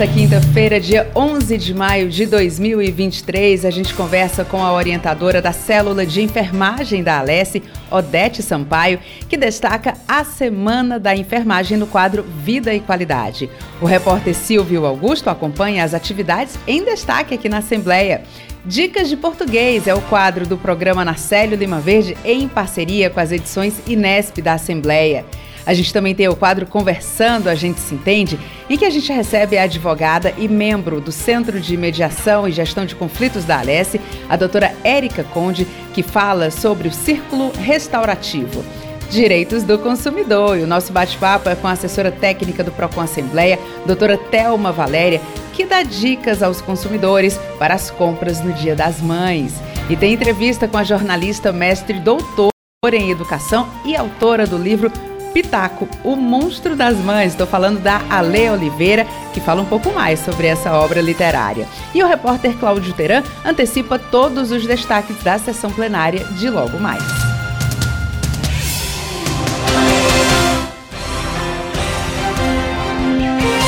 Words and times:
Nesta 0.00 0.14
quinta-feira, 0.14 0.80
dia 0.80 1.10
11 1.14 1.58
de 1.58 1.74
maio 1.74 2.08
de 2.08 2.24
2023, 2.24 3.66
a 3.66 3.70
gente 3.70 3.92
conversa 3.92 4.46
com 4.46 4.64
a 4.64 4.72
orientadora 4.72 5.42
da 5.42 5.52
Célula 5.52 6.06
de 6.06 6.22
Enfermagem 6.22 7.02
da 7.02 7.18
Alesse, 7.18 7.62
Odete 7.90 8.42
Sampaio, 8.42 8.98
que 9.28 9.36
destaca 9.36 9.92
a 10.08 10.24
Semana 10.24 10.98
da 10.98 11.14
Enfermagem 11.14 11.76
no 11.76 11.86
quadro 11.86 12.22
Vida 12.22 12.72
e 12.72 12.80
Qualidade. 12.80 13.50
O 13.78 13.84
repórter 13.84 14.34
Silvio 14.34 14.86
Augusto 14.86 15.28
acompanha 15.28 15.84
as 15.84 15.92
atividades 15.92 16.58
em 16.66 16.82
destaque 16.82 17.34
aqui 17.34 17.50
na 17.50 17.58
Assembleia. 17.58 18.22
Dicas 18.64 19.06
de 19.06 19.18
Português 19.18 19.86
é 19.86 19.92
o 19.92 20.00
quadro 20.00 20.46
do 20.46 20.56
programa 20.56 21.04
Narcélio 21.04 21.58
Lima 21.58 21.78
Verde 21.78 22.16
em 22.24 22.48
parceria 22.48 23.10
com 23.10 23.20
as 23.20 23.32
edições 23.32 23.74
Inesp 23.86 24.38
da 24.40 24.54
Assembleia. 24.54 25.26
A 25.70 25.72
gente 25.72 25.92
também 25.92 26.16
tem 26.16 26.26
o 26.26 26.34
quadro 26.34 26.66
Conversando, 26.66 27.46
a 27.46 27.54
gente 27.54 27.78
se 27.78 27.94
entende, 27.94 28.36
em 28.68 28.76
que 28.76 28.84
a 28.84 28.90
gente 28.90 29.12
recebe 29.12 29.56
a 29.56 29.62
advogada 29.62 30.34
e 30.36 30.48
membro 30.48 31.00
do 31.00 31.12
Centro 31.12 31.60
de 31.60 31.76
Mediação 31.76 32.48
e 32.48 32.50
Gestão 32.50 32.84
de 32.84 32.96
Conflitos 32.96 33.44
da 33.44 33.60
Alesse, 33.60 34.00
a 34.28 34.34
doutora 34.34 34.74
Érica 34.82 35.22
Conde, 35.22 35.68
que 35.94 36.02
fala 36.02 36.50
sobre 36.50 36.88
o 36.88 36.92
círculo 36.92 37.52
restaurativo. 37.52 38.64
Direitos 39.10 39.62
do 39.62 39.78
Consumidor. 39.78 40.58
E 40.58 40.64
o 40.64 40.66
nosso 40.66 40.92
bate-papo 40.92 41.48
é 41.48 41.54
com 41.54 41.68
a 41.68 41.72
assessora 41.72 42.10
técnica 42.10 42.64
do 42.64 42.72
Procon 42.72 43.02
Assembleia, 43.02 43.56
doutora 43.86 44.18
Thelma 44.18 44.72
Valéria, 44.72 45.20
que 45.52 45.64
dá 45.64 45.84
dicas 45.84 46.42
aos 46.42 46.60
consumidores 46.60 47.38
para 47.60 47.74
as 47.74 47.92
compras 47.92 48.40
no 48.40 48.52
Dia 48.54 48.74
das 48.74 49.00
Mães. 49.00 49.54
E 49.88 49.94
tem 49.94 50.14
entrevista 50.14 50.66
com 50.66 50.78
a 50.78 50.82
jornalista 50.82 51.52
mestre 51.52 52.00
doutor 52.00 52.50
em 52.92 53.12
educação 53.12 53.68
e 53.84 53.94
autora 53.94 54.48
do 54.48 54.58
livro 54.58 54.90
Pitaco, 55.32 55.88
o 56.04 56.16
monstro 56.16 56.76
das 56.76 56.96
mães. 56.98 57.32
Estou 57.32 57.46
falando 57.46 57.80
da 57.80 58.00
Ale 58.10 58.50
Oliveira, 58.50 59.06
que 59.32 59.40
fala 59.40 59.62
um 59.62 59.66
pouco 59.66 59.92
mais 59.92 60.20
sobre 60.20 60.46
essa 60.46 60.72
obra 60.72 61.00
literária. 61.00 61.66
E 61.94 62.02
o 62.02 62.06
repórter 62.06 62.56
Cláudio 62.56 62.92
Teran 62.92 63.22
antecipa 63.44 63.98
todos 63.98 64.50
os 64.52 64.66
destaques 64.66 65.22
da 65.22 65.38
sessão 65.38 65.70
plenária 65.70 66.24
de 66.24 66.50
logo 66.50 66.78
mais. 66.78 67.02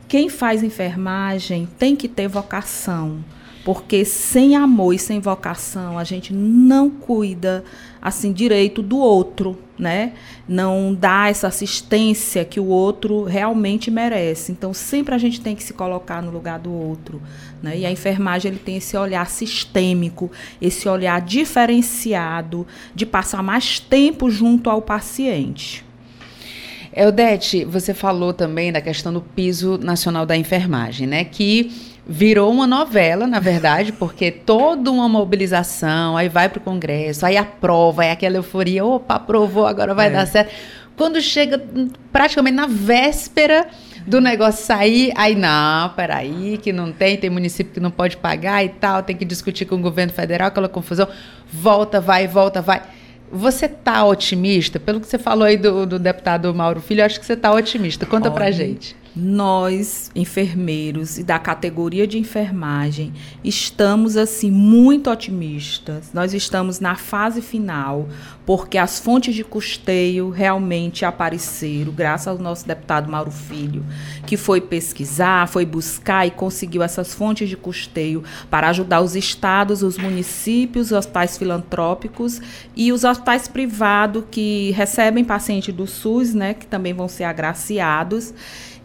Quem 0.09 0.29
faz 0.29 0.63
enfermagem 0.63 1.69
tem 1.79 1.97
que 1.97 2.07
ter 2.07 2.29
vocação, 2.29 3.25
porque 3.65 4.05
sem 4.05 4.55
amor 4.55 4.93
e 4.93 4.99
sem 4.99 5.19
vocação 5.19 5.99
a 5.99 6.05
gente 6.05 6.33
não 6.33 6.89
cuida 6.89 7.65
assim 8.01 8.33
direito 8.33 8.83
do 8.83 8.99
outro, 8.99 9.59
né? 9.77 10.13
Não 10.49 10.95
dá 10.95 11.29
essa 11.29 11.49
assistência 11.49 12.45
que 12.45 12.61
o 12.61 12.67
outro 12.67 13.25
realmente 13.25 13.91
merece. 13.91 14.53
Então 14.53 14.73
sempre 14.73 15.13
a 15.13 15.19
gente 15.19 15.41
tem 15.41 15.57
que 15.57 15.65
se 15.65 15.73
colocar 15.73 16.23
no 16.23 16.31
lugar 16.31 16.61
do 16.61 16.73
outro, 16.73 17.21
né? 17.61 17.77
E 17.77 17.85
a 17.85 17.91
enfermagem 17.91 18.53
ele 18.53 18.61
tem 18.61 18.77
esse 18.77 18.97
olhar 18.97 19.29
sistêmico, 19.29 20.31
esse 20.63 20.89
olhar 20.89 21.21
diferenciado 21.21 22.65
de 22.95 23.05
passar 23.05 23.43
mais 23.43 23.81
tempo 23.81 24.31
junto 24.31 24.71
ao 24.71 24.81
paciente. 24.81 25.86
Eudete, 26.97 27.63
você 27.63 27.93
falou 27.93 28.33
também 28.33 28.73
da 28.73 28.81
questão 28.81 29.13
do 29.13 29.21
piso 29.21 29.77
nacional 29.77 30.25
da 30.25 30.35
enfermagem, 30.35 31.07
né? 31.07 31.25
Que 31.25 31.71
virou 32.09 32.51
uma 32.51 32.67
novela, 32.67 33.27
na 33.27 33.39
verdade, 33.39 33.93
porque 33.93 34.31
toda 34.31 34.91
uma 34.91 35.07
mobilização, 35.07 36.17
aí 36.17 36.31
vai 36.31 36.49
para 36.49 36.59
o 36.59 36.63
Congresso, 36.63 37.27
aí 37.27 37.37
aprova, 37.37 38.03
aí 38.03 38.11
aquela 38.11 38.37
euforia, 38.37 38.83
opa, 38.83 39.17
aprovou, 39.17 39.67
agora 39.67 39.95
vai 39.95 40.07
é. 40.07 40.11
dar 40.11 40.27
certo. 40.27 40.55
Quando 40.97 41.21
chega 41.21 41.63
praticamente 42.11 42.57
na 42.57 42.67
véspera 42.67 43.67
do 44.07 44.19
negócio 44.19 44.65
sair, 44.65 45.13
aí 45.17 45.35
não, 45.35 45.91
peraí, 45.91 46.59
que 46.63 46.73
não 46.73 46.93
tem, 46.93 47.19
tem 47.19 47.29
município 47.29 47.75
que 47.75 47.81
não 47.81 47.91
pode 47.91 48.17
pagar 48.17 48.65
e 48.65 48.71
tal, 48.71 49.03
tem 49.03 49.15
que 49.15 49.25
discutir 49.27 49.67
com 49.67 49.75
o 49.75 49.81
governo 49.81 50.15
federal, 50.15 50.49
aquela 50.49 50.69
confusão, 50.69 51.07
volta, 51.53 52.01
vai, 52.01 52.27
volta, 52.27 52.63
vai. 52.63 52.81
Você 53.31 53.67
está 53.67 54.05
otimista? 54.05 54.79
Pelo 54.79 55.01
que 55.01 55.07
você 55.07 55.19
falou 55.19 55.45
aí 55.45 55.57
do, 55.57 55.87
do 55.87 55.99
deputado 55.99 56.55
Mauro 56.55 56.81
Filho, 56.81 57.05
acho 57.05 57.19
que 57.19 57.27
você 57.27 57.33
está 57.33 57.53
otimista. 57.53 58.07
Conta 58.07 58.29
Olha, 58.29 58.35
pra 58.35 58.51
gente 58.51 58.97
nós, 59.17 60.11
enfermeiros 60.15 61.17
e 61.17 61.25
da 61.25 61.39
categoria 61.39 62.07
de 62.07 62.19
enfermagem, 62.19 63.15
estamos 63.43 64.15
assim 64.15 64.51
muito 64.51 65.11
otimistas. 65.11 66.11
Nós 66.13 66.35
estamos 66.35 66.81
na 66.81 66.97
fase 66.97 67.41
final, 67.41 68.07
porque 68.45 68.77
as 68.77 69.01
fontes 69.01 69.35
de 69.35 69.43
custeio 69.43 70.29
realmente 70.29 71.03
apareceram, 71.07 71.93
graças 71.93 72.29
ao 72.29 72.39
nosso 72.39 72.69
deputado 72.69 73.11
Mauro 73.11 73.31
Filho, 73.31 73.83
que 74.27 74.37
foi 74.37 74.61
pesquisar, 74.61 75.49
foi 75.49 75.65
buscar 75.65 76.27
e 76.27 76.31
conseguiu 76.31 76.83
essas 76.83 77.15
fontes 77.15 77.49
de 77.49 77.57
custeio 77.57 78.23
para 78.51 78.69
ajudar 78.69 79.01
os 79.01 79.17
estados, 79.17 79.83
os 79.83 79.97
municípios, 79.97 80.89
os 80.89 80.93
hospitais 80.93 81.39
filantrópicos 81.39 82.43
e 82.77 82.93
os 82.93 83.03
hospitais 83.03 83.49
privados 83.49 84.25
que 84.31 84.73
recebem 84.73 85.25
pacientes 85.25 85.75
do 85.75 85.87
SUS, 85.87 86.35
né, 86.35 86.53
que 86.53 86.67
também 86.67 86.93
vão 86.93 87.09
ser 87.09 87.25
agraciados. 87.25 88.35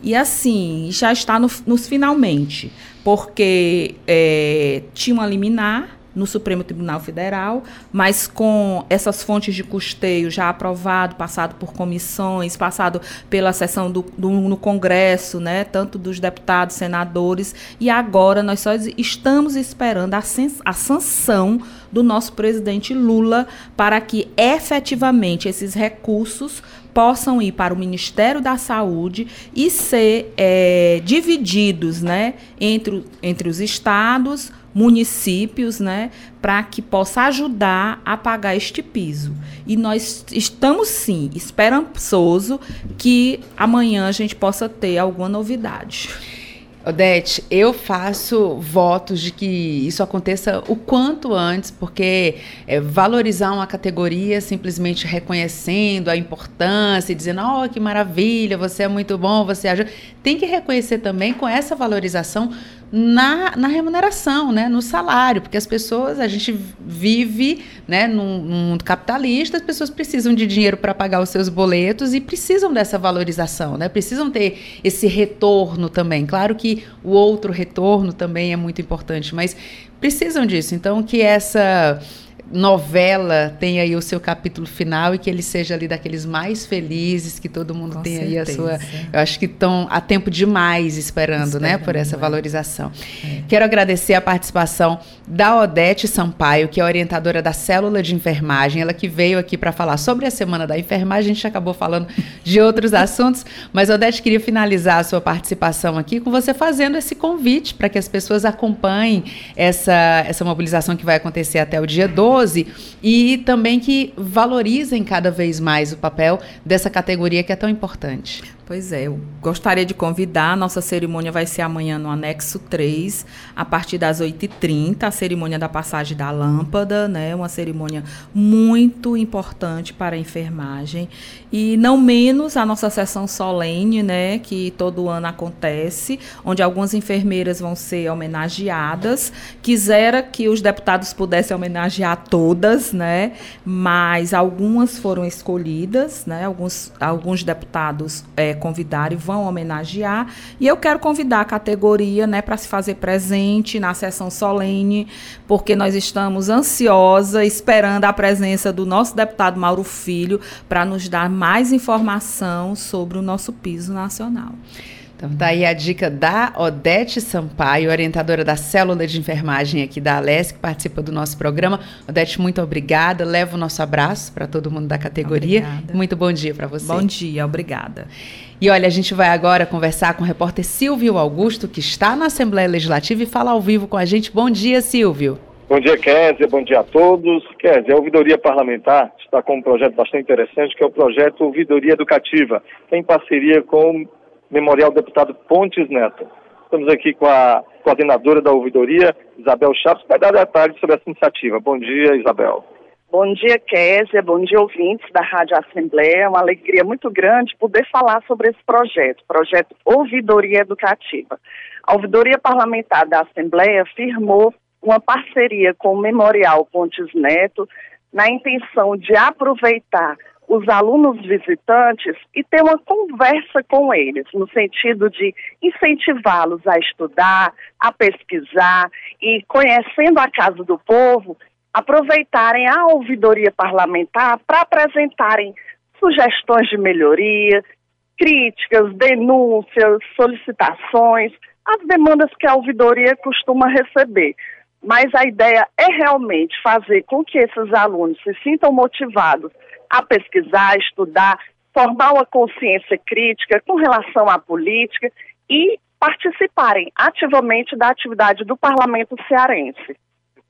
E 0.02 0.16
assim, 0.16 0.90
já 0.92 1.12
está 1.12 1.40
no, 1.40 1.50
nos 1.66 1.88
finalmente, 1.88 2.72
porque 3.04 3.96
é, 4.08 4.84
tinha 4.94 5.14
uma 5.14 5.26
liminar 5.26 6.02
no 6.16 6.28
Supremo 6.28 6.64
Tribunal 6.64 7.00
Federal, 7.00 7.64
mas 7.92 8.28
com 8.28 8.86
essas 8.90 9.24
fontes 9.24 9.56
de 9.56 9.64
custeio 9.64 10.30
já 10.30 10.50
aprovado, 10.50 11.16
passado 11.16 11.56
por 11.56 11.74
comissões, 11.74 12.58
passado 12.58 13.02
pela 13.30 13.54
sessão 13.54 13.90
do, 13.90 14.06
do, 14.18 14.30
no 14.30 14.58
Congresso, 14.58 15.40
né, 15.40 15.64
tanto 15.64 15.98
dos 15.98 16.20
deputados, 16.20 16.76
senadores, 16.76 17.56
e 17.80 17.90
agora 17.90 18.44
nós 18.44 18.60
só 18.60 18.72
estamos 18.98 19.56
esperando 19.56 20.14
a, 20.14 20.22
a 20.66 20.74
sanção 20.74 21.62
do 21.92 22.04
nosso 22.04 22.34
presidente 22.34 22.94
Lula 22.94 23.48
para 23.76 24.00
que 24.00 24.28
efetivamente 24.38 25.48
esses 25.48 25.74
recursos 25.74 26.64
possam 26.94 27.42
ir 27.42 27.52
para 27.52 27.74
o 27.74 27.78
Ministério 27.78 28.42
da 28.42 28.58
Saúde 28.58 29.28
e 29.56 29.70
ser 29.70 30.34
é, 30.38 31.02
divididos 31.04 32.02
né, 32.02 32.36
entre, 32.60 33.04
entre 33.22 33.50
os 33.50 33.60
estados, 33.60 34.52
municípios, 34.74 35.80
né, 35.80 36.12
para 36.42 36.64
que 36.64 36.82
possa 36.82 37.24
ajudar 37.24 38.02
a 38.06 38.16
pagar 38.16 38.56
este 38.56 38.82
piso. 38.82 39.36
E 39.68 39.76
nós 39.76 40.26
estamos 40.32 40.88
sim 40.88 41.30
esperançoso 41.36 42.60
que 42.98 43.40
amanhã 43.58 44.08
a 44.08 44.12
gente 44.12 44.36
possa 44.36 44.68
ter 44.70 44.98
alguma 44.98 45.30
novidade. 45.30 46.10
Odete, 46.84 47.44
eu 47.52 47.74
faço 47.74 48.56
votos 48.56 49.22
de 49.22 49.32
que 49.32 49.46
isso 49.46 50.02
aconteça 50.02 50.64
o 50.68 50.76
quanto 50.76 51.32
antes, 51.32 51.70
porque 51.70 52.38
é, 52.66 52.80
valorizar 52.80 53.52
uma 53.52 53.68
categoria 53.68 54.42
simplesmente 54.42 55.06
reconhecendo 55.06 56.10
a 56.10 56.18
importância 56.18 57.12
e 57.12 57.16
dizendo, 57.16 57.42
oh, 57.44 57.70
que 57.70 57.80
maravilha, 57.80 58.58
você 58.58 58.84
é 58.84 58.88
muito 58.88 59.16
bom, 59.16 59.46
você 59.46 59.68
ajuda. 59.68 59.92
Tem 60.24 60.38
que 60.38 60.46
reconhecer 60.48 60.98
também 60.98 61.34
com 61.34 61.48
essa 61.48 61.76
valorização 61.76 62.52
na, 62.92 63.56
na 63.56 63.68
remuneração, 63.70 64.52
né, 64.52 64.68
no 64.68 64.82
salário, 64.82 65.42
porque 65.42 65.56
as 65.56 65.66
pessoas, 65.66 66.20
a 66.20 66.28
gente 66.28 66.52
vive 66.86 67.64
né, 67.88 68.06
num, 68.06 68.40
num 68.40 68.58
mundo 68.70 68.84
capitalista, 68.84 69.58
as 69.58 69.64
pessoas 69.64 69.90
precisam 69.90 70.36
de 70.36 70.46
dinheiro 70.46 70.76
para 70.76 70.94
pagar 70.94 71.22
os 71.22 71.30
seus 71.30 71.48
boletos 71.48 72.14
e 72.14 72.20
precisam 72.20 72.74
dessa 72.74 72.98
valorização, 72.98 73.78
né, 73.78 73.88
precisam 73.88 74.30
ter 74.30 74.60
esse 74.84 75.08
retorno 75.08 75.88
também. 75.88 76.26
Claro 76.26 76.54
que 76.54 76.84
o 77.02 77.12
outro 77.12 77.54
retorno 77.54 78.12
também 78.12 78.52
é 78.52 78.58
muito 78.58 78.82
importante, 78.82 79.34
mas 79.34 79.56
precisam 80.02 80.46
disso. 80.46 80.76
Então, 80.76 81.02
que 81.02 81.22
essa 81.22 82.02
novela 82.52 83.56
tenha 83.60 83.84
aí 83.84 83.96
o 83.96 84.02
seu 84.02 84.20
capítulo 84.20 84.68
final 84.68 85.16
e 85.16 85.18
que 85.18 85.30
ele 85.30 85.42
seja 85.42 85.74
ali 85.74 85.88
daqueles 85.88 86.26
mais 86.26 86.66
felizes, 86.66 87.40
que 87.40 87.48
todo 87.48 87.74
mundo 87.74 87.96
Com 87.96 88.02
tenha 88.02 88.20
certeza. 88.20 88.52
aí 88.52 88.76
a 88.76 88.80
sua. 88.80 88.80
Eu 89.14 89.20
acho 89.20 89.40
que 89.40 89.46
estão 89.46 89.88
há 89.90 90.02
tempo 90.02 90.30
demais 90.30 90.98
esperando, 90.98 91.46
esperando 91.46 91.62
né, 91.62 91.78
por 91.78 91.96
essa 91.96 92.16
é. 92.16 92.20
valorização. 92.20 92.92
É. 93.24 93.42
Quero 93.48 93.64
agradecer 93.64 94.14
a 94.14 94.22
participação 94.22 95.00
da 95.28 95.62
Odete 95.62 96.08
Sampaio, 96.08 96.68
que 96.68 96.82
é 96.82 96.84
orientadora 96.84 97.42
da 97.42 97.54
célula 97.54 98.04
de 98.04 98.14
enfermagem, 98.14 98.82
ela 98.82 98.94
que 98.94 99.08
veio 99.08 99.40
aqui 99.40 99.58
para 99.58 99.72
falar 99.72 99.98
sobre 99.98 100.26
a 100.26 100.32
semana 100.32 100.68
da 100.68 100.78
enfermagem, 100.78 101.32
a 101.32 101.34
gente 101.34 101.48
acabou 101.48 101.74
falando 101.74 102.08
de 102.44 102.60
outros 102.60 102.94
assuntos, 102.94 103.46
mas 103.72 103.90
Odete 103.90 104.22
queria 104.22 104.40
finalizar 104.40 105.00
a 105.00 105.04
sua 105.04 105.22
participação 105.22 105.98
aqui 105.98 106.20
com 106.20 106.30
você 106.30 106.54
fazendo 106.54 106.98
esse 106.98 107.16
convite 107.16 107.74
para 107.74 107.88
que 107.88 107.98
as 107.98 108.08
pessoas 108.08 108.44
acompanhem 108.44 109.24
essa, 109.56 110.26
essa 110.28 110.44
mobilização 110.44 110.96
que 110.96 111.06
vai 111.06 111.16
acontecer 111.16 111.60
até 111.60 111.80
o 111.80 111.88
dia 111.88 112.08
12 112.08 112.41
12 112.42 112.68
e 113.04 113.38
também 113.46 113.80
que 113.80 114.14
valorizem 114.18 115.04
cada 115.04 115.30
vez 115.30 115.60
mais 115.60 115.94
o 115.94 115.98
papel 115.98 116.40
dessa 116.66 116.90
categoria 116.90 117.44
que 117.44 117.52
é 117.52 117.56
tão 117.56 117.70
importante. 117.70 118.44
Pois 118.72 118.94
é, 118.94 119.04
eu 119.04 119.20
gostaria 119.42 119.86
de 119.86 119.94
convidar, 119.94 120.56
nossa 120.56 120.80
cerimônia 120.80 121.30
vai 121.30 121.46
ser 121.46 121.62
amanhã 121.62 122.00
no 122.00 122.10
anexo 122.10 122.58
3, 122.58 123.26
a 123.54 123.66
partir 123.66 123.98
das 123.98 124.22
8h30, 124.22 125.04
a 125.04 125.12
cerimônia 125.12 125.60
da 125.60 125.68
passagem 125.68 126.16
da 126.16 126.32
lâmpada, 126.32 127.06
né? 127.06 127.36
Uma 127.36 127.50
cerimônia 127.50 128.02
muito 128.34 129.18
importante 129.18 129.92
para 129.92 130.16
a 130.16 130.18
enfermagem. 130.18 131.10
E 131.52 131.76
não 131.76 131.98
menos 131.98 132.56
a 132.56 132.66
nossa 132.66 132.90
sessão 132.90 133.28
solene, 133.28 134.02
né? 134.02 134.40
Que 134.40 134.72
todo 134.78 135.10
ano 135.10 135.28
acontece, 135.28 136.18
onde 136.46 136.64
algumas 136.64 136.94
enfermeiras 136.94 137.60
vão 137.60 137.76
ser 137.76 138.10
homenageadas. 138.10 139.34
Quisera 139.62 140.24
que 140.24 140.48
os 140.48 140.62
deputados 140.62 141.12
pudessem 141.12 141.54
homenagear 141.54 142.24
todas, 142.30 142.94
né? 142.94 143.34
Mas 143.66 144.34
algumas 144.34 144.98
foram 144.98 145.26
escolhidas, 145.26 146.26
né? 146.26 146.46
Alguns, 146.46 146.94
alguns 147.02 147.44
deputados. 147.44 148.24
É, 148.38 148.61
convidar 148.62 149.12
e 149.12 149.16
vão 149.18 149.44
homenagear. 149.44 150.28
E 150.60 150.68
eu 150.68 150.78
quero 150.78 151.00
convidar 151.00 151.42
a 151.42 151.46
categoria 151.46 152.26
né, 152.26 152.42
para 152.42 152.56
se 152.56 152.68
fazer 152.68 152.96
presente 152.96 153.80
na 153.80 153.94
sessão 153.94 154.30
solene, 154.30 155.08
porque 155.46 155.76
nós 155.76 155.96
estamos 155.96 156.48
ansiosa, 156.48 157.44
esperando 157.44 158.06
a 158.06 158.14
presença 158.14 158.72
do 158.72 158.86
nosso 158.86 159.14
deputado 159.16 159.60
Mauro 159.60 159.84
Filho 159.84 160.40
para 160.70 160.86
nos 160.86 161.10
dar 161.10 161.30
mais 161.30 161.74
informação 161.74 162.76
sobre 162.76 163.18
o 163.18 163.22
nosso 163.22 163.52
piso 163.52 163.92
nacional. 163.92 164.54
Então, 165.22 165.38
tá 165.38 165.48
aí 165.48 165.64
a 165.64 165.72
dica 165.72 166.10
da 166.10 166.52
Odete 166.58 167.22
Sampaio, 167.22 167.92
orientadora 167.92 168.44
da 168.44 168.56
célula 168.56 169.06
de 169.06 169.20
enfermagem 169.20 169.84
aqui 169.84 170.02
da 170.02 170.18
Alesc, 170.18 170.56
que 170.56 170.60
participa 170.60 171.00
do 171.00 171.12
nosso 171.12 171.38
programa. 171.38 171.80
Odete, 172.10 172.42
muito 172.42 172.60
obrigada. 172.60 173.24
Leva 173.24 173.56
o 173.56 173.60
nosso 173.60 173.84
abraço 173.84 174.34
para 174.34 174.48
todo 174.48 174.72
mundo 174.72 174.88
da 174.88 174.98
categoria. 174.98 175.60
Obrigada. 175.60 175.94
Muito 175.94 176.16
bom 176.16 176.34
dia 176.34 176.56
para 176.56 176.66
você. 176.66 176.92
Bom 176.92 177.04
dia, 177.04 177.46
obrigada. 177.46 178.08
E 178.60 178.68
olha, 178.68 178.88
a 178.88 178.90
gente 178.90 179.14
vai 179.14 179.30
agora 179.30 179.64
conversar 179.64 180.16
com 180.16 180.24
o 180.24 180.26
repórter 180.26 180.66
Silvio 180.66 181.16
Augusto, 181.20 181.68
que 181.68 181.82
está 181.82 182.16
na 182.16 182.26
Assembleia 182.26 182.68
Legislativa 182.68 183.22
e 183.22 183.28
fala 183.28 183.52
ao 183.52 183.62
vivo 183.62 183.88
com 183.88 183.98
a 183.98 184.06
gente. 184.06 184.32
Bom 184.32 184.50
dia, 184.50 184.82
Silvio. 184.82 185.38
Bom 185.70 185.80
dia, 185.80 186.00
Kézia. 186.00 186.48
Bom 186.50 186.64
dia 186.64 186.80
a 186.80 186.84
todos. 186.84 187.44
Kézia, 187.60 187.94
a 187.94 187.98
Ouvidoria 187.98 188.40
Parlamentar 188.40 189.14
está 189.24 189.40
com 189.44 189.58
um 189.58 189.62
projeto 189.62 189.94
bastante 189.94 190.24
interessante, 190.24 190.76
que 190.76 190.84
é 190.84 190.88
o 190.88 190.92
projeto 190.92 191.44
Ouvidoria 191.44 191.94
Educativa, 191.94 192.64
em 192.92 193.04
parceria 193.04 193.62
com 193.62 194.04
Memorial 194.52 194.92
Deputado 194.92 195.34
Pontes 195.34 195.90
Neto. 195.90 196.28
Estamos 196.64 196.88
aqui 196.90 197.14
com 197.14 197.26
a 197.26 197.64
coordenadora 197.84 198.42
da 198.42 198.52
ouvidoria, 198.52 199.16
Isabel 199.38 199.74
Chaves, 199.74 200.04
para 200.04 200.18
dar 200.18 200.32
detalhes 200.34 200.80
sobre 200.80 200.96
essa 200.96 201.10
iniciativa. 201.10 201.60
Bom 201.60 201.80
dia, 201.80 202.16
Isabel. 202.16 202.64
Bom 203.12 203.34
dia, 203.34 203.60
Késia. 203.60 204.22
Bom 204.22 204.40
dia, 204.40 204.60
ouvintes 204.60 205.06
da 205.12 205.22
Rádio 205.22 205.58
Assembleia. 205.58 206.24
É 206.24 206.30
uma 206.30 206.40
alegria 206.40 206.84
muito 206.84 207.10
grande 207.12 207.56
poder 207.58 207.86
falar 207.92 208.24
sobre 208.26 208.50
esse 208.50 208.60
projeto, 208.66 209.24
projeto 209.28 209.76
Ouvidoria 209.84 210.60
Educativa. 210.60 211.38
A 211.84 211.94
Ouvidoria 211.94 212.40
Parlamentar 212.40 213.06
da 213.08 213.22
Assembleia 213.22 213.84
firmou 213.96 214.54
uma 214.82 215.00
parceria 215.00 215.74
com 215.74 215.94
o 215.94 216.02
Memorial 216.02 216.66
Pontes 216.66 217.14
Neto 217.14 217.68
na 218.14 218.30
intenção 218.30 218.96
de 218.96 219.16
aproveitar 219.16 220.16
os 220.52 220.68
alunos 220.68 221.26
visitantes 221.26 222.14
e 222.36 222.44
ter 222.44 222.62
uma 222.62 222.78
conversa 222.80 223.64
com 223.70 223.94
eles, 223.94 224.26
no 224.34 224.50
sentido 224.50 225.10
de 225.10 225.34
incentivá-los 225.62 226.68
a 226.68 226.78
estudar, 226.78 227.54
a 227.80 227.90
pesquisar 227.94 228.92
e, 229.22 229.42
conhecendo 229.48 230.20
a 230.20 230.30
Casa 230.30 230.62
do 230.66 230.78
Povo, 230.78 231.38
aproveitarem 231.74 232.68
a 232.68 232.88
ouvidoria 232.88 233.50
parlamentar 233.56 234.40
para 234.46 234.60
apresentarem 234.60 235.56
sugestões 235.98 236.68
de 236.68 236.78
melhoria, 236.78 237.64
críticas, 238.20 238.94
denúncias, 238.96 240.00
solicitações, 240.18 241.32
as 241.66 241.88
demandas 241.88 242.30
que 242.38 242.46
a 242.46 242.56
ouvidoria 242.56 243.16
costuma 243.24 243.70
receber. 243.70 244.36
Mas 244.84 245.06
a 245.16 245.24
ideia 245.24 245.66
é 245.78 245.86
realmente 245.94 246.62
fazer 246.62 247.04
com 247.04 247.24
que 247.24 247.38
esses 247.38 247.74
alunos 247.74 248.22
se 248.22 248.34
sintam 248.44 248.74
motivados 248.74 249.54
a 249.92 250.02
pesquisar, 250.02 250.78
estudar 250.78 251.38
formar 251.74 252.14
uma 252.14 252.26
consciência 252.26 253.00
crítica 253.06 253.62
com 253.66 253.76
relação 253.76 254.30
à 254.30 254.38
política 254.38 255.12
e 255.50 255.78
participarem 256.00 256.92
ativamente 256.96 257.76
da 257.76 257.90
atividade 257.90 258.44
do 258.44 258.58
parlamento 258.58 259.16
cearense. 259.28 259.96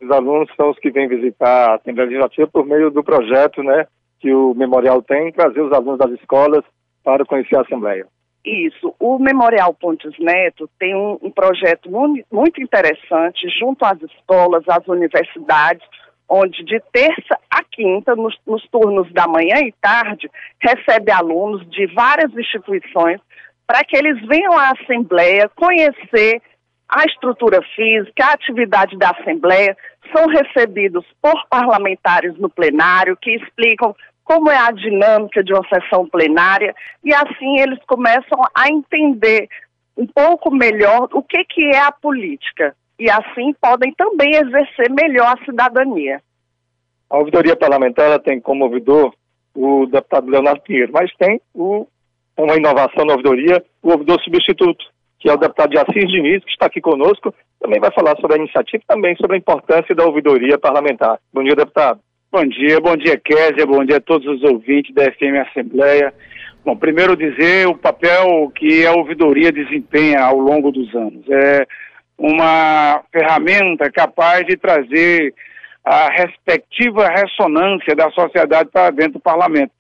Os 0.02 0.10
alunos 0.10 0.50
são 0.56 0.72
os 0.72 0.80
que 0.80 0.90
vêm 0.90 1.08
visitar 1.08 1.72
a 1.72 1.76
Assembleia 1.76 2.10
Legislativa 2.10 2.48
por 2.48 2.66
meio 2.66 2.90
do 2.90 3.04
projeto 3.04 3.62
né, 3.62 3.86
que 4.20 4.34
o 4.34 4.54
Memorial 4.56 5.02
tem, 5.02 5.32
trazer 5.32 5.62
os 5.62 5.72
alunos 5.72 6.00
das 6.00 6.12
escolas 6.20 6.64
para 7.04 7.26
conhecer 7.26 7.58
a 7.58 7.62
Assembleia. 7.62 8.08
Isso. 8.44 8.96
O 9.00 9.20
Memorial 9.20 9.74
Pontes 9.74 10.18
Neto 10.20 10.68
tem 10.80 10.96
um, 10.96 11.20
um 11.22 11.30
projeto 11.30 11.92
muito 11.92 12.60
interessante 12.60 13.48
junto 13.60 13.86
às 13.86 14.02
escolas, 14.02 14.64
às 14.68 14.88
universidades, 14.88 15.86
onde 16.32 16.64
de 16.64 16.80
terça 16.94 17.38
a 17.50 17.62
quinta, 17.62 18.16
nos, 18.16 18.34
nos, 18.48 18.66
turnos 18.70 19.12
da 19.12 19.28
manhã 19.28 19.60
e 19.60 19.74
tarde, 19.82 20.32
recebe 20.62 21.12
alunos 21.12 21.70
de 21.70 21.88
várias 21.88 22.34
instituições 22.34 23.20
para 23.68 23.84
que 23.84 23.98
eles 23.98 24.18
venham 24.26 24.58
à 24.58 24.72
Assembleia 24.72 25.52
conhecer 25.54 26.42
a 26.88 27.04
estrutura 27.04 27.62
física, 27.76 28.26
a 28.26 28.34
atividade 28.34 28.98
da 28.98 29.10
Assembleia, 29.10 29.76
são 30.16 30.26
recebidos 30.28 31.06
por 31.22 31.36
parlamentares 31.50 32.38
no 32.38 32.50
plenário 32.50 33.18
que 33.22 33.36
explicam 33.36 33.94
como 34.24 34.50
é 34.50 34.58
a 34.58 34.72
dinâmica 34.72 35.44
de 35.44 35.54
uma 35.54 35.68
sessão 35.68 36.08
plenária 36.08 36.74
e 37.04 37.14
assim 37.14 37.60
eles 37.60 37.80
começam 37.86 38.42
a 38.56 38.70
entender 38.70 39.50
um 39.98 40.08
pouco 40.08 40.50
melhor 40.50 41.10
o 41.12 41.22
que, 41.22 41.44
que 41.44 41.66
é 41.76 41.80
a 41.80 41.92
política 41.92 42.74
e 43.02 43.10
assim 43.10 43.52
podem 43.60 43.92
também 43.96 44.30
exercer 44.36 44.92
melhor 44.92 45.34
a 45.36 45.44
cidadania. 45.44 46.22
A 47.10 47.18
ouvidoria 47.18 47.56
parlamentar 47.56 48.20
tem 48.20 48.40
como 48.40 48.66
ouvidor 48.66 49.12
o 49.56 49.88
deputado 49.88 50.30
Leonardo 50.30 50.62
Pinheiro, 50.62 50.92
mas 50.94 51.12
tem 51.16 51.42
o, 51.52 51.88
uma 52.38 52.56
inovação 52.56 53.04
na 53.04 53.14
ouvidoria, 53.14 53.64
o 53.82 53.92
ouvidor 53.92 54.22
substituto, 54.22 54.86
que 55.20 55.28
é 55.28 55.34
o 55.34 55.38
deputado 55.38 55.76
Assis 55.80 56.08
Diniz, 56.12 56.44
que 56.44 56.52
está 56.52 56.68
aqui 56.68 56.80
conosco, 56.80 57.34
também 57.60 57.80
vai 57.80 57.92
falar 57.92 58.16
sobre 58.18 58.36
a 58.36 58.40
iniciativa 58.40 58.84
e 58.84 58.94
também 58.94 59.16
sobre 59.16 59.36
a 59.36 59.40
importância 59.40 59.96
da 59.96 60.06
ouvidoria 60.06 60.60
parlamentar. 60.60 61.18
Bom 61.34 61.44
dia, 61.44 61.56
deputado. 61.56 62.00
Bom 62.32 62.46
dia, 62.46 62.80
bom 62.80 62.96
dia 62.96 63.18
Kézia, 63.18 63.66
bom 63.66 63.84
dia 63.84 63.98
a 63.98 64.02
todos 64.02 64.28
os 64.28 64.44
ouvintes 64.44 64.94
da 64.94 65.06
FM 65.06 65.50
Assembleia. 65.50 66.14
Bom, 66.64 66.78
primeiro 66.78 67.18
dizer 67.18 67.68
o 67.68 67.76
papel 67.76 68.52
que 68.56 68.86
a 68.86 68.94
ouvidoria 68.94 69.52
desempenha 69.52 70.22
ao 70.22 70.38
longo 70.38 70.72
dos 70.72 70.94
anos. 70.96 71.28
É 71.28 71.66
uma 72.18 73.04
ferramenta 73.12 73.92
capaz 73.92 74.46
de 74.46 74.56
trazer 74.58 75.34
a 75.84 76.10
respectiva 76.12 77.08
ressonância 77.08 77.96
da 77.96 78.10
sociedade 78.12 78.70
para 78.72 78.92
dentro 78.92 79.14
do 79.14 79.20
parlamento. 79.20 79.72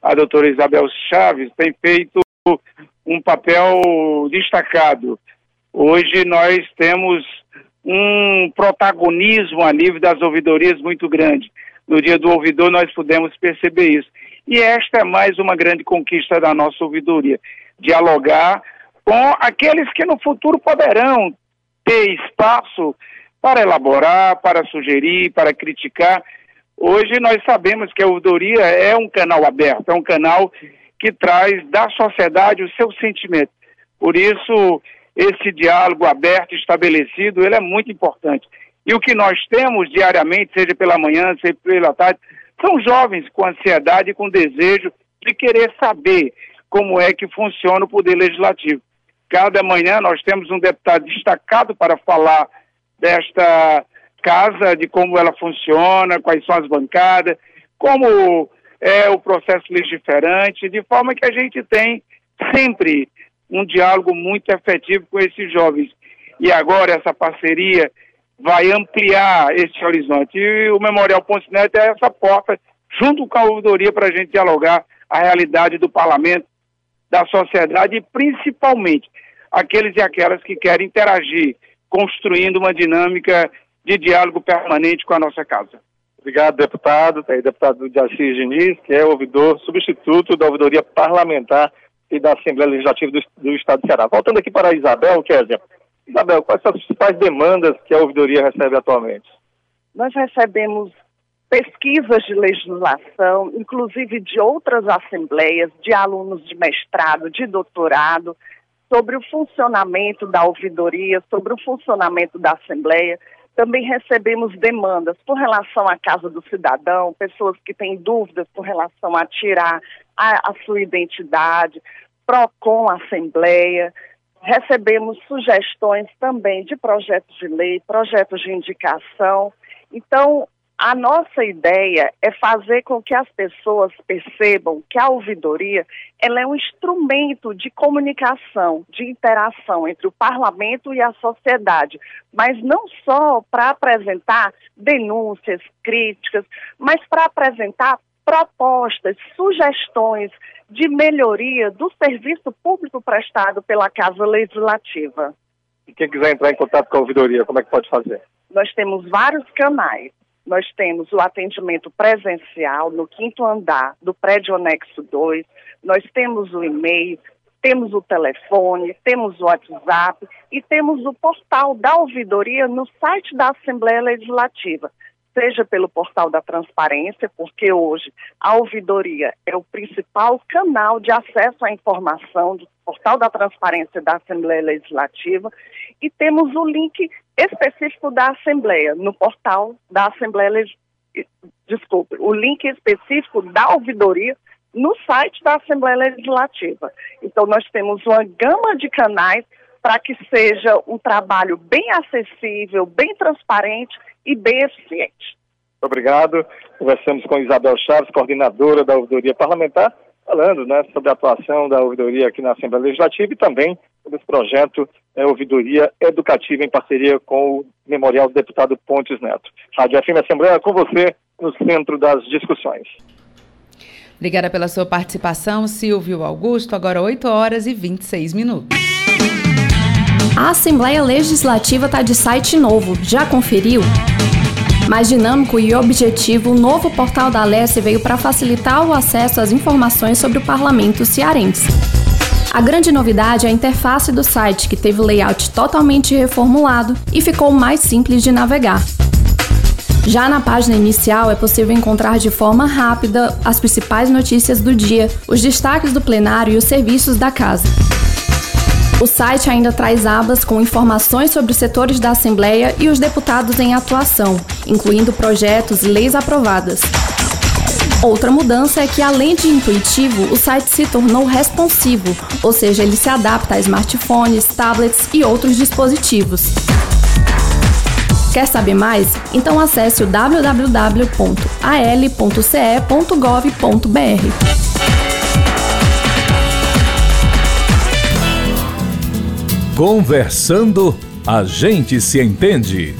A 0.00 0.14
doutora 0.14 0.48
Isabel 0.48 0.86
Chaves 1.08 1.50
tem 1.56 1.74
feito 1.84 2.20
um 3.06 3.20
papel 3.20 3.80
destacado. 4.30 5.18
Hoje 5.72 6.24
nós 6.26 6.58
temos 6.76 7.24
um 7.84 8.50
protagonismo 8.54 9.62
a 9.62 9.72
nível 9.72 10.00
das 10.00 10.20
ouvidorias 10.22 10.80
muito 10.80 11.08
grande 11.08 11.50
no 11.86 12.00
dia 12.00 12.18
do 12.18 12.30
ouvidor 12.30 12.70
nós 12.70 12.92
pudemos 12.94 13.36
perceber 13.38 13.90
isso. 13.90 14.08
E 14.46 14.58
esta 14.58 15.00
é 15.00 15.04
mais 15.04 15.38
uma 15.38 15.54
grande 15.54 15.84
conquista 15.84 16.40
da 16.40 16.54
nossa 16.54 16.82
ouvidoria, 16.82 17.38
dialogar 17.78 18.62
com 19.04 19.34
aqueles 19.40 19.92
que 19.92 20.04
no 20.06 20.18
futuro 20.20 20.58
poderão 20.58 21.34
ter 21.84 22.10
espaço 22.14 22.94
para 23.40 23.60
elaborar, 23.60 24.40
para 24.40 24.64
sugerir, 24.66 25.30
para 25.32 25.52
criticar. 25.52 26.22
Hoje 26.76 27.20
nós 27.20 27.38
sabemos 27.44 27.92
que 27.92 28.02
a 28.02 28.06
ouvidoria 28.06 28.60
é 28.60 28.96
um 28.96 29.08
canal 29.08 29.44
aberto, 29.44 29.90
é 29.90 29.94
um 29.94 30.02
canal 30.02 30.52
que 30.98 31.12
traz 31.12 31.52
da 31.68 31.88
sociedade 31.90 32.62
o 32.62 32.70
seu 32.72 32.92
sentimento. 32.92 33.50
Por 33.98 34.16
isso, 34.16 34.80
esse 35.16 35.52
diálogo 35.52 36.04
aberto, 36.06 36.54
estabelecido, 36.54 37.44
ele 37.44 37.56
é 37.56 37.60
muito 37.60 37.90
importante. 37.90 38.46
E 38.86 38.94
o 38.94 39.00
que 39.00 39.14
nós 39.14 39.38
temos 39.48 39.90
diariamente, 39.90 40.52
seja 40.56 40.74
pela 40.76 40.98
manhã, 40.98 41.34
seja 41.40 41.56
pela 41.62 41.94
tarde, 41.94 42.18
são 42.64 42.80
jovens 42.80 43.28
com 43.32 43.46
ansiedade 43.46 44.10
e 44.10 44.14
com 44.14 44.28
desejo 44.28 44.92
de 45.24 45.34
querer 45.34 45.72
saber 45.80 46.32
como 46.68 47.00
é 47.00 47.12
que 47.12 47.28
funciona 47.28 47.84
o 47.84 47.88
Poder 47.88 48.16
Legislativo. 48.16 48.80
Cada 49.32 49.62
manhã 49.62 49.98
nós 49.98 50.22
temos 50.22 50.50
um 50.50 50.58
deputado 50.58 51.06
destacado 51.06 51.74
para 51.74 51.96
falar 51.96 52.46
desta 52.98 53.82
casa, 54.22 54.76
de 54.76 54.86
como 54.86 55.18
ela 55.18 55.32
funciona, 55.38 56.20
quais 56.20 56.44
são 56.44 56.54
as 56.56 56.68
bancadas, 56.68 57.38
como 57.78 58.50
é 58.78 59.08
o 59.08 59.18
processo 59.18 59.64
legiferante, 59.70 60.68
de 60.68 60.82
forma 60.82 61.14
que 61.14 61.24
a 61.24 61.32
gente 61.32 61.64
tem 61.64 62.02
sempre 62.54 63.08
um 63.50 63.64
diálogo 63.64 64.14
muito 64.14 64.50
efetivo 64.50 65.06
com 65.10 65.18
esses 65.18 65.50
jovens. 65.50 65.90
E 66.38 66.52
agora 66.52 66.92
essa 66.92 67.14
parceria 67.14 67.90
vai 68.38 68.70
ampliar 68.70 69.54
esse 69.54 69.82
horizonte. 69.82 70.36
E 70.36 70.70
o 70.72 70.78
Memorial 70.78 71.22
Ponte 71.22 71.50
Neto 71.50 71.76
é 71.76 71.88
essa 71.88 72.10
porta, 72.10 72.60
junto 73.02 73.26
com 73.26 73.38
a 73.38 73.44
ouvidoria, 73.44 73.92
para 73.92 74.08
a 74.08 74.12
gente 74.14 74.32
dialogar 74.32 74.84
a 75.08 75.20
realidade 75.20 75.78
do 75.78 75.88
parlamento, 75.88 76.44
da 77.10 77.24
sociedade 77.26 77.96
e 77.96 78.00
principalmente 78.00 79.10
aqueles 79.52 79.94
e 79.96 80.00
aquelas 80.00 80.42
que 80.42 80.56
querem 80.56 80.86
interagir, 80.86 81.56
construindo 81.88 82.56
uma 82.56 82.72
dinâmica 82.72 83.50
de 83.84 83.98
diálogo 83.98 84.40
permanente 84.40 85.04
com 85.04 85.14
a 85.14 85.18
nossa 85.18 85.44
casa. 85.44 85.80
Obrigado, 86.18 86.56
deputado. 86.56 87.20
Está 87.20 87.34
aí 87.34 87.42
deputado 87.42 87.88
de 87.88 87.98
Assis 87.98 88.36
Diniz, 88.36 88.78
que 88.84 88.94
é 88.94 89.04
ouvidor 89.04 89.58
substituto 89.60 90.36
da 90.36 90.46
ouvidoria 90.46 90.82
parlamentar 90.82 91.72
e 92.10 92.20
da 92.20 92.32
Assembleia 92.32 92.70
Legislativa 92.70 93.10
do, 93.10 93.20
do 93.42 93.50
Estado 93.56 93.82
de 93.82 93.88
Ceará. 93.88 94.08
Voltando 94.10 94.38
aqui 94.38 94.50
para 94.50 94.68
a 94.68 94.74
Isabel, 94.74 95.22
Kézia, 95.22 95.60
Isabel, 96.06 96.42
quais 96.42 96.62
são 96.62 96.70
as 96.70 96.78
principais 96.78 97.18
demandas 97.18 97.76
que 97.84 97.94
a 97.94 97.98
ouvidoria 97.98 98.44
recebe 98.44 98.76
atualmente? 98.76 99.28
Nós 99.94 100.14
recebemos 100.14 100.92
pesquisas 101.50 102.22
de 102.24 102.34
legislação, 102.34 103.52
inclusive 103.54 104.20
de 104.20 104.40
outras 104.40 104.86
assembleias, 104.88 105.70
de 105.82 105.92
alunos 105.92 106.42
de 106.48 106.54
mestrado, 106.56 107.30
de 107.30 107.46
doutorado, 107.46 108.36
sobre 108.92 109.16
o 109.16 109.22
funcionamento 109.30 110.26
da 110.26 110.44
ouvidoria, 110.44 111.22
sobre 111.30 111.54
o 111.54 111.58
funcionamento 111.64 112.38
da 112.38 112.52
Assembleia. 112.52 113.18
Também 113.56 113.84
recebemos 113.84 114.58
demandas 114.58 115.16
com 115.26 115.32
relação 115.32 115.88
à 115.88 115.96
Casa 115.96 116.28
do 116.28 116.42
Cidadão, 116.48 117.14
pessoas 117.18 117.56
que 117.64 117.72
têm 117.72 117.96
dúvidas 117.96 118.46
com 118.54 118.60
relação 118.60 119.16
a 119.16 119.24
tirar 119.24 119.80
a, 120.16 120.50
a 120.50 120.54
sua 120.64 120.82
identidade, 120.82 121.80
PROCON 122.26 122.90
Assembleia. 122.90 123.94
Recebemos 124.42 125.18
sugestões 125.26 126.08
também 126.20 126.64
de 126.64 126.76
projetos 126.76 127.34
de 127.38 127.48
lei, 127.48 127.80
projetos 127.86 128.40
de 128.42 128.52
indicação. 128.52 129.52
Então, 129.92 130.46
a 130.84 130.96
nossa 130.96 131.44
ideia 131.44 132.12
é 132.20 132.32
fazer 132.32 132.82
com 132.82 133.00
que 133.00 133.14
as 133.14 133.28
pessoas 133.36 133.92
percebam 134.04 134.82
que 134.90 134.98
a 134.98 135.08
ouvidoria 135.08 135.86
ela 136.20 136.40
é 136.40 136.46
um 136.46 136.56
instrumento 136.56 137.54
de 137.54 137.70
comunicação, 137.70 138.84
de 138.90 139.08
interação 139.08 139.86
entre 139.86 140.08
o 140.08 140.12
parlamento 140.12 140.92
e 140.92 141.00
a 141.00 141.12
sociedade, 141.20 142.00
mas 142.32 142.60
não 142.64 142.84
só 143.04 143.44
para 143.48 143.70
apresentar 143.70 144.52
denúncias, 144.76 145.62
críticas, 145.84 146.44
mas 146.76 147.00
para 147.08 147.26
apresentar 147.26 148.00
propostas, 148.24 149.16
sugestões 149.36 150.32
de 150.68 150.88
melhoria 150.88 151.70
do 151.70 151.92
serviço 152.02 152.50
público 152.60 153.00
prestado 153.00 153.62
pela 153.62 153.88
Casa 153.88 154.26
Legislativa. 154.26 155.32
E 155.86 155.94
quem 155.94 156.10
quiser 156.10 156.32
entrar 156.32 156.50
em 156.50 156.56
contato 156.56 156.88
com 156.88 156.96
a 156.96 157.00
ouvidoria, 157.00 157.44
como 157.44 157.60
é 157.60 157.62
que 157.62 157.70
pode 157.70 157.88
fazer? 157.88 158.20
Nós 158.50 158.72
temos 158.74 159.08
vários 159.08 159.48
canais. 159.52 160.10
Nós 160.46 160.66
temos 160.76 161.12
o 161.12 161.20
atendimento 161.20 161.90
presencial 161.90 162.90
no 162.90 163.06
quinto 163.06 163.44
andar 163.44 163.96
do 164.02 164.12
prédio 164.12 164.54
anexo 164.54 165.02
2, 165.02 165.46
nós 165.82 166.02
temos 166.12 166.52
o 166.52 166.64
e-mail, 166.64 167.18
temos 167.60 167.94
o 167.94 168.02
telefone, 168.02 168.96
temos 169.04 169.40
o 169.40 169.44
WhatsApp 169.44 170.26
e 170.50 170.60
temos 170.60 171.04
o 171.06 171.14
portal 171.14 171.74
da 171.74 171.96
ouvidoria 171.96 172.66
no 172.66 172.86
site 173.00 173.36
da 173.36 173.50
Assembleia 173.50 174.02
Legislativa 174.02 174.90
seja 175.34 175.64
pelo 175.64 175.88
portal 175.88 176.30
da 176.30 176.40
transparência, 176.40 177.30
porque 177.36 177.72
hoje 177.72 178.12
a 178.40 178.56
ouvidoria 178.56 179.32
é 179.46 179.56
o 179.56 179.64
principal 179.64 180.40
canal 180.48 181.00
de 181.00 181.10
acesso 181.10 181.64
à 181.64 181.72
informação 181.72 182.56
do 182.56 182.68
portal 182.84 183.18
da 183.18 183.30
transparência 183.30 184.00
da 184.00 184.16
Assembleia 184.16 184.62
Legislativa, 184.62 185.50
e 186.00 186.10
temos 186.10 186.54
o 186.54 186.64
link 186.64 187.08
específico 187.36 188.10
da 188.10 188.28
Assembleia 188.30 188.94
no 188.94 189.12
portal 189.12 189.74
da 189.90 190.06
Assembleia. 190.06 190.64
Desculpe, 191.66 192.16
o 192.18 192.32
link 192.32 192.64
específico 192.64 193.42
da 193.42 193.70
ouvidoria 193.70 194.36
no 194.74 194.96
site 195.06 195.42
da 195.42 195.56
Assembleia 195.56 195.96
Legislativa. 195.96 196.90
Então, 197.22 197.46
nós 197.46 197.64
temos 197.70 198.04
uma 198.06 198.24
gama 198.24 198.76
de 198.76 198.88
canais 198.88 199.44
para 199.82 199.98
que 199.98 200.16
seja 200.34 200.80
um 200.86 200.96
trabalho 200.96 201.56
bem 201.56 201.84
acessível, 201.90 202.86
bem 202.86 203.14
transparente 203.16 203.98
e 204.24 204.34
bem 204.36 204.58
eficiente. 204.62 205.36
Obrigado. 205.82 206.46
Conversamos 206.78 207.24
com 207.24 207.38
Isabel 207.38 207.76
Chaves, 207.76 208.10
coordenadora 208.14 208.84
da 208.84 208.94
Ouvidoria 208.94 209.34
Parlamentar, 209.34 209.92
falando 210.24 210.64
né, 210.64 210.84
sobre 210.92 211.10
a 211.10 211.12
atuação 211.12 211.68
da 211.68 211.80
ouvidoria 211.80 212.28
aqui 212.28 212.40
na 212.40 212.52
Assembleia 212.52 212.84
Legislativa 212.84 213.32
e 213.32 213.36
também 213.36 213.76
sobre 214.02 214.16
esse 214.16 214.26
projeto 214.26 214.88
é, 215.14 215.26
Ouvidoria 215.26 215.92
Educativa 216.00 216.64
em 216.64 216.70
parceria 216.70 217.18
com 217.20 217.58
o 217.58 217.66
Memorial 217.86 218.28
do 218.28 218.34
Deputado 218.34 218.76
Pontes 218.86 219.20
Neto. 219.20 219.50
Rádio 219.76 219.98
FM 219.98 220.22
Assembleia 220.22 220.60
com 220.60 220.72
você 220.72 221.14
no 221.40 221.52
centro 221.56 221.98
das 221.98 222.22
discussões. 222.28 222.86
Obrigada 224.16 224.48
pela 224.48 224.68
sua 224.68 224.86
participação, 224.86 225.66
Silvio 225.66 226.22
Augusto. 226.22 226.76
Agora 226.76 227.02
8 227.02 227.26
horas 227.26 227.66
e 227.66 227.74
26 227.74 228.32
minutos. 228.34 228.78
A 230.36 230.50
Assembleia 230.50 231.02
Legislativa 231.02 231.86
está 231.86 232.02
de 232.02 232.14
site 232.14 232.56
novo. 232.56 232.94
Já 233.02 233.26
conferiu? 233.26 233.80
Mais 234.88 235.08
dinâmico 235.08 235.58
e 235.58 235.74
objetivo, 235.74 236.52
o 236.52 236.54
novo 236.54 236.90
portal 236.90 237.30
da 237.30 237.42
Alesse 237.42 237.80
veio 237.80 238.00
para 238.00 238.16
facilitar 238.16 238.86
o 238.86 238.92
acesso 238.92 239.40
às 239.40 239.52
informações 239.52 240.18
sobre 240.18 240.38
o 240.38 240.44
parlamento 240.44 241.04
cearense. 241.04 242.01
A 242.52 242.60
grande 242.60 242.92
novidade 242.92 243.46
é 243.46 243.48
a 243.48 243.52
interface 243.52 244.12
do 244.12 244.22
site, 244.22 244.68
que 244.68 244.76
teve 244.76 245.00
o 245.00 245.04
layout 245.04 245.48
totalmente 245.52 246.14
reformulado 246.14 246.94
e 247.10 247.22
ficou 247.22 247.50
mais 247.50 247.80
simples 247.80 248.22
de 248.22 248.30
navegar. 248.30 248.82
Já 250.06 250.28
na 250.28 250.38
página 250.38 250.76
inicial 250.76 251.30
é 251.30 251.34
possível 251.34 251.74
encontrar 251.74 252.18
de 252.18 252.30
forma 252.30 252.66
rápida 252.66 253.38
as 253.42 253.58
principais 253.58 254.10
notícias 254.10 254.60
do 254.60 254.74
dia, 254.74 255.10
os 255.26 255.40
destaques 255.40 255.94
do 255.94 256.00
plenário 256.02 256.52
e 256.52 256.56
os 256.58 256.64
serviços 256.64 257.16
da 257.16 257.30
casa. 257.30 257.64
O 259.00 259.06
site 259.06 259.48
ainda 259.48 259.72
traz 259.72 260.04
abas 260.04 260.44
com 260.44 260.60
informações 260.60 261.30
sobre 261.30 261.52
os 261.52 261.56
setores 261.56 261.98
da 261.98 262.10
Assembleia 262.10 262.74
e 262.78 262.90
os 262.90 262.98
deputados 262.98 263.58
em 263.60 263.72
atuação, 263.72 264.38
incluindo 264.66 265.10
projetos 265.10 265.84
e 265.84 265.88
leis 265.88 266.14
aprovadas. 266.14 266.82
Outra 268.02 268.32
mudança 268.32 268.80
é 268.80 268.86
que, 268.88 269.00
além 269.00 269.36
de 269.36 269.46
intuitivo, 269.46 270.24
o 270.24 270.36
site 270.36 270.68
se 270.68 270.84
tornou 270.84 271.24
responsivo, 271.24 272.16
ou 272.42 272.52
seja, 272.52 272.82
ele 272.82 272.96
se 272.96 273.08
adapta 273.08 273.54
a 273.54 273.60
smartphones, 273.60 274.44
tablets 274.44 275.08
e 275.14 275.22
outros 275.22 275.56
dispositivos. 275.56 276.52
Quer 278.32 278.46
saber 278.48 278.74
mais? 278.74 279.06
Então 279.32 279.60
acesse 279.60 280.02
o 280.02 280.06
www.al.ce.gov.br. 280.06 281.12
Conversando, 289.76 290.96
a 291.24 291.44
gente 291.44 292.00
se 292.00 292.20
entende. 292.20 292.96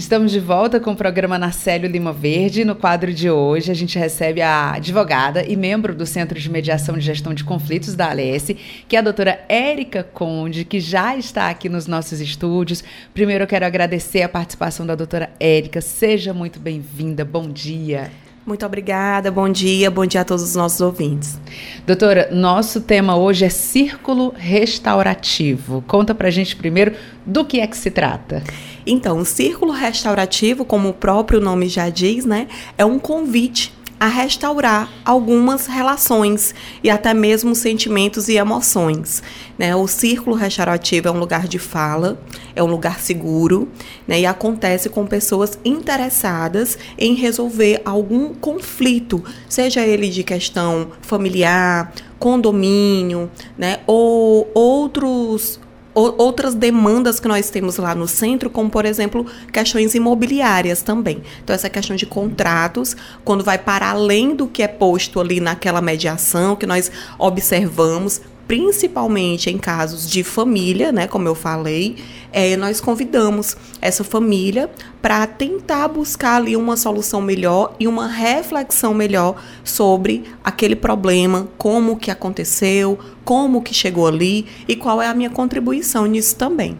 Estamos 0.00 0.32
de 0.32 0.40
volta 0.40 0.80
com 0.80 0.92
o 0.92 0.96
programa 0.96 1.38
Narcélio 1.38 1.86
Lima 1.86 2.10
Verde. 2.10 2.64
No 2.64 2.74
quadro 2.74 3.12
de 3.12 3.30
hoje, 3.30 3.70
a 3.70 3.74
gente 3.74 3.98
recebe 3.98 4.40
a 4.40 4.72
advogada 4.72 5.44
e 5.44 5.54
membro 5.54 5.94
do 5.94 6.06
Centro 6.06 6.40
de 6.40 6.48
Mediação 6.48 6.96
e 6.96 7.02
Gestão 7.02 7.34
de 7.34 7.44
Conflitos 7.44 7.94
da 7.94 8.08
ALS, 8.08 8.50
que 8.88 8.96
é 8.96 8.98
a 8.98 9.02
doutora 9.02 9.44
Érica 9.46 10.02
Conde, 10.02 10.64
que 10.64 10.80
já 10.80 11.14
está 11.18 11.50
aqui 11.50 11.68
nos 11.68 11.86
nossos 11.86 12.18
estúdios. 12.18 12.82
Primeiro, 13.12 13.44
eu 13.44 13.48
quero 13.48 13.66
agradecer 13.66 14.22
a 14.22 14.28
participação 14.28 14.86
da 14.86 14.94
doutora 14.94 15.28
Érica. 15.38 15.82
Seja 15.82 16.32
muito 16.32 16.58
bem-vinda. 16.58 17.22
Bom 17.22 17.50
dia. 17.50 18.10
Muito 18.50 18.66
obrigada, 18.66 19.30
bom 19.30 19.48
dia, 19.48 19.88
bom 19.92 20.04
dia 20.04 20.22
a 20.22 20.24
todos 20.24 20.42
os 20.42 20.56
nossos 20.56 20.80
ouvintes. 20.80 21.38
Doutora, 21.86 22.30
nosso 22.32 22.80
tema 22.80 23.16
hoje 23.16 23.44
é 23.44 23.48
círculo 23.48 24.34
restaurativo. 24.36 25.84
Conta 25.86 26.16
pra 26.16 26.30
gente 26.30 26.56
primeiro 26.56 26.96
do 27.24 27.44
que 27.44 27.60
é 27.60 27.66
que 27.68 27.76
se 27.76 27.92
trata. 27.92 28.42
Então, 28.84 29.18
o 29.18 29.24
círculo 29.24 29.70
restaurativo, 29.70 30.64
como 30.64 30.88
o 30.88 30.92
próprio 30.92 31.40
nome 31.40 31.68
já 31.68 31.88
diz, 31.90 32.24
né, 32.24 32.48
é 32.76 32.84
um 32.84 32.98
convite 32.98 33.72
a 34.00 34.06
restaurar 34.06 34.90
algumas 35.04 35.66
relações 35.66 36.54
e 36.82 36.88
até 36.88 37.12
mesmo 37.12 37.54
sentimentos 37.54 38.28
e 38.30 38.38
emoções. 38.38 39.22
Né? 39.58 39.76
O 39.76 39.86
círculo 39.86 40.34
restaurativo 40.34 41.08
é 41.08 41.10
um 41.10 41.18
lugar 41.18 41.46
de 41.46 41.58
fala, 41.58 42.18
é 42.56 42.62
um 42.62 42.66
lugar 42.66 42.98
seguro 42.98 43.68
né? 44.08 44.20
e 44.20 44.24
acontece 44.24 44.88
com 44.88 45.06
pessoas 45.06 45.58
interessadas 45.62 46.78
em 46.96 47.14
resolver 47.14 47.82
algum 47.84 48.32
conflito, 48.32 49.22
seja 49.46 49.82
ele 49.82 50.08
de 50.08 50.24
questão 50.24 50.92
familiar, 51.02 51.92
condomínio, 52.18 53.30
né? 53.58 53.80
ou 53.86 54.50
outros 54.54 55.60
outras 55.94 56.54
demandas 56.54 57.18
que 57.18 57.26
nós 57.26 57.50
temos 57.50 57.76
lá 57.76 57.94
no 57.94 58.06
centro, 58.06 58.48
como 58.48 58.70
por 58.70 58.84
exemplo 58.84 59.26
questões 59.52 59.94
imobiliárias 59.94 60.82
também. 60.82 61.22
Então 61.42 61.54
essa 61.54 61.68
questão 61.68 61.96
de 61.96 62.06
contratos, 62.06 62.96
quando 63.24 63.42
vai 63.44 63.58
para 63.58 63.90
além 63.90 64.34
do 64.34 64.46
que 64.46 64.62
é 64.62 64.68
posto 64.68 65.20
ali 65.20 65.40
naquela 65.40 65.80
mediação 65.80 66.54
que 66.54 66.66
nós 66.66 66.90
observamos, 67.18 68.20
principalmente 68.46 69.48
em 69.48 69.58
casos 69.58 70.10
de 70.10 70.24
família, 70.24 70.90
né, 70.90 71.06
como 71.06 71.28
eu 71.28 71.34
falei, 71.34 71.96
é, 72.32 72.56
nós 72.56 72.80
convidamos 72.80 73.56
essa 73.80 74.04
família 74.04 74.70
para 75.02 75.26
tentar 75.26 75.88
buscar 75.88 76.36
ali 76.36 76.56
uma 76.56 76.76
solução 76.76 77.20
melhor 77.20 77.74
e 77.78 77.88
uma 77.88 78.06
reflexão 78.06 78.94
melhor 78.94 79.42
sobre 79.64 80.24
aquele 80.44 80.76
problema, 80.76 81.48
como 81.58 81.96
que 81.96 82.10
aconteceu, 82.10 82.98
como 83.24 83.62
que 83.62 83.74
chegou 83.74 84.06
ali 84.06 84.46
e 84.68 84.76
qual 84.76 85.00
é 85.00 85.08
a 85.08 85.14
minha 85.14 85.30
contribuição 85.30 86.06
nisso 86.06 86.36
também. 86.36 86.78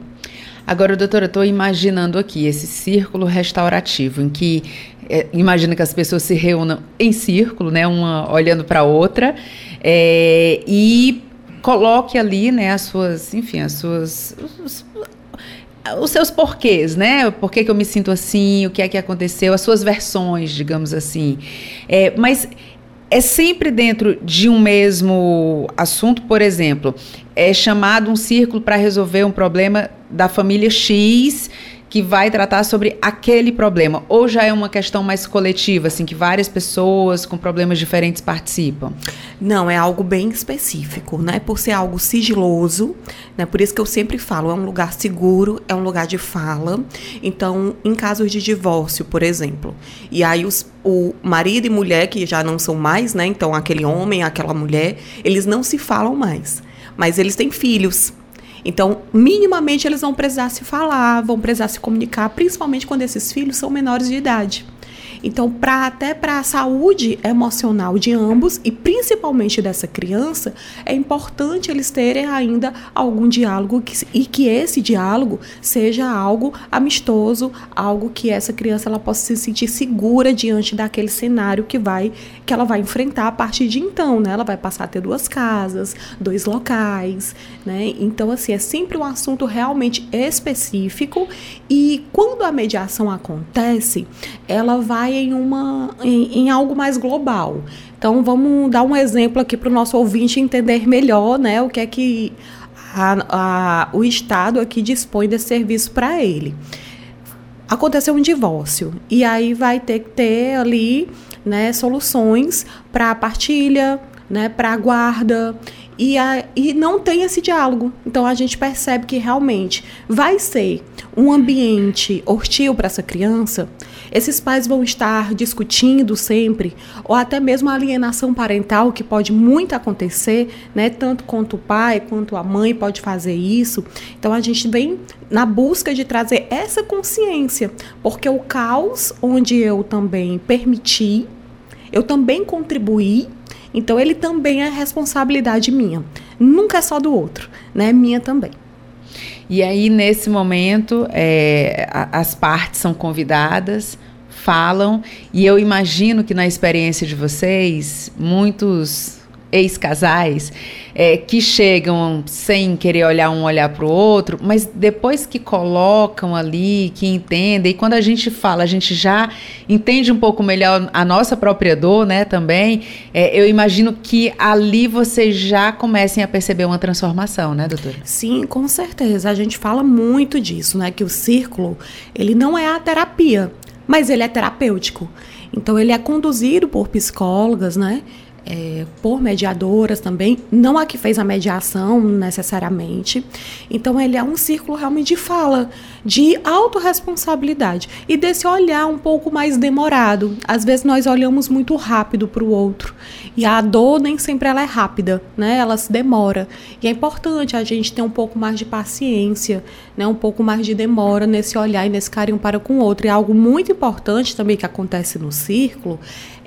Agora, 0.67 0.97
doutora, 0.97 1.25
eu 1.25 1.27
estou 1.27 1.45
imaginando 1.45 2.19
aqui 2.19 2.47
esse 2.47 2.67
círculo 2.67 3.27
restaurativo 3.27 4.23
em 4.23 4.29
que 4.29 4.63
é, 5.09 5.27
imagina 5.33 5.75
que 5.75 5.83
as 5.83 5.93
pessoas 5.93 6.23
se 6.23 6.35
reúnam 6.35 6.79
em 6.97 7.11
círculo, 7.11 7.73
né, 7.73 7.87
uma 7.87 8.33
olhando 8.33 8.65
para 8.65 8.81
a 8.81 8.85
outra, 8.85 9.35
é, 9.83 10.63
e 10.67 11.25
coloque 11.61 12.17
ali, 12.17 12.53
né, 12.53 12.71
as 12.71 12.83
suas, 12.83 13.35
enfim, 13.35 13.61
as 13.61 13.73
suas 13.73 14.37
os, 14.65 14.85
os 16.01 16.11
seus 16.11 16.31
porquês, 16.31 16.97
né? 16.97 17.31
Por 17.31 17.51
que, 17.51 17.65
que 17.65 17.71
eu 17.71 17.75
me 17.75 17.85
sinto 17.85 18.11
assim, 18.11 18.67
o 18.67 18.71
que 18.71 18.83
é 18.83 18.89
que 18.89 18.99
aconteceu, 18.99 19.53
as 19.53 19.61
suas 19.61 19.83
versões, 19.83 20.51
digamos 20.51 20.93
assim. 20.93 21.39
É, 21.89 22.13
mas 22.17 22.49
é 23.11 23.21
sempre 23.21 23.71
dentro 23.71 24.17
de 24.23 24.49
um 24.49 24.59
mesmo 24.59 25.67
assunto, 25.77 26.23
por 26.23 26.41
exemplo, 26.41 26.95
é 27.35 27.53
chamado 27.53 28.11
um 28.11 28.17
círculo 28.17 28.61
para 28.61 28.77
resolver 28.77 29.25
um 29.25 29.33
problema 29.33 29.91
da 30.09 30.29
família 30.29 30.71
X 30.71 31.51
que 31.91 32.01
vai 32.01 32.31
tratar 32.31 32.63
sobre 32.63 32.97
aquele 33.03 33.51
problema? 33.51 34.05
Ou 34.09 34.29
já 34.29 34.45
é 34.45 34.53
uma 34.53 34.69
questão 34.69 35.03
mais 35.03 35.27
coletiva, 35.27 35.89
assim, 35.89 36.07
que 36.07 36.15
várias 36.15 36.49
pessoas 36.49 37.27
com 37.27 37.37
problemas 37.37 37.81
diferentes 37.81 38.23
participam? 38.23 38.93
Não, 39.41 39.69
é 39.69 39.77
algo 39.77 40.05
bem 40.05 40.29
específico, 40.29 41.19
né? 41.19 41.41
Por 41.41 41.59
ser 41.59 41.73
algo 41.73 41.99
sigiloso, 41.99 42.95
né? 43.37 43.45
Por 43.45 43.61
isso 43.61 43.75
que 43.75 43.81
eu 43.81 43.87
sempre 43.87 44.19
falo, 44.19 44.51
é 44.51 44.55
um 44.55 44.65
lugar 44.65 44.93
seguro, 44.93 45.61
é 45.67 45.75
um 45.75 45.83
lugar 45.83 46.07
de 46.07 46.17
fala. 46.17 46.79
Então, 47.21 47.75
em 47.85 47.95
casos 47.95 48.31
de 48.31 48.41
divórcio, 48.41 49.05
por 49.05 49.25
exemplo, 49.25 49.75
e 50.13 50.23
aí 50.23 50.47
os, 50.47 50.65
o 50.85 51.13
marido 51.21 51.67
e 51.67 51.71
mulher, 51.71 52.07
que 52.07 52.25
já 52.25 52.45
não 52.45 52.57
são 52.57 52.77
mais, 52.77 53.15
né? 53.15 53.27
Então, 53.27 53.53
aquele 53.53 53.85
homem, 53.85 54.23
aquela 54.23 54.55
mulher, 54.55 54.97
eles 55.25 55.45
não 55.45 55.65
se 55.65 55.77
falam 55.77 56.15
mais. 56.15 56.63
Mas 56.97 57.19
eles 57.19 57.35
têm 57.35 57.51
filhos. 57.51 58.13
Então, 58.65 59.03
minimamente 59.13 59.87
eles 59.87 60.01
vão 60.01 60.15
precisar 60.15 60.49
se 60.51 60.65
falar, 60.65 61.23
vão 61.23 61.39
precisar 61.39 61.69
se 61.69 61.81
comunicar, 61.81 62.29
principalmente 62.31 62.87
quando 62.87 63.03
esses 63.03 63.33
filhos 63.33 63.57
são 63.57 63.71
menores 63.71 64.09
de 64.09 64.17
idade. 64.17 64.67
Então, 65.23 65.51
pra, 65.51 65.87
até 65.87 66.15
para 66.15 66.39
a 66.39 66.43
saúde 66.43 67.19
emocional 67.23 67.99
de 67.99 68.13
ambos 68.13 68.61
e 68.65 68.71
principalmente 68.71 69.61
dessa 69.61 69.87
criança, 69.87 70.55
é 70.85 70.95
importante 70.95 71.71
eles 71.71 71.91
terem 71.91 72.27
ainda 72.27 72.73
algum 72.95 73.29
diálogo 73.29 73.81
que, 73.81 74.07
e 74.15 74.25
que 74.25 74.49
esse 74.49 74.81
diálogo 74.81 75.41
seja 75.61 76.11
algo 76.11 76.53
amistoso, 76.71 77.53
algo 77.75 78.11
que 78.11 78.31
essa 78.31 78.53
criança 78.53 78.89
ela 78.89 78.99
possa 78.99 79.27
se 79.27 79.37
sentir 79.37 79.69
segura 79.69 80.33
diante 80.33 80.75
daquele 80.75 81.09
cenário 81.09 81.65
que 81.65 81.79
vai 81.79 82.13
que 82.47 82.53
ela 82.53 82.65
vai 82.65 82.81
enfrentar 82.81 83.29
a 83.29 83.33
partir 83.33 83.69
de 83.69 83.79
então, 83.79 84.19
né? 84.19 84.33
Ela 84.33 84.43
vai 84.43 84.57
passar 84.57 84.85
a 84.85 84.89
ter 84.89 85.01
duas 85.01 85.29
casas, 85.29 85.95
dois 86.19 86.45
locais, 86.47 87.35
né? 87.65 87.93
Então 87.99 88.31
assim, 88.31 88.53
é 88.53 88.59
sempre 88.59 88.97
um 88.97 89.05
assunto 89.05 89.45
realmente 89.45 90.09
específico 90.13 91.29
e 91.69 92.05
quando 92.13 92.43
a 92.43 92.51
mediação 92.51 93.11
acontece, 93.11 94.07
ela 94.49 94.79
vai 94.79 95.10
em, 95.11 95.35
uma, 95.35 95.91
em, 96.03 96.41
em 96.41 96.51
algo 96.51 96.75
mais 96.75 96.97
global. 96.97 97.63
Então, 97.99 98.23
vamos 98.23 98.71
dar 98.71 98.83
um 98.83 98.97
exemplo 98.97 99.41
aqui 99.43 99.57
para 99.57 99.69
o 99.69 99.73
nosso 99.73 99.97
ouvinte 99.97 100.41
entender 100.41 100.89
melhor 100.89 101.39
né, 101.39 101.61
o 101.61 101.69
que 101.69 101.81
é 101.81 101.87
que 101.87 102.33
a, 102.95 103.17
a, 103.29 103.89
o 103.93 104.03
Estado 104.05 104.61
aqui 104.61 104.83
dispõe 104.83 105.29
desse 105.29 105.49
serviço 105.49 105.91
para 105.91 106.23
ele. 106.23 106.55
Aconteceu 107.69 108.15
um 108.15 108.21
divórcio, 108.21 108.93
e 109.09 109.23
aí 109.23 109.55
vai 109.55 109.79
ter 109.79 110.01
que 110.01 110.11
ter 110.11 110.57
ali 110.57 111.09
né, 111.45 111.73
soluções 111.73 112.67
para 112.91 113.13
a 113.13 113.15
partilha, 113.15 114.01
né, 114.29 114.49
para 114.49 114.73
a 114.73 114.77
guarda. 114.77 115.57
e, 115.99 116.17
a, 116.17 116.45
e 116.57 116.73
não 116.73 116.99
tem 116.99 117.23
esse 117.23 117.41
diálogo. 117.41 117.93
Então 118.07 118.25
a 118.25 118.35
gente 118.35 118.57
percebe 118.57 119.07
que 119.07 119.19
realmente 119.19 119.85
vai 120.09 120.39
ser 120.39 120.83
um 121.17 121.31
ambiente 121.33 122.23
hostil 122.25 122.75
para 122.75 122.87
essa 122.87 123.03
criança. 123.03 123.69
Esses 124.13 124.41
pais 124.41 124.67
vão 124.67 124.83
estar 124.83 125.35
discutindo 125.35 126.17
sempre, 126.17 126.75
ou 127.05 127.15
até 127.15 127.39
mesmo 127.39 127.69
a 127.69 127.75
alienação 127.75 128.35
parental, 128.35 128.93
que 128.93 129.05
pode 129.05 129.33
muito 129.33 129.75
acontecer, 129.75 130.49
né? 130.75 130.91
Tanto 130.91 131.25
quanto 131.25 131.57
o 131.57 131.59
pai 131.59 132.01
quanto 132.01 132.37
a 132.37 132.43
mãe 132.43 132.75
pode 132.75 133.01
fazer 133.01 133.35
isso. 133.35 133.85
Então 134.19 134.33
a 134.33 134.41
gente 134.41 134.69
vem 134.69 134.99
na 135.31 135.47
busca 135.47 135.95
de 135.95 136.05
trazer 136.05 136.47
essa 136.51 136.83
consciência, 136.83 137.71
porque 138.03 138.29
o 138.29 138.39
caos 138.41 139.13
onde 139.23 139.57
eu 139.57 139.85
também 139.85 140.39
permiti, 140.39 141.27
eu 141.93 142.03
também 142.03 142.45
contribuí 142.45 143.29
então 143.73 143.99
ele 143.99 144.15
também 144.15 144.63
é 144.63 144.69
responsabilidade 144.69 145.71
minha. 145.71 146.05
Nunca 146.39 146.79
é 146.79 146.83
só 146.83 146.99
do 146.99 147.15
outro, 147.15 147.49
né? 147.75 147.93
Minha 147.93 148.21
também. 148.21 148.51
E 149.49 149.63
aí, 149.63 149.89
nesse 149.89 150.31
momento, 150.31 151.07
é, 151.11 151.89
as 151.91 152.35
partes 152.35 152.81
são 152.81 152.95
convidadas, 152.95 153.99
falam, 154.29 155.03
e 155.33 155.45
eu 155.45 155.59
imagino 155.59 156.25
que 156.25 156.33
na 156.33 156.47
experiência 156.47 157.07
de 157.07 157.15
vocês, 157.15 158.11
muitos 158.19 159.20
ex-casais 159.53 160.53
é, 160.95 161.17
que 161.17 161.41
chegam 161.41 162.23
sem 162.27 162.77
querer 162.77 163.05
olhar 163.05 163.31
um 163.31 163.43
olhar 163.43 163.69
para 163.69 163.85
o 163.85 163.89
outro, 163.89 164.39
mas 164.43 164.67
depois 164.67 165.27
que 165.27 165.39
colocam 165.39 166.35
ali, 166.35 166.93
que 166.95 167.07
entendem, 167.07 167.73
e 167.73 167.75
quando 167.75 167.95
a 167.95 168.01
gente 168.01 168.31
fala, 168.31 168.63
a 168.63 168.67
gente 168.67 168.95
já 168.95 169.31
entende 169.69 170.13
um 170.13 170.19
pouco 170.19 170.43
melhor 170.43 170.91
a 170.93 171.05
nossa 171.05 171.37
própria 171.37 171.77
dor, 171.77 172.07
né, 172.07 172.25
também, 172.25 172.83
é, 173.15 173.39
eu 173.39 173.49
imagino 173.49 173.93
que 173.93 174.33
ali 174.39 174.87
vocês 174.87 175.37
já 175.37 175.73
comecem 175.73 176.23
a 176.23 176.29
perceber 176.29 176.65
uma 176.65 176.79
transformação, 176.79 177.55
né, 177.55 177.69
doutora? 177.69 177.97
Sim, 178.05 178.45
com 178.45 178.67
certeza. 178.69 179.31
A 179.31 179.35
gente 179.35 179.59
fala 179.59 179.83
muito 179.83 180.41
disso, 180.41 180.77
né, 180.79 180.91
que 180.91 181.05
o 181.05 181.09
círculo, 181.09 181.79
ele 182.15 182.35
não 182.35 182.57
é 182.57 182.67
a 182.67 182.79
terapia, 182.79 183.53
mas 183.87 184.11
ele 184.11 184.23
é 184.23 184.29
terapêutico. 184.29 185.09
Então, 185.53 185.77
ele 185.77 185.91
é 185.91 185.99
conduzido 185.99 186.69
por 186.69 186.89
psicólogas, 186.89 187.77
né, 187.77 188.03
é, 188.47 188.87
por 189.03 189.21
mediadoras 189.21 190.01
também, 190.01 190.39
não 190.51 190.79
a 190.79 190.87
que 190.87 190.99
fez 190.99 191.19
a 191.19 191.25
mediação 191.25 192.01
necessariamente. 192.01 193.25
Então, 193.71 194.01
ele 194.01 194.17
é 194.17 194.23
um 194.23 194.37
círculo 194.37 194.77
realmente 194.77 195.09
de 195.09 195.17
fala, 195.17 195.71
de 196.05 196.39
autorresponsabilidade 196.45 197.89
e 198.09 198.17
desse 198.17 198.47
olhar 198.47 198.87
um 198.87 198.99
pouco 198.99 199.31
mais 199.31 199.57
demorado. 199.57 200.37
Às 200.47 200.65
vezes, 200.65 200.85
nós 200.85 201.07
olhamos 201.07 201.49
muito 201.49 201.75
rápido 201.77 202.27
para 202.27 202.45
o 202.45 202.51
outro 202.51 202.95
e 203.37 203.45
a 203.45 203.61
dor 203.61 204.01
nem 204.01 204.19
sempre 204.19 204.49
ela 204.49 204.63
é 204.63 204.67
rápida, 204.67 205.23
né? 205.37 205.57
ela 205.59 205.77
se 205.77 205.91
demora. 205.93 206.49
E 206.83 206.89
é 206.89 206.91
importante 206.91 207.57
a 207.57 207.65
gente 207.65 207.93
ter 207.93 208.03
um 208.03 208.11
pouco 208.11 208.39
mais 208.39 208.59
de 208.59 208.65
paciência, 208.65 209.63
né? 209.97 210.07
um 210.07 210.15
pouco 210.15 210.43
mais 210.43 210.65
de 210.67 210.75
demora 210.75 211.27
nesse 211.27 211.57
olhar 211.57 211.87
e 211.87 211.89
nesse 211.89 212.11
carinho 212.11 212.39
para 212.39 212.59
com 212.59 212.79
o 212.79 212.83
outro. 212.83 213.07
E 213.07 213.11
algo 213.11 213.35
muito 213.35 213.73
importante 213.73 214.37
também 214.37 214.57
que 214.57 214.67
acontece 214.67 215.19
no 215.19 215.31
círculo 215.31 215.99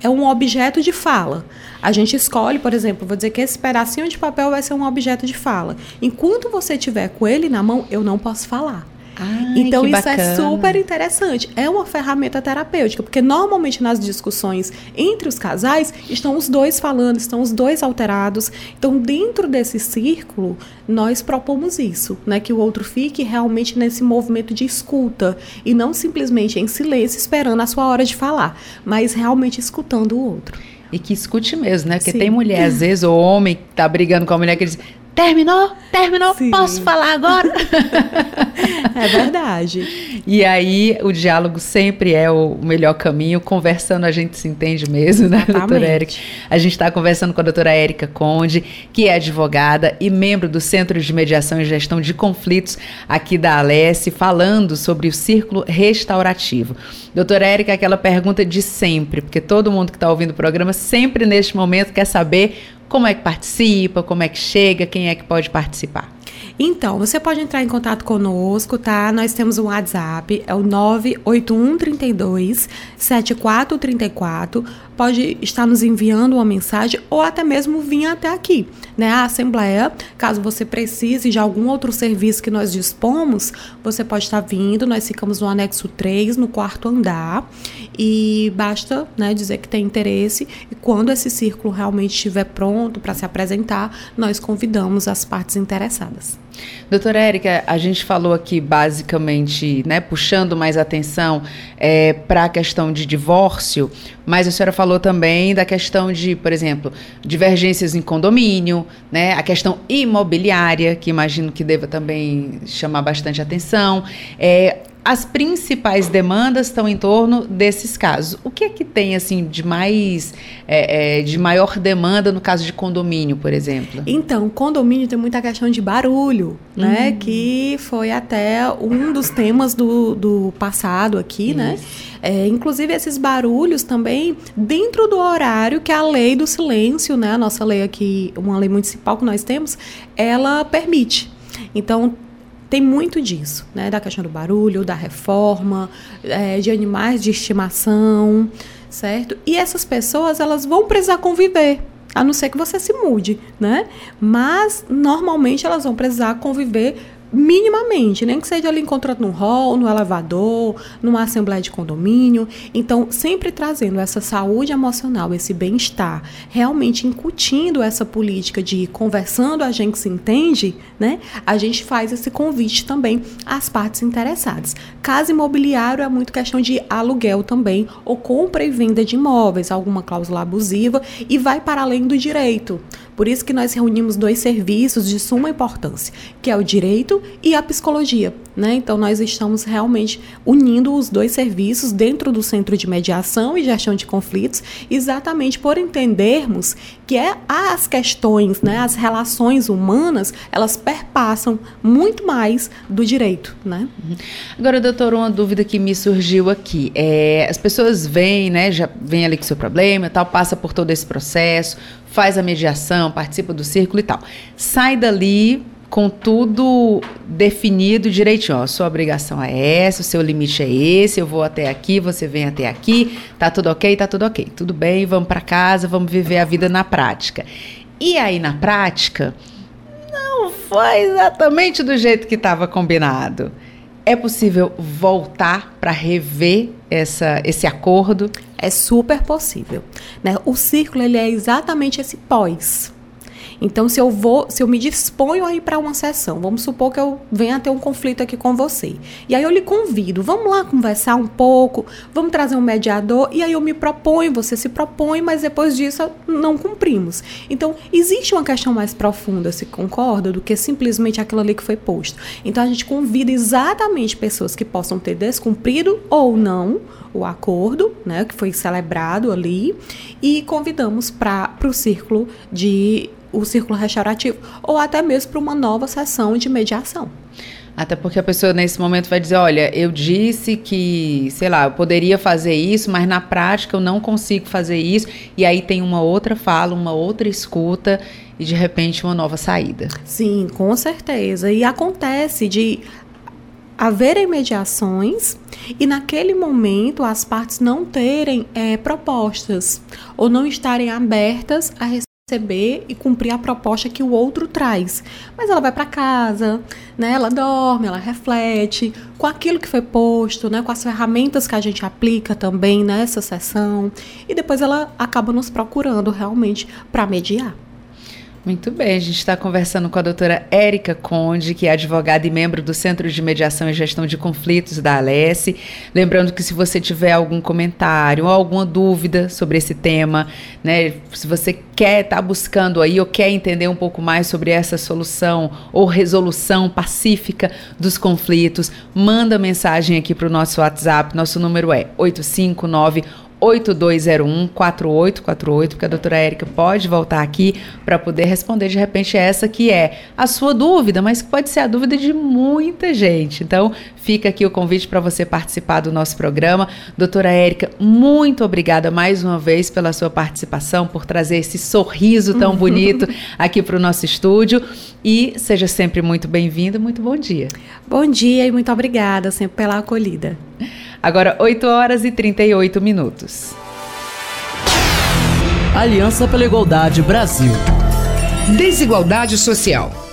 é 0.04 0.10
um 0.10 0.28
objeto 0.28 0.82
de 0.82 0.92
fala. 0.92 1.46
A 1.82 1.92
gente 1.94 2.16
escolhe, 2.16 2.60
por 2.60 2.74
exemplo, 2.74 3.08
vou 3.08 3.16
dizer 3.16 3.30
que 3.30 3.42
esse 3.42 3.58
pedacinho 3.58 4.08
de 4.10 4.18
papel 4.18 4.52
vai 4.52 4.62
ser 4.62 4.74
um 4.74 4.86
objeto 4.86 5.26
de 5.26 5.34
fala. 5.34 5.78
Enquanto 6.02 6.50
você 6.50 6.78
tiver 6.78 7.08
com 7.08 7.26
ele 7.26 7.48
na 7.50 7.64
mão, 7.64 7.88
eu 7.90 8.04
não 8.04 8.20
posso 8.20 8.48
falar. 8.48 8.86
Ai, 9.16 9.54
então 9.58 9.86
isso 9.86 9.92
bacana. 9.92 10.22
é 10.22 10.36
super 10.36 10.76
interessante. 10.76 11.50
É 11.56 11.70
uma 11.70 11.86
ferramenta 11.86 12.42
terapêutica, 12.42 13.04
porque 13.04 13.22
normalmente 13.22 13.82
nas 13.84 14.00
discussões 14.00 14.72
entre 14.96 15.28
os 15.28 15.38
casais 15.38 15.94
estão 16.10 16.38
os 16.38 16.50
dois 16.50 16.80
falando, 16.80 17.18
estão 17.18 17.42
os 17.42 17.52
dois 17.52 17.84
alterados. 17.84 18.52
Então, 18.78 18.98
dentro 18.98 19.48
desse 19.48 19.80
círculo, 19.80 20.58
nós 20.88 21.22
propomos 21.22 21.80
isso, 21.80 22.18
né? 22.26 22.40
Que 22.40 22.52
o 22.52 22.58
outro 22.58 22.84
fique 22.84 23.24
realmente 23.24 23.78
nesse 23.78 24.04
movimento 24.04 24.54
de 24.54 24.66
escuta 24.66 25.38
e 25.66 25.74
não 25.74 25.94
simplesmente 25.94 26.60
em 26.60 26.68
silêncio 26.68 27.18
esperando 27.18 27.62
a 27.62 27.68
sua 27.68 27.88
hora 27.88 28.04
de 28.04 28.16
falar, 28.16 28.60
mas 28.84 29.14
realmente 29.14 29.60
escutando 29.60 30.14
o 30.14 30.26
outro. 30.34 30.58
E 30.92 31.00
que 31.00 31.12
escute 31.12 31.56
mesmo, 31.56 31.90
né? 31.90 31.98
Porque 31.98 32.12
Sim. 32.12 32.20
tem 32.20 32.30
mulher, 32.30 32.66
às 32.66 32.82
vezes, 32.82 33.04
ou 33.04 33.20
homem 33.20 33.56
que 33.56 33.64
tá 33.76 33.88
brigando 33.88 34.28
com 34.28 34.34
a 34.36 34.38
mulher 34.38 34.56
que 34.56 34.64
diz: 34.64 34.78
Terminou? 35.16 35.72
Terminou? 35.92 36.34
Sim. 36.34 36.50
Posso 36.50 36.82
falar 36.82 37.14
agora? 37.14 37.54
é 38.96 39.08
verdade. 39.08 40.24
E 40.26 40.44
aí 40.44 40.98
o 41.04 41.12
diálogo 41.12 41.60
sempre 41.60 42.14
é 42.14 42.32
o 42.32 42.58
melhor 42.62 42.96
caminho. 42.96 43.40
Conversando 43.40 44.06
a 44.06 44.12
gente 44.12 44.36
se 44.38 44.48
entende 44.48 44.90
mesmo, 44.90 45.30
né, 45.30 45.38
Exatamente. 45.38 45.60
doutora 45.60 45.86
Érica? 45.86 46.14
A 46.50 46.58
gente 46.58 46.72
está 46.72 46.90
conversando 46.90 47.32
com 47.32 47.42
a 47.42 47.44
doutora 47.44 47.72
Érica 47.72 48.08
Conde, 48.08 48.62
que 48.92 49.08
é 49.08 49.16
advogada 49.16 49.96
e 50.00 50.10
membro 50.10 50.50
do 50.50 50.60
Centro 50.60 51.00
de 51.00 51.14
Mediação 51.14 51.62
e 51.62 51.66
Gestão 51.66 52.02
de 52.02 52.14
Conflitos 52.14 52.78
aqui 53.08 53.38
da 53.38 53.60
Alesse, 53.60 54.10
falando 54.10 54.76
sobre 54.76 55.08
o 55.08 55.14
círculo 55.14 55.64
restaurativo. 55.68 56.76
Doutora 57.14 57.46
Érica, 57.46 57.74
aquela 57.74 57.98
pergunta 57.98 58.44
de 58.44 58.64
sempre, 58.64 59.22
porque 59.22 59.40
todo 59.40 59.72
mundo 59.72 59.92
que 59.92 59.98
está 59.98 60.10
ouvindo 60.10 60.32
o 60.32 60.36
programa 60.36 60.74
sempre 60.74 61.28
neste 61.28 61.56
momento 61.56 61.94
quer 61.94 62.06
saber 62.06 62.58
como 62.88 63.08
é 63.08 63.14
que 63.14 63.22
participa, 63.22 64.04
como 64.04 64.24
é 64.24 64.30
que 64.30 64.38
chega, 64.38 64.86
quem 64.86 65.10
é 65.10 65.16
que 65.16 65.24
pode 65.24 65.50
participar? 65.50 66.14
Então, 66.58 66.98
você 67.00 67.20
pode 67.20 67.40
entrar 67.40 67.64
em 67.64 67.68
contato 67.68 68.06
conosco, 68.06 68.78
tá? 68.78 69.12
Nós 69.12 69.34
temos 69.34 69.58
um 69.58 69.64
WhatsApp, 69.64 70.44
é 70.46 70.54
o 70.54 70.62
98132 70.62 72.70
7434. 72.96 74.64
Pode 74.96 75.38
estar 75.42 75.66
nos 75.66 75.82
enviando 75.82 76.34
uma 76.34 76.46
mensagem 76.46 77.00
ou 77.10 77.22
até 77.22 77.44
mesmo 77.44 77.82
vir 77.82 78.06
até 78.06 78.30
aqui, 78.30 78.68
né? 78.98 79.10
A 79.10 79.26
Assembleia, 79.26 79.92
caso 80.18 80.42
você 80.42 80.64
precise 80.64 81.30
de 81.30 81.40
algum 81.40 81.68
outro 81.68 81.92
serviço 81.92 82.44
que 82.44 82.52
nós 82.52 82.72
dispomos, 82.72 83.52
você 83.84 84.04
pode 84.04 84.26
estar 84.26 84.42
vindo. 84.42 84.86
Nós 84.86 85.08
ficamos 85.08 85.42
no 85.42 85.48
anexo 85.48 85.88
3, 85.88 86.38
no 86.38 86.48
quarto 86.48 86.90
andar, 86.90 87.50
e 87.98 88.52
basta 88.56 89.08
né, 89.18 89.34
dizer 89.34 89.58
que 89.58 89.68
tem 89.68 89.84
interesse. 89.84 90.48
E 90.72 90.76
quando 90.76 91.12
esse 91.12 91.30
círculo 91.30 91.74
realmente 91.74 92.12
estiver 92.12 92.46
pronto 92.46 93.00
para 93.00 93.14
se 93.14 93.26
apresentar, 93.26 93.96
nós 94.18 94.40
convidamos 94.40 95.08
as 95.08 95.26
partes 95.26 95.56
interessadas. 95.56 96.43
Doutora 96.90 97.20
Érica, 97.20 97.64
a 97.66 97.78
gente 97.78 98.04
falou 98.06 98.34
aqui 98.34 98.62
basicamente, 98.62 99.84
né, 99.86 100.00
puxando 100.00 100.56
mais 100.56 100.78
atenção 100.78 101.42
é, 101.78 102.14
para 102.14 102.46
a 102.46 102.50
questão 102.50 102.94
de 102.94 103.06
divórcio, 103.06 103.90
mas 104.26 104.48
a 104.48 104.52
senhora 104.52 104.72
falou 104.72 105.00
também 105.00 105.56
da 105.56 105.66
questão 105.66 106.12
de, 106.12 106.36
por 106.36 106.52
exemplo, 106.54 106.92
divergências 107.22 107.96
em 107.96 108.02
condomínio, 108.02 108.86
né, 109.12 109.34
a 109.34 109.42
questão 109.42 109.80
imobiliária, 109.90 110.96
que 110.96 111.10
imagino 111.10 111.52
que 111.52 111.64
deva 111.64 111.88
também 111.88 112.60
chamar 112.66 113.02
bastante 113.02 113.42
atenção. 113.42 114.04
É, 114.38 114.78
as 115.04 115.26
principais 115.26 116.08
demandas 116.08 116.68
estão 116.68 116.88
em 116.88 116.96
torno 116.96 117.46
desses 117.46 117.98
casos. 117.98 118.40
O 118.44 118.50
que 118.50 118.64
é 118.64 118.70
que 118.70 118.86
tem 118.86 119.16
assim 119.16 119.46
de 119.46 119.66
mais 119.66 120.34
é, 120.66 121.20
é, 121.20 121.22
de 121.22 121.38
maior 121.38 121.78
demanda 121.78 122.32
no 122.32 122.40
caso 122.40 122.64
de 122.64 122.72
condomínio, 122.72 123.36
por 123.36 123.52
exemplo? 123.52 124.02
Então, 124.08 124.48
condomínio 124.48 125.08
tem 125.08 125.18
muita 125.18 125.42
questão 125.42 125.70
de 125.70 125.82
barulho, 125.82 126.58
né? 126.76 126.86
uhum. 126.86 126.94
né? 126.94 127.12
Que 127.20 127.76
foi 127.80 128.12
até 128.12 128.72
um 128.72 129.12
dos 129.12 129.30
temas 129.30 129.74
do, 129.74 130.16
do 130.16 130.54
passado 130.58 131.18
aqui, 131.18 131.54
né? 131.54 131.76
Isso. 131.76 131.84
né? 131.84 132.14
É, 132.26 132.48
inclusive 132.48 132.94
esses 132.94 133.18
barulhos 133.18 133.84
também 133.84 134.38
dentro 134.56 135.08
do 135.10 135.18
horário 135.18 135.82
que 135.82 135.92
a 135.92 136.02
lei 136.02 136.38
do 136.38 136.48
silêncio, 136.48 137.18
né? 137.18 137.34
A 137.34 137.38
nossa 137.38 137.66
lei 137.66 137.84
aqui, 137.84 138.34
uma 138.38 138.58
lei 138.58 138.70
municipal 138.70 139.18
que 139.18 139.26
nós 139.26 139.44
temos, 139.44 139.78
ela 140.16 140.64
permite. 140.64 141.30
Então, 141.76 142.14
tem 142.70 142.82
muito 142.82 143.22
disso, 143.22 143.66
né? 143.74 143.90
Da 143.90 144.00
questão 144.00 144.24
do 144.24 144.30
barulho, 144.30 144.84
da 144.84 144.94
reforma, 144.94 145.90
é, 146.24 146.60
de 146.60 146.72
animais 146.72 147.22
de 147.22 147.32
estimação, 147.32 148.50
certo? 148.90 149.38
E 149.46 149.56
essas 149.56 149.86
pessoas, 149.86 150.40
elas 150.40 150.66
vão 150.66 150.88
precisar 150.88 151.18
conviver, 151.18 151.82
a 152.16 152.24
não 152.24 152.34
ser 152.34 152.50
que 152.50 152.58
você 152.58 152.80
se 152.80 152.94
mude, 152.94 153.40
né? 153.60 153.88
Mas, 154.20 154.86
normalmente, 154.90 155.66
elas 155.66 155.84
vão 155.84 155.96
precisar 155.96 156.36
conviver 156.36 156.98
minimamente, 157.34 158.26
nem 158.26 158.40
que 158.40 158.48
seja 158.48 158.70
ali 158.70 158.82
encontrando 158.82 159.22
no 159.22 159.32
hall, 159.32 159.76
no 159.76 159.90
elevador, 159.90 160.76
numa 161.02 161.24
assembleia 161.24 161.62
de 161.62 161.72
condomínio. 161.72 162.48
Então, 162.74 163.08
sempre 163.10 163.52
trazendo 163.52 164.00
essa 164.00 164.22
saúde 164.22 164.72
emocional, 164.72 165.34
esse 165.34 165.54
bem-estar, 165.54 166.24
realmente 166.50 167.08
incutindo 167.08 167.82
essa 167.82 168.06
política 168.06 168.62
de 168.62 168.88
conversando 168.88 169.64
a 169.64 169.72
gente 169.72 169.98
se 169.98 170.08
entende, 170.08 170.76
né? 171.00 171.20
A 171.46 171.58
gente 171.58 171.84
faz 171.84 172.12
esse 172.12 172.30
convite 172.30 172.86
também 172.86 173.24
às 173.46 173.68
partes 173.68 174.04
interessadas. 174.04 174.76
Caso 175.02 175.32
imobiliário 175.32 176.04
é 176.04 176.08
muito 176.08 176.32
questão 176.32 176.62
de 176.62 176.82
aluguel 176.90 177.44
também, 177.44 177.88
ou 178.06 178.16
compra 178.16 178.64
e 178.64 178.70
venda 178.70 179.04
de 179.04 179.16
imóveis, 179.16 179.72
alguma 179.72 180.04
cláusula 180.04 180.42
abusiva 180.42 181.02
e 181.28 181.38
vai 181.38 181.60
para 181.60 181.82
além 181.82 182.06
do 182.06 182.18
direito 182.18 182.80
Por 183.16 183.28
isso 183.28 183.46
que 183.46 183.54
nós 183.54 183.74
reunimos 183.74 184.16
dois 184.16 184.40
serviços 184.40 185.08
de 185.08 185.20
suma 185.20 185.50
importância, 185.50 186.14
que 186.42 186.50
é 186.50 186.56
o 186.56 186.64
direito 186.64 187.22
e 187.42 187.56
a 187.56 187.62
psicologia. 187.62 188.34
Né? 188.56 188.76
Então, 188.76 188.98
nós 188.98 189.20
estamos 189.20 189.64
realmente 189.64 190.22
unindo 190.46 190.94
os 190.94 191.10
dois 191.10 191.32
serviços 191.32 191.92
dentro 191.92 192.32
do 192.32 192.44
Centro 192.44 192.78
de 192.78 192.88
Mediação 192.88 193.58
e 193.58 193.64
Gestão 193.64 193.96
de 193.96 194.06
Conflitos, 194.06 194.62
exatamente 194.92 195.58
por 195.58 195.78
entendermos 195.78 196.76
que 197.08 197.18
é 197.18 197.36
as 197.50 197.88
questões, 197.88 198.62
né, 198.62 198.78
as 198.78 198.96
relações 198.96 199.70
humanas, 199.70 200.34
elas 200.52 200.78
perpassam 200.78 201.60
muito 201.82 202.26
mais 202.26 202.70
do 202.88 203.04
direito. 203.04 203.56
Né? 203.66 203.88
Uhum. 204.04 204.16
Agora, 204.58 204.80
doutor, 204.80 205.14
uma 205.14 205.30
dúvida 205.30 205.64
que 205.64 205.80
me 205.80 205.96
surgiu 205.96 206.50
aqui. 206.50 206.92
É, 206.94 207.48
as 207.50 207.58
pessoas 207.58 208.06
vêm, 208.06 208.50
né, 208.52 208.72
já 208.72 208.88
vem 209.02 209.26
ali 209.26 209.36
com 209.36 209.44
seu 209.44 209.58
problema 209.58 210.10
tal, 210.10 210.26
passa 210.26 210.56
por 210.56 210.74
todo 210.74 210.92
esse 210.92 211.06
processo, 211.06 211.78
faz 212.14 212.38
a 212.38 212.44
mediação, 212.44 213.12
participa 213.12 213.52
do 213.52 213.64
círculo 213.64 214.00
e 214.00 214.04
tal. 214.04 214.20
Sai 214.56 214.96
dali 214.96 215.66
com 215.90 216.10
tudo 216.10 217.02
definido 217.26 218.10
direitinho. 218.10 218.60
Ó, 218.60 218.68
sua 218.68 218.86
obrigação 218.86 219.42
é 219.42 219.80
essa, 219.80 220.02
o 220.02 220.04
seu 220.04 220.22
limite 220.22 220.62
é 220.62 220.72
esse, 220.72 221.20
eu 221.20 221.26
vou 221.26 221.42
até 221.42 221.68
aqui, 221.68 222.00
você 222.00 222.28
vem 222.28 222.46
até 222.46 222.70
aqui, 222.70 223.20
tá 223.40 223.50
tudo 223.50 223.72
ok, 223.72 223.96
tá 223.96 224.06
tudo 224.06 224.26
ok. 224.26 224.48
Tudo 224.56 224.76
bem, 224.76 225.08
vamos 225.08 225.28
para 225.28 225.42
casa, 225.42 225.88
vamos 225.88 226.12
viver 226.12 226.38
a 226.38 226.46
vida 226.46 226.70
na 226.70 226.84
prática. 226.84 227.46
E 228.00 228.16
aí 228.16 228.38
na 228.38 228.54
prática, 228.54 229.34
não 230.12 230.52
foi 230.52 231.00
exatamente 231.00 231.82
do 231.82 231.98
jeito 231.98 232.28
que 232.28 232.36
estava 232.36 232.68
combinado. 232.68 233.52
É 234.06 234.16
possível 234.16 234.72
voltar 234.78 235.76
para 235.80 235.92
rever 235.92 236.70
essa, 236.92 237.42
esse 237.46 237.66
acordo? 237.66 238.30
É 238.58 238.70
super 238.70 239.24
possível. 239.24 239.84
Né? 240.24 240.36
O 240.46 240.56
círculo 240.56 241.04
ele 241.04 241.18
é 241.18 241.30
exatamente 241.30 242.02
esse 242.02 242.18
pós. 242.18 242.93
Então, 243.62 243.88
se 243.88 244.00
eu 244.00 244.10
vou, 244.10 244.46
se 244.50 244.62
eu 244.62 244.68
me 244.68 244.78
disponho 244.78 245.46
a 245.46 245.54
ir 245.54 245.62
para 245.62 245.78
uma 245.78 245.94
sessão, 245.94 246.40
vamos 246.40 246.62
supor 246.62 246.92
que 246.92 247.00
eu 247.00 247.20
venha 247.32 247.60
ter 247.60 247.70
um 247.70 247.80
conflito 247.80 248.22
aqui 248.22 248.36
com 248.38 248.56
você. 248.56 248.96
E 249.28 249.36
aí 249.36 249.44
eu 249.44 249.50
lhe 249.50 249.62
convido, 249.62 250.22
vamos 250.22 250.50
lá 250.50 250.64
conversar 250.64 251.16
um 251.16 251.28
pouco, 251.28 251.86
vamos 252.14 252.32
trazer 252.32 252.56
um 252.56 252.62
mediador, 252.62 253.30
e 253.32 253.44
aí 253.44 253.52
eu 253.52 253.62
me 253.62 253.74
proponho, 253.74 254.34
você 254.34 254.58
se 254.58 254.70
propõe, 254.70 255.22
mas 255.22 255.42
depois 255.42 255.76
disso 255.76 256.10
não 256.28 256.58
cumprimos. 256.58 257.24
Então, 257.50 257.76
existe 257.92 258.34
uma 258.34 258.44
questão 258.44 258.74
mais 258.74 258.94
profunda, 258.94 259.52
se 259.52 259.66
concorda, 259.66 260.32
do 260.32 260.42
que 260.42 260.56
simplesmente 260.56 261.22
aquilo 261.22 261.42
ali 261.42 261.54
que 261.54 261.64
foi 261.64 261.78
posto. 261.78 262.20
Então, 262.44 262.64
a 262.64 262.68
gente 262.68 262.86
convida 262.86 263.32
exatamente 263.32 264.18
pessoas 264.18 264.56
que 264.56 264.66
possam 264.66 265.00
ter 265.00 265.16
descumprido 265.16 266.00
ou 266.10 266.36
não 266.36 266.82
o 267.14 267.24
acordo, 267.24 267.94
né, 268.06 268.26
que 268.26 268.34
foi 268.34 268.52
celebrado 268.52 269.32
ali, 269.32 269.76
e 270.22 270.42
convidamos 270.42 271.12
para 271.12 271.56
o 271.64 271.74
círculo 271.74 272.28
de 272.52 273.10
o 273.34 273.44
círculo 273.44 273.78
restaurativo, 273.78 274.38
ou 274.62 274.78
até 274.78 275.02
mesmo 275.02 275.32
para 275.32 275.40
uma 275.40 275.56
nova 275.56 275.88
sessão 275.88 276.38
de 276.38 276.48
mediação. 276.48 277.10
Até 277.76 277.96
porque 277.96 278.20
a 278.20 278.24
pessoa 278.24 278.54
nesse 278.54 278.80
momento 278.80 279.10
vai 279.10 279.20
dizer: 279.20 279.36
olha, 279.36 279.76
eu 279.76 279.92
disse 279.92 280.56
que, 280.56 281.28
sei 281.32 281.50
lá, 281.50 281.66
eu 281.66 281.72
poderia 281.72 282.20
fazer 282.20 282.54
isso, 282.54 282.92
mas 282.92 283.08
na 283.08 283.20
prática 283.20 283.76
eu 283.76 283.82
não 283.82 284.00
consigo 284.00 284.46
fazer 284.46 284.78
isso. 284.78 285.08
E 285.36 285.44
aí 285.44 285.62
tem 285.62 285.82
uma 285.82 286.00
outra 286.00 286.36
fala, 286.36 286.76
uma 286.76 286.94
outra 286.94 287.28
escuta 287.28 288.00
e 288.38 288.46
de 288.46 288.54
repente 288.54 289.04
uma 289.04 289.16
nova 289.16 289.38
saída. 289.38 289.88
Sim, 290.06 290.48
com 290.54 290.76
certeza. 290.76 291.52
E 291.52 291.64
acontece 291.64 292.48
de 292.48 292.80
haverem 293.76 294.28
mediações 294.28 295.38
e 295.80 295.88
naquele 295.88 296.36
momento 296.36 297.04
as 297.04 297.26
partes 297.26 297.60
não 297.60 297.84
terem 297.84 298.46
é, 298.54 298.78
propostas 298.78 299.82
ou 300.16 300.30
não 300.30 300.46
estarem 300.46 300.92
abertas 300.92 301.74
a 301.80 301.86
receber 302.34 302.86
e 302.88 302.96
cumprir 302.96 303.32
a 303.32 303.38
proposta 303.38 303.90
que 303.90 304.02
o 304.02 304.12
outro 304.12 304.48
traz. 304.48 305.04
Mas 305.38 305.50
ela 305.50 305.60
vai 305.60 305.74
para 305.74 305.86
casa, 305.86 306.62
né? 306.98 307.12
Ela 307.12 307.30
dorme, 307.30 307.86
ela 307.86 307.98
reflete 307.98 308.94
com 309.18 309.28
aquilo 309.28 309.60
que 309.60 309.68
foi 309.68 309.82
posto, 309.82 310.50
né? 310.50 310.62
Com 310.62 310.72
as 310.72 310.82
ferramentas 310.82 311.46
que 311.48 311.54
a 311.54 311.60
gente 311.60 311.86
aplica 311.86 312.34
também 312.34 312.82
nessa 312.82 313.22
sessão 313.22 313.92
e 314.28 314.34
depois 314.34 314.62
ela 314.62 314.94
acaba 314.98 315.34
nos 315.34 315.50
procurando 315.50 316.12
realmente 316.12 316.66
para 316.94 317.06
mediar. 317.06 317.54
Muito 318.46 318.72
bem, 318.72 318.98
a 318.98 319.00
gente 319.00 319.20
está 319.20 319.38
conversando 319.38 319.90
com 319.90 319.98
a 319.98 320.02
doutora 320.02 320.46
Érica 320.52 320.94
Conde, 320.94 321.54
que 321.54 321.66
é 321.66 321.72
advogada 321.72 322.28
e 322.28 322.30
membro 322.30 322.62
do 322.62 322.74
Centro 322.74 323.10
de 323.10 323.22
Mediação 323.22 323.70
e 323.70 323.74
Gestão 323.74 324.06
de 324.06 324.18
Conflitos 324.18 324.80
da 324.80 324.98
Alesse. 324.98 325.56
Lembrando 325.96 326.34
que 326.34 326.44
se 326.44 326.54
você 326.54 326.82
tiver 326.82 327.14
algum 327.14 327.40
comentário 327.40 328.26
ou 328.26 328.30
alguma 328.30 328.66
dúvida 328.66 329.30
sobre 329.30 329.58
esse 329.58 329.74
tema, 329.74 330.28
né, 330.62 330.92
se 331.14 331.26
você 331.26 331.58
quer 331.74 332.02
estar 332.02 332.18
tá 332.18 332.22
buscando 332.22 332.82
aí 332.82 333.00
ou 333.00 333.06
quer 333.06 333.30
entender 333.30 333.70
um 333.70 333.76
pouco 333.76 334.02
mais 334.02 334.28
sobre 334.28 334.52
essa 334.52 334.78
solução 334.78 335.50
ou 335.72 335.86
resolução 335.86 336.70
pacífica 336.70 337.50
dos 337.80 337.98
conflitos, 337.98 338.70
manda 338.94 339.40
mensagem 339.40 339.98
aqui 339.98 340.14
para 340.14 340.28
o 340.28 340.30
nosso 340.30 340.60
WhatsApp. 340.60 341.16
Nosso 341.16 341.40
número 341.40 341.72
é 341.72 341.88
859 341.98 343.06
8201 343.44 344.48
4848, 344.54 345.70
porque 345.72 345.86
a 345.86 345.90
doutora 345.90 346.18
Érica 346.18 346.46
pode 346.46 346.88
voltar 346.88 347.22
aqui 347.22 347.56
para 347.84 348.00
poder 348.00 348.26
responder 348.26 348.70
de 348.70 348.78
repente 348.78 349.18
essa 349.18 349.48
que 349.48 349.70
é 349.70 350.00
a 350.18 350.26
sua 350.28 350.54
dúvida, 350.54 351.02
mas 351.02 351.22
que 351.22 351.30
pode 351.30 351.50
ser 351.50 351.62
a 351.62 351.68
dúvida 351.68 351.98
de 351.98 352.14
muita 352.14 352.94
gente. 352.94 353.44
Então, 353.44 353.72
fica 354.04 354.30
aqui 354.30 354.46
o 354.46 354.52
convite 354.52 354.88
para 354.88 355.00
você 355.00 355.26
participar 355.26 355.80
do 355.80 355.92
nosso 355.92 356.18
programa. 356.18 356.68
Doutora 356.98 357.32
Érica, 357.32 357.70
muito 357.80 358.44
obrigada 358.44 358.92
mais 358.92 359.24
uma 359.24 359.40
vez 359.40 359.70
pela 359.70 359.94
sua 359.94 360.10
participação, 360.10 360.86
por 360.86 361.06
trazer 361.06 361.38
esse 361.38 361.58
sorriso 361.58 362.34
tão 362.34 362.56
bonito 362.58 363.08
aqui 363.40 363.62
para 363.62 363.78
o 363.78 363.80
nosso 363.80 364.06
estúdio. 364.06 364.62
E 365.04 365.34
seja 365.38 365.68
sempre 365.68 366.02
muito 366.02 366.28
bem-vinda, 366.28 366.78
muito 366.78 367.02
bom 367.02 367.16
dia. 367.16 367.48
Bom 367.88 368.06
dia 368.06 368.46
e 368.46 368.52
muito 368.52 368.72
obrigada 368.72 369.32
sempre 369.32 369.56
pela 369.58 369.78
acolhida. 369.78 370.38
Agora, 371.02 371.38
8 371.40 371.66
horas 371.66 372.04
e 372.04 372.12
38 372.12 372.82
minutos. 372.82 373.54
Aliança 375.76 376.28
pela 376.28 376.46
Igualdade 376.46 377.02
Brasil. 377.02 377.52
Desigualdade 378.58 379.38
social. 379.38 380.13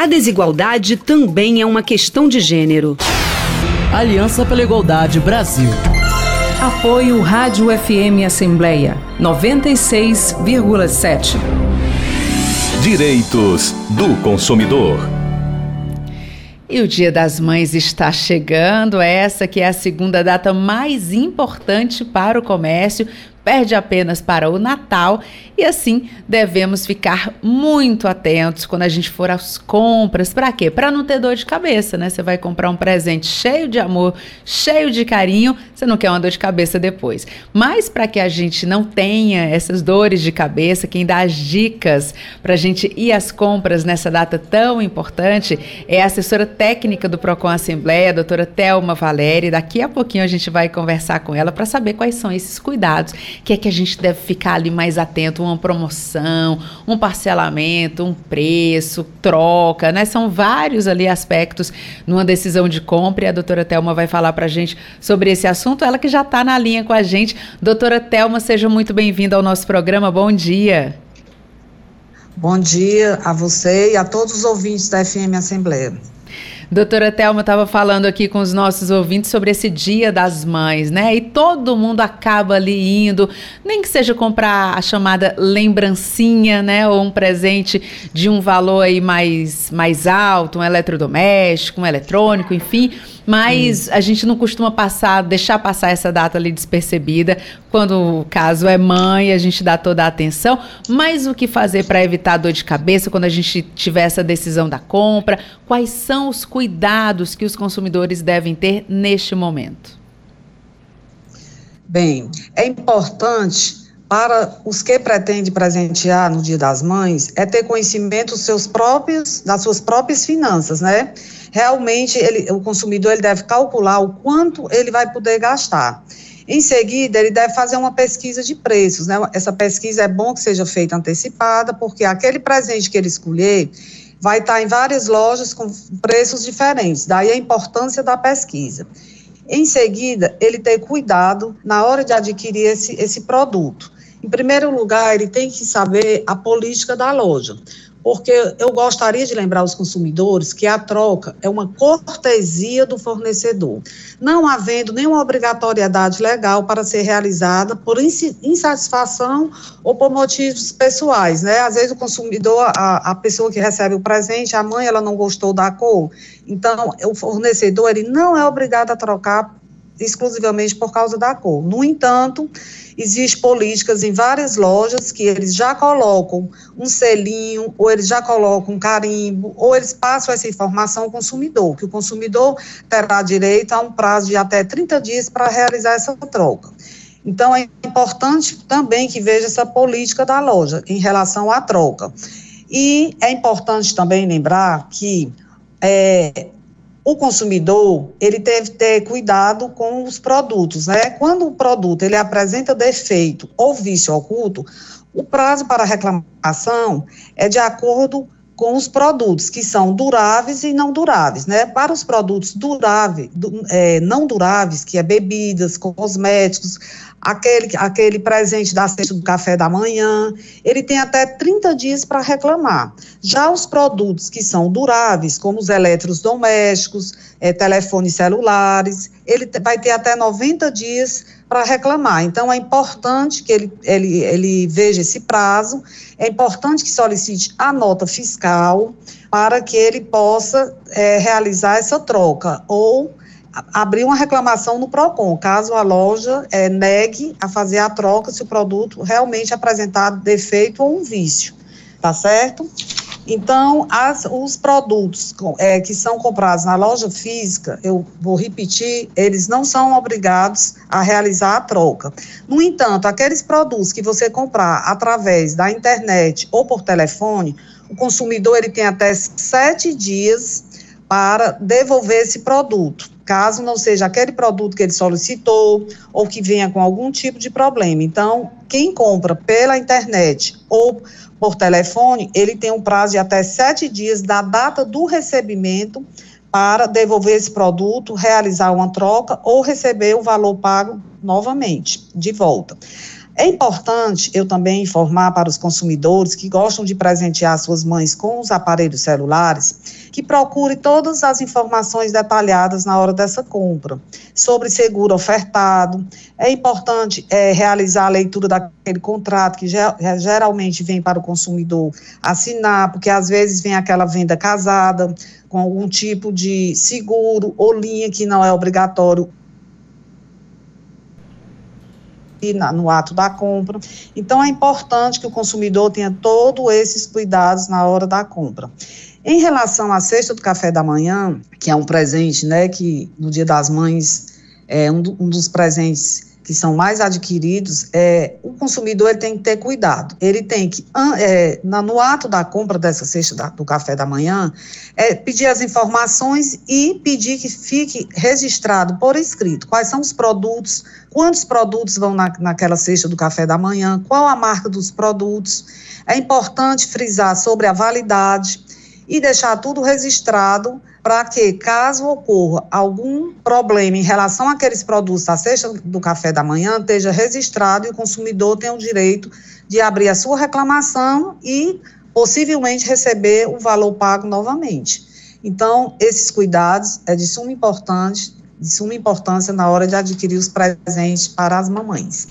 A 0.00 0.06
desigualdade 0.06 0.96
também 0.96 1.60
é 1.60 1.66
uma 1.66 1.82
questão 1.82 2.26
de 2.26 2.40
gênero. 2.40 2.96
Aliança 3.92 4.46
pela 4.46 4.62
Igualdade 4.62 5.20
Brasil. 5.20 5.68
Apoio 6.58 7.20
Rádio 7.20 7.66
FM 7.66 8.24
Assembleia 8.24 8.96
96,7. 9.20 11.36
Direitos 12.82 13.74
do 13.90 14.16
consumidor. 14.22 14.98
E 16.66 16.80
o 16.80 16.88
Dia 16.88 17.12
das 17.12 17.38
Mães 17.38 17.74
está 17.74 18.10
chegando, 18.10 19.02
essa 19.02 19.46
que 19.46 19.60
é 19.60 19.66
a 19.66 19.74
segunda 19.74 20.24
data 20.24 20.54
mais 20.54 21.12
importante 21.12 22.06
para 22.06 22.38
o 22.38 22.42
comércio, 22.42 23.06
perde 23.44 23.74
apenas 23.74 24.20
para 24.20 24.50
o 24.50 24.58
Natal 24.58 25.20
e 25.56 25.64
assim 25.64 26.08
devemos 26.28 26.86
ficar 26.86 27.34
muito 27.42 28.08
atentos 28.08 28.66
quando 28.66 28.82
a 28.82 28.88
gente 28.88 29.10
for 29.10 29.30
às 29.30 29.58
compras. 29.58 30.32
Para 30.32 30.52
quê? 30.52 30.70
Para 30.70 30.90
não 30.90 31.04
ter 31.04 31.18
dor 31.18 31.34
de 31.34 31.44
cabeça, 31.44 31.96
né? 31.96 32.08
Você 32.08 32.22
vai 32.22 32.38
comprar 32.38 32.70
um 32.70 32.76
presente 32.76 33.26
cheio 33.26 33.68
de 33.68 33.78
amor, 33.78 34.14
cheio 34.44 34.90
de 34.90 35.04
carinho, 35.04 35.56
você 35.74 35.84
não 35.86 35.96
quer 35.96 36.10
uma 36.10 36.20
dor 36.20 36.30
de 36.30 36.38
cabeça 36.38 36.78
depois. 36.78 37.26
Mas 37.52 37.88
para 37.88 38.06
que 38.06 38.20
a 38.20 38.28
gente 38.28 38.66
não 38.66 38.84
tenha 38.84 39.44
essas 39.44 39.82
dores 39.82 40.20
de 40.20 40.32
cabeça, 40.32 40.86
quem 40.86 41.04
dá 41.04 41.18
as 41.18 41.34
dicas 41.34 42.14
para 42.42 42.54
a 42.54 42.56
gente 42.56 42.92
ir 42.96 43.12
às 43.12 43.30
compras 43.30 43.84
nessa 43.84 44.10
data 44.10 44.38
tão 44.38 44.80
importante 44.80 45.58
é 45.88 46.02
a 46.02 46.06
assessora 46.06 46.46
técnica 46.46 47.08
do 47.08 47.18
Procon 47.18 47.48
Assembleia, 47.48 48.10
a 48.10 48.14
doutora 48.14 48.46
Thelma 48.46 48.94
Valéria. 48.94 49.50
Daqui 49.50 49.82
a 49.82 49.88
pouquinho 49.88 50.24
a 50.24 50.26
gente 50.26 50.48
vai 50.50 50.68
conversar 50.68 51.20
com 51.20 51.34
ela 51.34 51.52
para 51.52 51.66
saber 51.66 51.94
quais 51.94 52.14
são 52.14 52.30
esses 52.30 52.58
cuidados 52.58 53.14
que 53.44 53.52
é 53.52 53.56
que 53.56 53.68
a 53.68 53.72
gente 53.72 54.00
deve 54.00 54.20
ficar 54.20 54.54
ali 54.54 54.70
mais 54.70 54.98
atento, 54.98 55.42
uma 55.42 55.56
promoção, 55.56 56.58
um 56.86 56.96
parcelamento, 56.96 58.04
um 58.04 58.14
preço, 58.14 59.04
troca, 59.22 59.92
né? 59.92 60.04
São 60.04 60.30
vários 60.30 60.86
ali 60.86 61.08
aspectos 61.08 61.72
numa 62.06 62.24
decisão 62.24 62.68
de 62.68 62.80
compra 62.80 63.26
e 63.26 63.28
a 63.28 63.32
doutora 63.32 63.64
Telma 63.64 63.94
vai 63.94 64.06
falar 64.06 64.32
para 64.32 64.46
a 64.46 64.48
gente 64.48 64.76
sobre 65.00 65.30
esse 65.30 65.46
assunto, 65.46 65.84
ela 65.84 65.98
que 65.98 66.08
já 66.08 66.22
está 66.22 66.44
na 66.44 66.58
linha 66.58 66.84
com 66.84 66.92
a 66.92 67.02
gente. 67.02 67.36
Doutora 67.60 68.00
Telma, 68.00 68.40
seja 68.40 68.68
muito 68.68 68.92
bem-vinda 68.92 69.36
ao 69.36 69.42
nosso 69.42 69.66
programa, 69.66 70.10
bom 70.10 70.30
dia. 70.32 70.98
Bom 72.36 72.58
dia 72.58 73.18
a 73.24 73.32
você 73.32 73.92
e 73.92 73.96
a 73.96 74.04
todos 74.04 74.34
os 74.34 74.44
ouvintes 74.44 74.88
da 74.88 75.04
FM 75.04 75.34
Assembleia. 75.36 75.92
Doutora 76.72 77.10
Thelma 77.10 77.40
estava 77.40 77.66
falando 77.66 78.06
aqui 78.06 78.28
com 78.28 78.38
os 78.38 78.52
nossos 78.52 78.90
ouvintes 78.90 79.28
sobre 79.28 79.50
esse 79.50 79.68
Dia 79.68 80.12
das 80.12 80.44
Mães, 80.44 80.88
né? 80.88 81.16
E 81.16 81.20
todo 81.20 81.76
mundo 81.76 82.00
acaba 82.00 82.54
ali 82.54 83.08
indo, 83.08 83.28
nem 83.64 83.82
que 83.82 83.88
seja 83.88 84.14
comprar 84.14 84.78
a 84.78 84.80
chamada 84.80 85.34
lembrancinha, 85.36 86.62
né? 86.62 86.86
Ou 86.86 87.02
um 87.02 87.10
presente 87.10 87.82
de 88.12 88.28
um 88.28 88.40
valor 88.40 88.82
aí 88.82 89.00
mais, 89.00 89.68
mais 89.72 90.06
alto, 90.06 90.60
um 90.60 90.62
eletrodoméstico, 90.62 91.80
um 91.80 91.86
eletrônico, 91.86 92.54
enfim 92.54 92.92
mas 93.30 93.86
hum. 93.86 93.90
a 93.92 94.00
gente 94.00 94.26
não 94.26 94.36
costuma 94.36 94.72
passar, 94.72 95.22
deixar 95.22 95.56
passar 95.60 95.90
essa 95.90 96.10
data 96.10 96.36
ali 96.36 96.50
despercebida. 96.50 97.38
Quando 97.70 97.92
o 97.92 98.26
caso 98.28 98.66
é 98.66 98.76
mãe, 98.76 99.32
a 99.32 99.38
gente 99.38 99.62
dá 99.62 99.78
toda 99.78 100.02
a 100.02 100.08
atenção. 100.08 100.58
Mas 100.88 101.28
o 101.28 101.34
que 101.34 101.46
fazer 101.46 101.84
para 101.84 102.02
evitar 102.02 102.38
dor 102.38 102.52
de 102.52 102.64
cabeça 102.64 103.08
quando 103.08 103.24
a 103.24 103.28
gente 103.28 103.62
tiver 103.62 104.02
essa 104.02 104.24
decisão 104.24 104.68
da 104.68 104.80
compra? 104.80 105.38
Quais 105.64 105.90
são 105.90 106.28
os 106.28 106.44
cuidados 106.44 107.36
que 107.36 107.44
os 107.44 107.54
consumidores 107.54 108.20
devem 108.20 108.56
ter 108.56 108.84
neste 108.88 109.36
momento? 109.36 109.96
Bem, 111.86 112.28
é 112.56 112.66
importante 112.66 113.79
para 114.10 114.60
os 114.64 114.82
que 114.82 114.98
pretendem 114.98 115.52
presentear 115.52 116.28
no 116.28 116.42
Dia 116.42 116.58
das 116.58 116.82
Mães 116.82 117.30
é 117.36 117.46
ter 117.46 117.62
conhecimento 117.62 118.30
dos 118.30 118.40
seus 118.40 118.66
próprios, 118.66 119.40
das 119.42 119.62
suas 119.62 119.78
próprias 119.78 120.26
finanças, 120.26 120.80
né? 120.80 121.14
realmente 121.52 122.18
ele, 122.18 122.50
o 122.50 122.60
consumidor 122.60 123.12
ele 123.12 123.22
deve 123.22 123.44
calcular 123.44 124.00
o 124.00 124.14
quanto 124.14 124.66
ele 124.72 124.90
vai 124.90 125.12
poder 125.12 125.38
gastar. 125.38 126.04
Em 126.48 126.60
seguida, 126.60 127.20
ele 127.20 127.30
deve 127.30 127.54
fazer 127.54 127.76
uma 127.76 127.92
pesquisa 127.92 128.42
de 128.42 128.56
preços. 128.56 129.06
Né? 129.06 129.14
Essa 129.32 129.52
pesquisa 129.52 130.02
é 130.02 130.08
bom 130.08 130.34
que 130.34 130.40
seja 130.40 130.66
feita 130.66 130.96
antecipada, 130.96 131.72
porque 131.72 132.04
aquele 132.04 132.40
presente 132.40 132.90
que 132.90 132.98
ele 132.98 133.06
escolher 133.06 133.70
vai 134.20 134.40
estar 134.40 134.60
em 134.60 134.66
várias 134.66 135.06
lojas 135.06 135.54
com 135.54 135.70
preços 136.02 136.44
diferentes. 136.44 137.06
Daí 137.06 137.30
a 137.30 137.36
importância 137.36 138.02
da 138.02 138.16
pesquisa. 138.16 138.84
Em 139.48 139.64
seguida, 139.64 140.36
ele 140.40 140.58
ter 140.58 140.80
cuidado 140.80 141.56
na 141.64 141.84
hora 141.84 142.02
de 142.04 142.12
adquirir 142.12 142.66
esse, 142.66 143.00
esse 143.00 143.20
produto. 143.20 143.99
Em 144.22 144.28
primeiro 144.28 144.70
lugar, 144.70 145.14
ele 145.14 145.28
tem 145.28 145.50
que 145.50 145.64
saber 145.64 146.22
a 146.26 146.36
política 146.36 146.96
da 146.96 147.12
loja 147.12 147.56
porque 148.02 148.32
eu 148.58 148.72
gostaria 148.72 149.26
de 149.26 149.34
lembrar 149.34 149.62
os 149.62 149.74
consumidores 149.74 150.52
que 150.52 150.66
a 150.66 150.78
troca 150.78 151.36
é 151.42 151.48
uma 151.48 151.68
cortesia 151.68 152.86
do 152.86 152.98
fornecedor, 152.98 153.82
não 154.20 154.46
havendo 154.46 154.92
nenhuma 154.92 155.20
obrigatoriedade 155.20 156.22
legal 156.22 156.64
para 156.64 156.82
ser 156.82 157.02
realizada 157.02 157.76
por 157.76 157.98
insatisfação 158.00 159.50
ou 159.84 159.94
por 159.94 160.10
motivos 160.10 160.72
pessoais, 160.72 161.42
né? 161.42 161.60
Às 161.60 161.74
vezes 161.74 161.90
o 161.90 161.96
consumidor, 161.96 162.72
a, 162.76 163.10
a 163.10 163.14
pessoa 163.14 163.50
que 163.50 163.60
recebe 163.60 163.94
o 163.94 164.00
presente, 164.00 164.56
a 164.56 164.62
mãe, 164.62 164.86
ela 164.86 165.00
não 165.00 165.16
gostou 165.16 165.52
da 165.52 165.70
cor, 165.70 166.10
então 166.46 166.94
o 167.04 167.14
fornecedor, 167.14 167.90
ele 167.90 168.04
não 168.04 168.36
é 168.36 168.46
obrigado 168.46 168.90
a 168.90 168.96
trocar 168.96 169.59
exclusivamente 170.00 170.74
por 170.74 170.92
causa 170.92 171.18
da 171.18 171.34
cor. 171.34 171.62
No 171.62 171.84
entanto, 171.84 172.50
Existem 173.02 173.40
políticas 173.40 174.02
em 174.02 174.12
várias 174.12 174.56
lojas 174.56 175.10
que 175.10 175.22
eles 175.22 175.54
já 175.54 175.74
colocam 175.74 176.50
um 176.78 176.84
selinho, 176.84 177.72
ou 177.78 177.90
eles 177.90 178.06
já 178.06 178.20
colocam 178.20 178.74
um 178.74 178.78
carimbo, 178.78 179.54
ou 179.56 179.74
eles 179.74 179.94
passam 179.94 180.34
essa 180.34 180.46
informação 180.46 181.04
ao 181.04 181.10
consumidor, 181.10 181.76
que 181.76 181.86
o 181.86 181.88
consumidor 181.88 182.60
terá 182.90 183.22
direito 183.22 183.72
a 183.72 183.80
um 183.80 183.90
prazo 183.90 184.26
de 184.26 184.36
até 184.36 184.62
30 184.62 185.00
dias 185.00 185.30
para 185.30 185.48
realizar 185.48 185.94
essa 185.94 186.14
troca. 186.14 186.68
Então, 187.24 187.56
é 187.56 187.70
importante 187.82 188.58
também 188.68 189.08
que 189.08 189.18
veja 189.18 189.46
essa 189.46 189.64
política 189.64 190.26
da 190.26 190.38
loja 190.38 190.82
em 190.86 190.98
relação 190.98 191.50
à 191.50 191.58
troca. 191.62 192.12
E 192.70 193.16
é 193.18 193.30
importante 193.30 193.94
também 193.94 194.26
lembrar 194.26 194.90
que 194.90 195.32
é, 195.80 196.48
o 197.04 197.16
consumidor 197.16 198.10
ele 198.20 198.38
deve 198.38 198.70
ter 198.70 199.02
cuidado 199.02 199.70
com 199.70 200.04
os 200.04 200.18
produtos, 200.18 200.86
né? 200.86 201.10
Quando 201.10 201.46
o 201.46 201.52
produto 201.52 202.02
ele 202.02 202.16
apresenta 202.16 202.74
defeito 202.74 203.48
ou 203.56 203.74
vício 203.74 204.14
oculto, 204.14 204.64
o 205.12 205.24
prazo 205.24 205.66
para 205.66 205.84
reclamação 205.84 207.04
é 207.34 207.48
de 207.48 207.58
acordo 207.58 208.28
com 208.60 208.76
os 208.76 208.86
produtos 208.86 209.48
que 209.48 209.62
são 209.62 209.94
duráveis 209.94 210.62
e 210.64 210.74
não 210.74 210.92
duráveis, 210.92 211.46
né? 211.46 211.64
Para 211.64 211.90
os 211.90 212.04
produtos 212.04 212.54
duráveis, 212.54 213.30
é, 213.70 214.00
não 214.00 214.26
duráveis, 214.26 214.84
que 214.84 214.98
é 214.98 215.02
bebidas, 215.02 215.78
cosméticos, 215.78 216.78
aquele, 217.20 217.70
aquele 217.76 218.18
presente 218.18 218.74
da 218.74 218.88
cesta 218.88 219.12
do 219.12 219.22
café 219.22 219.56
da 219.56 219.68
manhã, 219.68 220.32
ele 220.64 220.82
tem 220.82 220.98
até 220.98 221.26
30 221.26 221.74
dias 221.74 222.04
para 222.04 222.20
reclamar. 222.20 222.94
Já 223.20 223.50
os 223.50 223.66
produtos 223.66 224.30
que 224.30 224.42
são 224.42 224.70
duráveis, 224.70 225.36
como 225.36 225.58
os 225.58 225.68
eletrodomésticos, 225.68 227.12
é, 227.40 227.52
telefones 227.52 228.14
celulares, 228.14 229.10
ele 229.26 229.50
vai 229.62 229.78
ter 229.78 229.90
até 229.90 230.16
90 230.16 230.70
dias 230.70 231.26
para 231.48 231.64
reclamar. 231.64 232.24
Então, 232.24 232.50
é 232.50 232.56
importante 232.56 233.42
que 233.42 233.52
ele, 233.52 233.72
ele, 233.82 234.18
ele 234.22 234.66
veja 234.66 235.02
esse 235.02 235.20
prazo, 235.20 235.82
é 236.18 236.28
importante 236.28 236.82
que 236.82 236.90
solicite 236.90 237.54
a 237.58 237.72
nota 237.72 238.06
fiscal 238.06 238.94
para 239.30 239.60
que 239.60 239.76
ele 239.76 240.00
possa 240.00 240.74
é, 240.90 241.18
realizar 241.18 241.78
essa 241.78 242.00
troca 242.00 242.62
ou 242.66 243.14
abrir 243.72 244.04
uma 244.04 244.14
reclamação 244.14 244.78
no 244.78 244.88
PROCON, 244.88 245.36
caso 245.36 245.74
a 245.74 245.82
loja 245.82 246.46
é, 246.50 246.68
negue 246.68 247.36
a 247.40 247.48
fazer 247.48 247.78
a 247.78 247.90
troca 247.90 248.30
se 248.30 248.42
o 248.42 248.46
produto 248.46 249.02
realmente 249.02 249.52
apresentar 249.52 250.10
defeito 250.10 250.82
ou 250.82 250.98
um 250.98 251.02
vício, 251.02 251.54
tá 252.00 252.12
certo? 252.12 252.68
Então, 253.26 253.86
as, 253.90 254.24
os 254.24 254.56
produtos 254.56 255.34
é, 255.58 255.80
que 255.80 255.94
são 255.94 256.18
comprados 256.18 256.64
na 256.64 256.74
loja 256.74 257.10
física, 257.10 257.78
eu 257.82 258.04
vou 258.20 258.34
repetir, 258.34 259.08
eles 259.14 259.46
não 259.46 259.64
são 259.64 259.96
obrigados 259.96 260.74
a 260.88 261.02
realizar 261.02 261.56
a 261.56 261.60
troca. 261.60 262.12
No 262.48 262.60
entanto, 262.62 263.06
aqueles 263.06 263.42
produtos 263.42 263.92
que 263.92 264.02
você 264.02 264.30
comprar 264.30 264.78
através 264.78 265.54
da 265.54 265.70
internet 265.70 266.48
ou 266.50 266.64
por 266.64 266.82
telefone, 266.82 267.54
o 267.88 267.94
consumidor 267.94 268.56
ele 268.56 268.70
tem 268.70 268.86
até 268.86 269.12
sete 269.14 269.94
dias 269.94 270.64
para 271.08 271.52
devolver 271.52 272.22
esse 272.22 272.40
produto, 272.40 273.10
caso 273.30 273.62
não 273.62 273.76
seja 273.76 274.06
aquele 274.06 274.32
produto 274.32 274.76
que 274.76 274.82
ele 274.82 274.92
solicitou 274.92 275.86
ou 276.12 276.26
que 276.26 276.42
venha 276.42 276.68
com 276.68 276.80
algum 276.80 277.12
tipo 277.12 277.38
de 277.38 277.48
problema. 277.48 278.02
Então, 278.02 278.50
quem 278.68 278.92
compra 278.92 279.36
pela 279.36 279.78
internet 279.78 280.56
ou 280.68 281.00
por 281.38 281.54
telefone, 281.54 282.28
ele 282.34 282.56
tem 282.56 282.72
um 282.72 282.80
prazo 282.80 283.12
de 283.12 283.18
até 283.18 283.44
sete 283.44 283.88
dias 283.88 284.20
da 284.20 284.42
data 284.42 284.84
do 284.84 285.04
recebimento 285.04 286.04
para 286.50 286.86
devolver 286.86 287.36
esse 287.36 287.52
produto, 287.52 288.14
realizar 288.14 288.72
uma 288.72 288.90
troca 288.90 289.38
ou 289.44 289.62
receber 289.62 290.16
o 290.16 290.22
valor 290.22 290.56
pago 290.56 291.00
novamente, 291.22 292.08
de 292.12 292.32
volta. 292.32 292.76
É 293.36 293.46
importante 293.46 294.30
eu 294.34 294.44
também 294.44 294.82
informar 294.82 295.30
para 295.30 295.48
os 295.48 295.56
consumidores 295.56 296.34
que 296.34 296.48
gostam 296.48 296.84
de 296.84 296.96
presentear 296.96 297.56
suas 297.60 297.84
mães 297.84 298.12
com 298.12 298.40
os 298.40 298.50
aparelhos 298.50 299.02
celulares 299.02 300.09
que 300.10 300.22
procure 300.22 300.76
todas 300.76 301.22
as 301.22 301.40
informações 301.40 302.12
detalhadas 302.12 302.84
na 302.84 302.98
hora 302.98 303.12
dessa 303.12 303.42
compra 303.42 303.98
sobre 304.34 304.68
seguro 304.68 305.14
ofertado. 305.14 306.04
É 306.36 306.50
importante 306.50 307.24
é, 307.30 307.52
realizar 307.52 308.06
a 308.06 308.08
leitura 308.08 308.48
daquele 308.48 309.00
contrato 309.00 309.58
que 309.58 309.66
geralmente 309.68 310.82
vem 310.82 311.00
para 311.00 311.18
o 311.18 311.22
consumidor 311.22 311.92
assinar, 312.22 312.92
porque 312.92 313.10
às 313.10 313.28
vezes 313.28 313.60
vem 313.60 313.74
aquela 313.74 314.04
venda 314.04 314.36
casada 314.36 315.14
com 315.48 315.58
algum 315.58 315.88
tipo 315.88 316.32
de 316.32 316.74
seguro 316.74 317.54
ou 317.56 317.72
linha 317.72 318.10
que 318.10 318.26
não 318.26 318.44
é 318.44 318.52
obrigatório 318.52 319.30
no 322.72 322.88
ato 322.88 323.12
da 323.12 323.28
compra. 323.28 323.78
Então, 324.16 324.42
é 324.42 324.48
importante 324.48 325.20
que 325.20 325.26
o 325.26 325.30
consumidor 325.30 325.90
tenha 325.90 326.10
todos 326.10 326.72
esses 326.72 327.06
cuidados 327.06 327.68
na 327.68 327.84
hora 327.86 328.06
da 328.06 328.24
compra. 328.24 328.70
Em 329.24 329.40
relação 329.40 329.92
à 329.92 330.00
cesta 330.00 330.34
do 330.34 330.40
café 330.40 330.72
da 330.72 330.82
manhã, 330.82 331.40
que 331.58 331.70
é 331.70 331.74
um 331.74 331.84
presente, 331.84 332.46
né, 332.46 332.68
que 332.68 333.10
no 333.18 333.30
Dia 333.30 333.44
das 333.44 333.68
Mães 333.68 334.40
é 334.66 334.90
um, 334.90 335.02
do, 335.02 335.16
um 335.20 335.28
dos 335.28 335.46
presentes 335.46 336.30
que 336.42 336.54
são 336.54 336.74
mais 336.74 337.00
adquiridos, 337.00 337.90
é, 337.92 338.34
o 338.42 338.54
consumidor 338.54 339.14
tem 339.16 339.36
que 339.36 339.44
ter 339.44 339.58
cuidado. 339.58 340.16
Ele 340.20 340.42
tem 340.42 340.68
que, 340.68 340.84
é, 341.18 341.60
no 341.62 342.00
ato 342.00 342.26
da 342.26 342.44
compra 342.44 342.78
dessa 342.78 343.04
cesta 343.04 343.36
da, 343.36 343.50
do 343.50 343.64
café 343.64 343.94
da 343.94 344.06
manhã, 344.06 344.52
é, 344.96 345.14
pedir 345.14 345.46
as 345.46 345.60
informações 345.60 346.58
e 346.66 347.00
pedir 347.04 347.38
que 347.38 347.48
fique 347.48 348.08
registrado 348.16 348.96
por 348.96 349.16
escrito 349.16 349.68
quais 349.68 349.88
são 349.88 350.00
os 350.00 350.12
produtos, 350.12 350.82
quantos 351.10 351.44
produtos 351.44 351.96
vão 351.98 352.14
na, 352.14 352.32
naquela 352.40 352.74
cesta 352.74 353.06
do 353.06 353.16
café 353.16 353.46
da 353.46 353.58
manhã, 353.58 354.02
qual 354.08 354.26
a 354.26 354.34
marca 354.34 354.68
dos 354.68 354.90
produtos. 354.90 355.66
É 356.06 356.16
importante 356.16 356.88
frisar 356.88 357.36
sobre 357.36 357.68
a 357.68 357.72
validade 357.72 358.69
e 359.10 359.20
deixar 359.20 359.56
tudo 359.56 359.82
registrado 359.82 360.80
para 361.02 361.24
que, 361.24 361.54
caso 361.54 362.06
ocorra 362.06 362.64
algum 362.70 363.34
problema 363.34 363.96
em 363.96 364.02
relação 364.02 364.48
àqueles 364.48 364.84
produtos 364.84 365.24
da 365.24 365.36
cesta 365.36 365.72
do 365.84 365.98
café 365.98 366.32
da 366.32 366.44
manhã, 366.44 366.78
esteja 366.78 367.10
registrado 367.10 367.88
e 367.88 367.90
o 367.90 367.94
consumidor 367.94 368.56
tenha 368.56 368.72
o 368.72 368.78
direito 368.78 369.28
de 369.66 369.80
abrir 369.80 370.08
a 370.08 370.14
sua 370.14 370.38
reclamação 370.38 371.36
e 371.42 371.80
possivelmente 372.14 372.86
receber 372.86 373.48
o 373.48 373.58
valor 373.58 373.94
pago 373.94 374.28
novamente. 374.28 375.04
Então, 375.42 375.96
esses 375.98 376.30
cuidados 376.30 377.00
é 377.04 377.16
de 377.16 377.26
suma 377.26 377.50
importância, 377.50 378.32
de 378.60 378.70
suma 378.70 378.94
importância 378.94 379.52
na 379.52 379.68
hora 379.68 379.88
de 379.88 379.96
adquirir 379.96 380.36
os 380.36 380.48
presentes 380.48 381.26
para 381.26 381.58
as 381.58 381.68
mamães. 381.68 382.28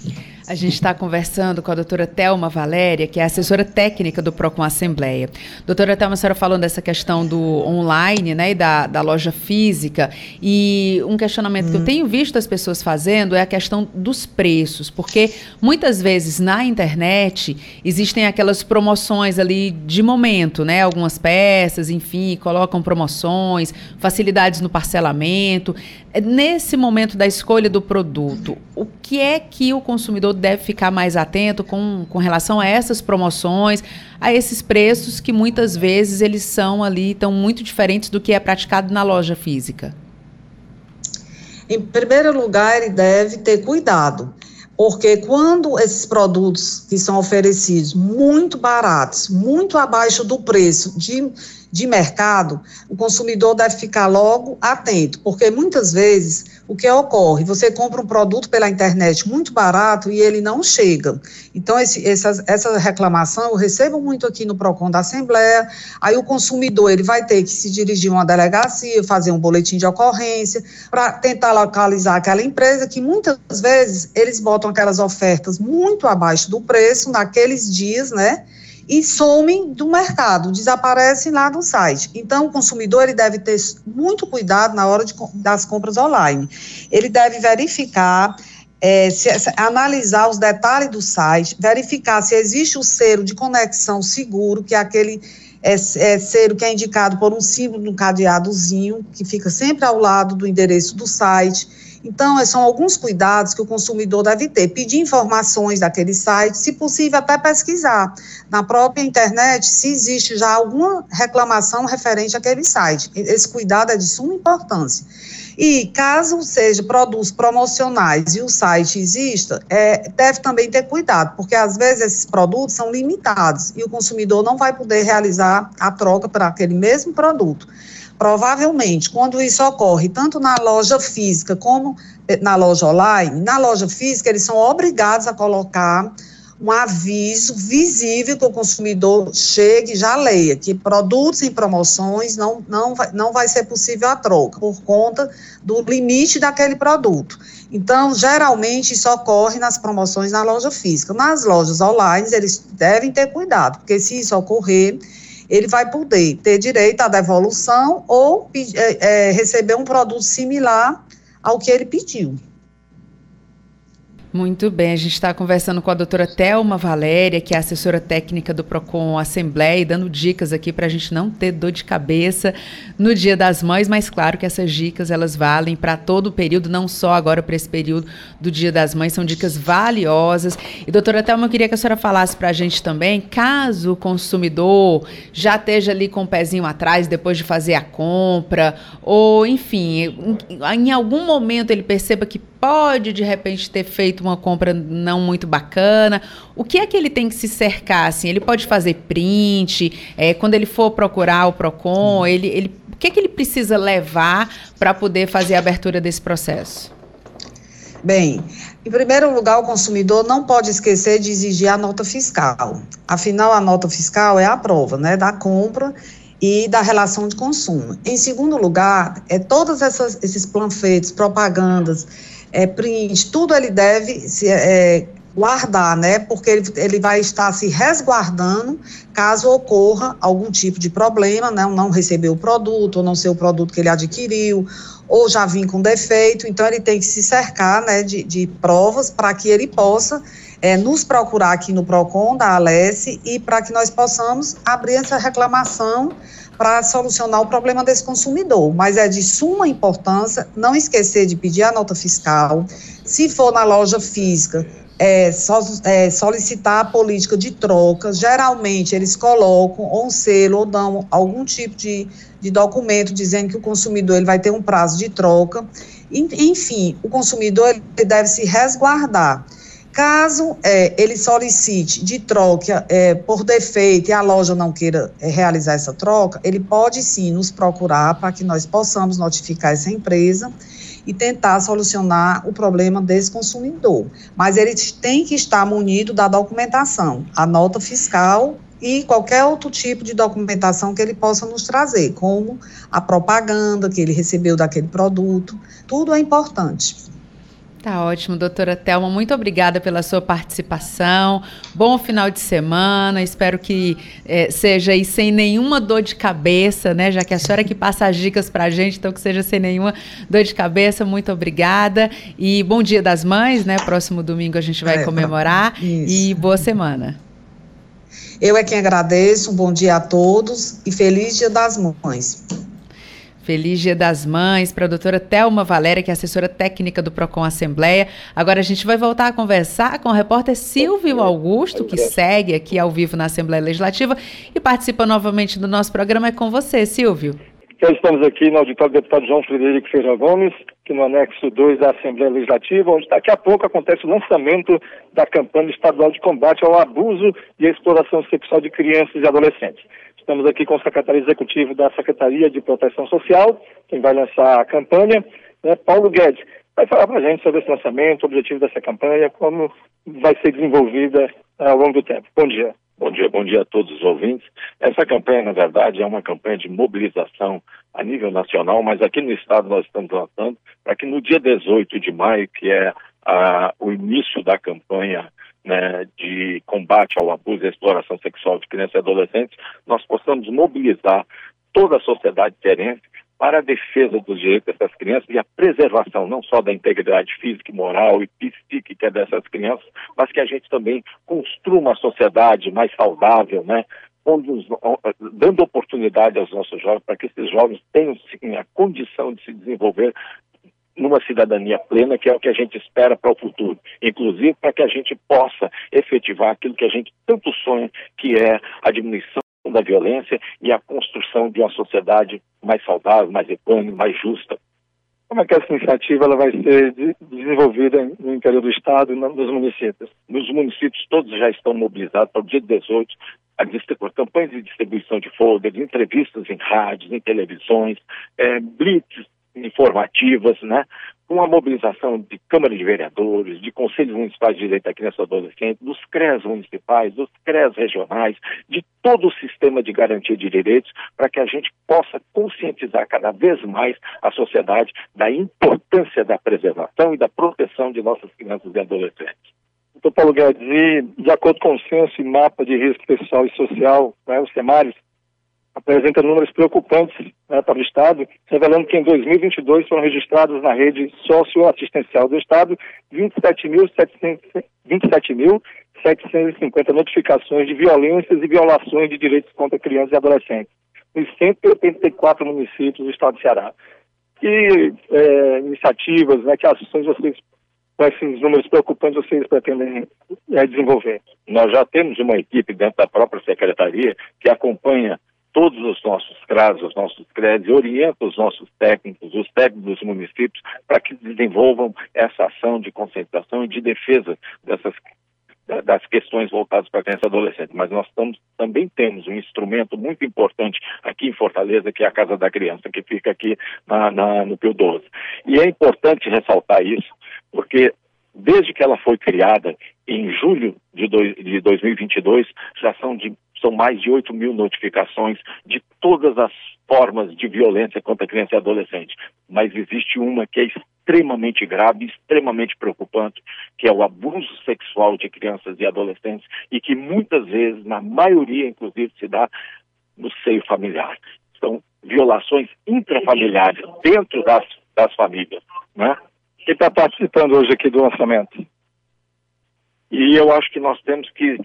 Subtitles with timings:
[0.50, 4.64] A gente está conversando com a doutora Thelma Valéria, que é assessora técnica do PROCON
[4.64, 5.30] Assembleia.
[5.64, 10.10] Doutora Thelma, a senhora falando dessa questão do online, né, e da, da loja física,
[10.42, 11.70] e um questionamento hum.
[11.70, 11.86] que eu hum.
[11.86, 15.32] tenho visto as pessoas fazendo é a questão dos preços, porque
[15.62, 22.82] muitas vezes na internet existem aquelas promoções ali de momento, né, algumas peças, enfim, colocam
[22.82, 25.76] promoções, facilidades no parcelamento.
[26.24, 31.16] Nesse momento da escolha do produto, o que é que o consumidor deve ficar mais
[31.16, 33.84] atento com, com relação a essas promoções,
[34.20, 38.40] a esses preços que muitas vezes eles são ali, tão muito diferentes do que é
[38.40, 39.94] praticado na loja física?
[41.70, 44.34] Em primeiro lugar, ele deve ter cuidado,
[44.76, 51.32] porque quando esses produtos que são oferecidos muito baratos, muito abaixo do preço de
[51.72, 57.44] de mercado, o consumidor deve ficar logo atento, porque muitas vezes o que ocorre?
[57.44, 61.20] Você compra um produto pela internet muito barato e ele não chega.
[61.54, 65.68] Então, esse, essa, essa reclamação eu recebo muito aqui no PROCON da Assembleia,
[66.02, 69.78] aí o consumidor ele vai ter que se dirigir a uma delegacia, fazer um boletim
[69.78, 76.08] de ocorrência, para tentar localizar aquela empresa que muitas vezes eles botam aquelas ofertas muito
[76.08, 78.46] abaixo do preço naqueles dias, né?
[78.90, 82.10] E somem do mercado, desaparecem lá do site.
[82.16, 86.50] Então, o consumidor ele deve ter muito cuidado na hora de, das compras online.
[86.90, 88.36] Ele deve verificar
[88.82, 94.02] é, se, se, analisar os detalhes do site, verificar se existe o selo de conexão
[94.02, 95.22] seguro, que é aquele
[95.62, 100.00] é, é selo que é indicado por um símbolo no cadeadozinho, que fica sempre ao
[100.00, 104.70] lado do endereço do site então, são alguns cuidados que o consumidor deve ter.
[104.70, 108.14] Pedir informações daquele site, se possível, até pesquisar
[108.50, 113.12] na própria internet se existe já alguma reclamação referente àquele site.
[113.16, 115.06] Esse cuidado é de suma importância.
[115.58, 121.54] E caso seja produtos promocionais e o site exista, é, deve também ter cuidado, porque
[121.54, 126.30] às vezes esses produtos são limitados e o consumidor não vai poder realizar a troca
[126.30, 127.68] para aquele mesmo produto.
[128.20, 131.96] Provavelmente, quando isso ocorre tanto na loja física como
[132.28, 136.14] eh, na loja online, na loja física eles são obrigados a colocar
[136.62, 142.62] um aviso visível que o consumidor chegue e já leia, que produtos em promoções não,
[142.68, 145.32] não, vai, não vai ser possível a troca, por conta
[145.64, 147.40] do limite daquele produto.
[147.72, 151.14] Então, geralmente, isso ocorre nas promoções na loja física.
[151.14, 155.00] Nas lojas online, eles devem ter cuidado, porque se isso ocorrer,
[155.50, 161.04] ele vai poder ter direito à devolução ou é, é, receber um produto similar
[161.42, 162.36] ao que ele pediu.
[164.32, 168.54] Muito bem, a gente está conversando com a doutora Thelma Valéria, que é assessora técnica
[168.54, 172.54] do PROCON Assembleia, e dando dicas aqui para a gente não ter dor de cabeça
[172.96, 176.70] no Dia das Mães, mas claro que essas dicas elas valem para todo o período,
[176.70, 178.06] não só agora para esse período
[178.40, 180.56] do Dia das Mães, são dicas valiosas.
[180.86, 183.96] E doutora Thelma, eu queria que a senhora falasse para a gente também, caso o
[183.96, 190.38] consumidor já esteja ali com o pezinho atrás depois de fazer a compra, ou enfim,
[190.48, 195.20] em, em algum momento ele perceba que pode de repente ter feito uma compra não
[195.20, 196.22] muito bacana.
[196.56, 198.08] O que é que ele tem que se cercar?
[198.08, 202.98] Assim, ele pode fazer print, é, quando ele for procurar o Procon, ele, ele, o
[202.98, 206.92] que é que ele precisa levar para poder fazer a abertura desse processo?
[208.04, 208.42] Bem,
[208.86, 212.82] em primeiro lugar, o consumidor não pode esquecer de exigir a nota fiscal.
[213.08, 215.94] Afinal, a nota fiscal é a prova né, da compra
[216.42, 217.98] e da relação de consumo.
[218.06, 222.08] Em segundo lugar, é todos essas, esses panfletos, propagandas,
[222.52, 222.68] é,
[223.32, 226.20] tudo ele deve se, é, guardar, né?
[226.20, 228.80] Porque ele, ele vai estar se resguardando
[229.14, 231.66] caso ocorra algum tipo de problema, né?
[231.66, 234.68] Não receber o produto, ou não ser o produto que ele adquiriu,
[235.08, 236.48] ou já vir com defeito.
[236.48, 240.22] Então, ele tem que se cercar né, de, de provas para que ele possa
[240.62, 245.18] é, nos procurar aqui no PROCON da Alesse e para que nós possamos abrir essa
[245.18, 246.12] reclamação
[246.60, 248.76] para solucionar o problema desse consumidor.
[248.76, 252.66] Mas é de suma importância não esquecer de pedir a nota fiscal.
[253.06, 254.68] Se for na loja física,
[255.00, 255.54] é, so,
[255.86, 258.12] é, solicitar a política de troca.
[258.12, 262.06] Geralmente, eles colocam um selo ou dão algum tipo de,
[262.42, 265.66] de documento dizendo que o consumidor ele vai ter um prazo de troca.
[266.12, 269.46] Enfim, o consumidor ele deve se resguardar.
[269.92, 275.30] Caso é, ele solicite de troca é, por defeito e a loja não queira é,
[275.30, 280.54] realizar essa troca, ele pode sim nos procurar para que nós possamos notificar essa empresa
[281.08, 284.06] e tentar solucionar o problema desse consumidor.
[284.36, 290.04] Mas ele tem que estar munido da documentação, a nota fiscal e qualquer outro tipo
[290.04, 292.60] de documentação que ele possa nos trazer, como
[292.92, 297.09] a propaganda que ele recebeu daquele produto, tudo é importante.
[297.82, 299.10] Tá ótimo, doutora Thelma.
[299.10, 301.42] Muito obrigada pela sua participação.
[301.74, 303.24] Bom final de semana.
[303.24, 307.10] Espero que é, seja aí sem nenhuma dor de cabeça, né?
[307.10, 309.62] Já que a senhora que passa as dicas para a gente, então que seja sem
[309.62, 309.94] nenhuma
[310.30, 311.06] dor de cabeça.
[311.06, 312.12] Muito obrigada.
[312.38, 313.78] E bom dia das mães, né?
[313.78, 315.82] Próximo domingo a gente vai é, comemorar.
[315.82, 316.14] Isso.
[316.14, 317.18] E boa semana.
[318.42, 319.52] Eu é quem agradeço.
[319.52, 322.44] Um bom dia a todos e feliz Dia das Mães.
[323.44, 327.44] Feliz Dia das Mães para a doutora Thelma Valéria, que é assessora técnica do PROCON
[327.44, 328.08] Assembleia.
[328.36, 332.78] Agora a gente vai voltar a conversar com o repórter Silvio Augusto, que segue aqui
[332.78, 334.16] ao vivo na Assembleia Legislativa
[334.54, 336.28] e participa novamente do nosso programa.
[336.28, 337.34] É com você, Silvio.
[337.82, 341.80] Já estamos aqui no auditório do deputado João Frederico Ferreira Gomes, que no anexo 2
[341.80, 344.78] da Assembleia Legislativa, onde daqui a pouco acontece o lançamento
[345.14, 349.82] da campanha estadual de combate ao abuso e exploração sexual de crianças e adolescentes.
[350.30, 354.64] Estamos aqui com o secretário executivo da Secretaria de Proteção Social, quem vai lançar a
[354.64, 355.26] campanha,
[355.64, 356.46] né, Paulo Guedes.
[356.76, 359.74] Vai falar para a gente sobre esse lançamento, o objetivo dessa campanha, como
[360.06, 362.28] vai ser desenvolvida ao longo do tempo.
[362.36, 362.76] Bom dia.
[363.00, 364.48] Bom dia, bom dia a todos os ouvintes.
[364.80, 367.60] Essa campanha, na verdade, é uma campanha de mobilização
[367.92, 372.00] a nível nacional, mas aqui no estado nós estamos lançando para que no dia 18
[372.00, 372.94] de maio, que é
[373.26, 375.28] a, o início da campanha
[375.64, 381.26] né, de combate ao abuso e exploração sexual de crianças e adolescentes, nós possamos mobilizar
[381.74, 383.02] toda a sociedade cearense
[383.38, 387.72] para a defesa dos direitos dessas crianças e a preservação não só da integridade física,
[387.72, 389.88] moral e psíquica dessas crianças,
[390.18, 393.86] mas que a gente também construa uma sociedade mais saudável, né?
[395.34, 399.54] dando oportunidade aos nossos jovens para que esses jovens tenham sim, a condição de se
[399.54, 400.14] desenvolver
[401.02, 404.74] numa cidadania plena, que é o que a gente espera para o futuro, inclusive para
[404.74, 409.42] que a gente possa efetivar aquilo que a gente tanto sonha, que é a diminuição
[409.72, 414.58] da violência e a construção de uma sociedade mais saudável, mais econômica, mais justa.
[415.28, 416.92] Como é que essa iniciativa ela vai ser
[417.22, 420.10] desenvolvida no interior do Estado e nos municípios?
[420.28, 423.16] Nos municípios todos já estão mobilizados para o dia 18,
[423.60, 427.98] a campanhas de distribuição de folders, entrevistas em rádios, em televisões,
[428.38, 429.28] é, blitz
[429.66, 430.86] informativas, né?
[431.30, 435.78] com a mobilização de Câmara de Vereadores, de Conselhos Municipais de Direito da Criança Adolescente,
[435.80, 438.36] dos CRES municipais, dos CRES regionais,
[438.68, 443.32] de todo o sistema de garantia de direitos, para que a gente possa conscientizar cada
[443.32, 448.80] vez mais a sociedade da importância da preservação e da proteção de nossas crianças e
[448.80, 449.54] adolescentes.
[450.02, 454.16] Doutor Paulo Guedes, de acordo com o censo e mapa de risco pessoal e social,
[454.28, 454.96] né, os CEMARES,
[455.76, 457.16] apresenta números preocupantes
[457.50, 462.78] né, para o Estado, revelando que em 2022 foram registrados na rede socioassistencial do Estado
[463.14, 465.34] 27.750 27
[466.94, 470.72] notificações de violências e violações de direitos contra crianças e adolescentes
[471.16, 473.74] nos 184 municípios do Estado de Ceará.
[474.40, 477.38] Que é, iniciativas, né, que ações vocês
[477.98, 480.08] com esses números preocupantes vocês pretendem
[480.54, 481.22] é, desenvolver?
[481.48, 485.20] Nós já temos uma equipe dentro da própria secretaria que acompanha
[485.54, 490.62] todos os nossos CRAS, os nossos CREDs, orienta os nossos técnicos, os técnicos dos municípios,
[490.88, 494.94] para que desenvolvam essa ação de concentração e de defesa dessas
[495.86, 499.96] das questões voltadas para a criança e adolescente, mas nós estamos, também temos um instrumento
[499.98, 504.10] muito importante aqui em Fortaleza, que é a Casa da Criança, que fica aqui na,
[504.10, 505.06] na, no Pio 12.
[505.46, 507.14] E é importante ressaltar isso,
[507.52, 507.94] porque
[508.34, 509.76] desde que ela foi criada
[510.08, 512.48] em julho de, do, de 2022,
[512.82, 516.52] já são de são mais de 8 mil notificações de todas as
[516.88, 519.16] formas de violência contra criança e adolescente.
[519.48, 523.42] Mas existe uma que é extremamente grave, extremamente preocupante,
[523.78, 528.68] que é o abuso sexual de crianças e adolescentes e que muitas vezes, na maioria,
[528.68, 529.50] inclusive, se dá
[530.18, 531.18] no seio familiar.
[531.60, 535.64] São violações intrafamiliares dentro das, das famílias.
[535.96, 536.16] Né?
[536.60, 538.66] Quem está participando hoje aqui do lançamento?
[540.12, 541.58] E eu acho que nós temos que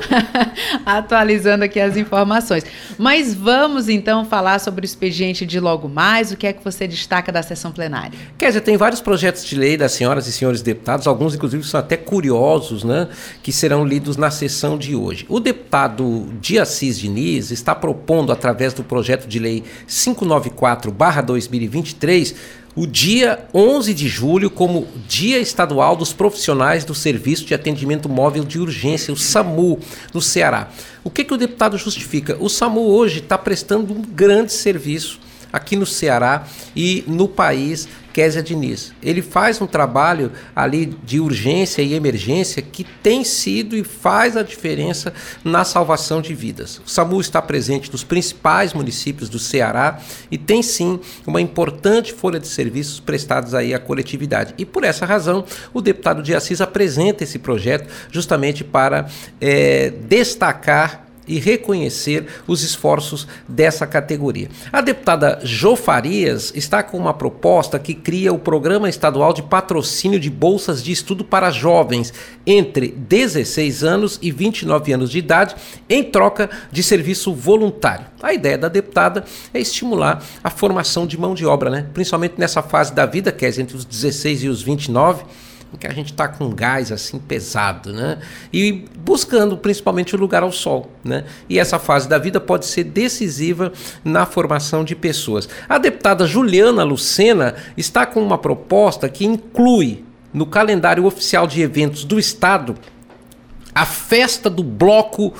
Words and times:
atualizando 0.86 1.64
aqui 1.64 1.78
as 1.78 1.98
informações. 1.98 2.64
Mas 2.96 3.34
vamos 3.34 3.90
então 3.90 4.24
falar 4.24 4.60
sobre 4.60 4.82
o 4.82 4.86
expediente 4.86 5.44
de 5.44 5.60
logo 5.60 5.90
mais. 5.90 6.32
O 6.32 6.38
que 6.38 6.46
é 6.46 6.54
que 6.54 6.64
você 6.64 6.88
destaca 6.88 7.30
da 7.30 7.42
sessão 7.42 7.70
plenária? 7.70 8.18
Quer 8.38 8.46
dizer, 8.46 8.62
tem 8.62 8.78
vários 8.78 9.02
projetos 9.02 9.44
de 9.44 9.56
lei 9.56 9.76
das 9.76 9.92
senhoras 9.92 10.26
e 10.26 10.32
senhores 10.32 10.62
deputados, 10.62 11.06
alguns 11.06 11.34
inclusive 11.34 11.64
são 11.64 11.78
até 11.78 11.98
curiosos, 11.98 12.82
né? 12.82 13.08
Que 13.42 13.52
serão 13.52 13.84
lidos 13.84 14.16
na 14.16 14.30
sessão 14.30 14.78
de 14.78 14.96
hoje. 14.96 15.26
O 15.28 15.38
deputado 15.38 16.32
de 16.40 16.58
Assis 16.58 16.98
Diniz 16.98 17.50
está 17.50 17.74
propondo, 17.74 18.32
através 18.32 18.72
do 18.72 18.82
projeto 18.82 19.28
de 19.28 19.38
lei 19.38 19.62
594-2023, 19.88 22.34
o 22.74 22.86
dia 22.86 23.46
11 23.52 23.92
de 23.92 24.08
julho 24.08 24.48
como 24.48 24.88
Dia 25.06 25.38
Estadual 25.38 25.94
dos 25.94 26.12
Profissionais 26.12 26.84
do 26.84 26.94
Serviço 26.94 27.44
de 27.44 27.54
Atendimento 27.54 28.08
Móvel 28.08 28.44
de 28.44 28.58
Urgência, 28.58 29.12
o 29.12 29.16
SAMU, 29.16 29.78
no 30.14 30.22
Ceará. 30.22 30.70
O 31.04 31.10
que, 31.10 31.24
que 31.24 31.34
o 31.34 31.36
deputado 31.36 31.76
justifica? 31.76 32.36
O 32.40 32.48
SAMU 32.48 32.80
hoje 32.80 33.18
está 33.18 33.36
prestando 33.36 33.92
um 33.92 34.00
grande 34.00 34.52
serviço 34.52 35.20
aqui 35.52 35.76
no 35.76 35.86
Ceará 35.86 36.46
e 36.74 37.04
no 37.06 37.28
país 37.28 37.88
Késia 38.12 38.42
Diniz. 38.42 38.92
Ele 39.02 39.22
faz 39.22 39.60
um 39.60 39.66
trabalho 39.66 40.32
ali 40.54 40.86
de 40.86 41.18
urgência 41.18 41.82
e 41.82 41.94
emergência 41.94 42.62
que 42.62 42.84
tem 42.84 43.24
sido 43.24 43.74
e 43.74 43.82
faz 43.82 44.36
a 44.36 44.42
diferença 44.42 45.12
na 45.42 45.64
salvação 45.64 46.20
de 46.20 46.34
vidas. 46.34 46.80
O 46.84 46.90
SAMU 46.90 47.20
está 47.20 47.40
presente 47.40 47.90
nos 47.90 48.04
principais 48.04 48.74
municípios 48.74 49.28
do 49.28 49.38
Ceará 49.38 50.00
e 50.30 50.36
tem 50.36 50.62
sim 50.62 51.00
uma 51.26 51.40
importante 51.40 52.12
folha 52.12 52.38
de 52.38 52.48
serviços 52.48 53.00
prestados 53.00 53.54
aí 53.54 53.72
à 53.72 53.78
coletividade. 53.78 54.54
E 54.58 54.64
por 54.64 54.84
essa 54.84 55.06
razão, 55.06 55.44
o 55.72 55.80
deputado 55.80 56.22
de 56.22 56.34
Assis 56.34 56.60
apresenta 56.60 57.24
esse 57.24 57.38
projeto 57.38 57.88
justamente 58.10 58.62
para 58.62 59.08
é, 59.40 59.90
destacar 59.90 61.01
e 61.26 61.38
reconhecer 61.38 62.26
os 62.46 62.62
esforços 62.62 63.26
dessa 63.48 63.86
categoria. 63.86 64.48
A 64.72 64.80
deputada 64.80 65.40
Jo 65.42 65.76
Farias 65.76 66.52
está 66.54 66.82
com 66.82 66.96
uma 66.96 67.14
proposta 67.14 67.78
que 67.78 67.94
cria 67.94 68.32
o 68.32 68.38
Programa 68.38 68.88
Estadual 68.88 69.32
de 69.32 69.42
Patrocínio 69.42 70.18
de 70.18 70.30
Bolsas 70.30 70.82
de 70.82 70.92
Estudo 70.92 71.24
para 71.24 71.50
Jovens 71.50 72.12
entre 72.46 72.88
16 72.88 73.84
anos 73.84 74.18
e 74.20 74.30
29 74.30 74.92
anos 74.92 75.10
de 75.10 75.18
idade, 75.18 75.54
em 75.88 76.02
troca 76.02 76.50
de 76.70 76.82
serviço 76.82 77.32
voluntário. 77.32 78.06
A 78.22 78.32
ideia 78.32 78.58
da 78.58 78.68
deputada 78.68 79.24
é 79.52 79.60
estimular 79.60 80.24
a 80.42 80.50
formação 80.50 81.06
de 81.06 81.18
mão 81.18 81.34
de 81.34 81.46
obra, 81.46 81.70
né? 81.70 81.86
principalmente 81.92 82.34
nessa 82.38 82.62
fase 82.62 82.92
da 82.92 83.06
vida, 83.06 83.30
que 83.32 83.46
é 83.46 83.52
entre 83.60 83.76
os 83.76 83.84
16 83.84 84.44
e 84.44 84.48
os 84.48 84.62
29 84.62 85.24
em 85.72 85.76
que 85.76 85.86
a 85.86 85.92
gente 85.92 86.12
está 86.12 86.28
com 86.28 86.50
gás 86.50 86.92
assim 86.92 87.18
pesado, 87.18 87.92
né? 87.92 88.18
E 88.52 88.84
buscando 88.98 89.56
principalmente 89.56 90.14
o 90.14 90.18
lugar 90.18 90.42
ao 90.42 90.52
sol, 90.52 90.90
né? 91.02 91.24
E 91.48 91.58
essa 91.58 91.78
fase 91.78 92.08
da 92.08 92.18
vida 92.18 92.40
pode 92.40 92.66
ser 92.66 92.84
decisiva 92.84 93.72
na 94.04 94.26
formação 94.26 94.84
de 94.84 94.94
pessoas. 94.94 95.48
A 95.68 95.78
deputada 95.78 96.26
Juliana 96.26 96.84
Lucena 96.84 97.54
está 97.76 98.04
com 98.04 98.22
uma 98.22 98.38
proposta 98.38 99.08
que 99.08 99.24
inclui 99.24 100.04
no 100.32 100.46
calendário 100.46 101.04
oficial 101.04 101.46
de 101.46 101.60
eventos 101.60 102.04
do 102.04 102.18
estado 102.18 102.76
a 103.74 103.86
festa 103.86 104.50
do 104.50 104.62
bloco 104.62 105.32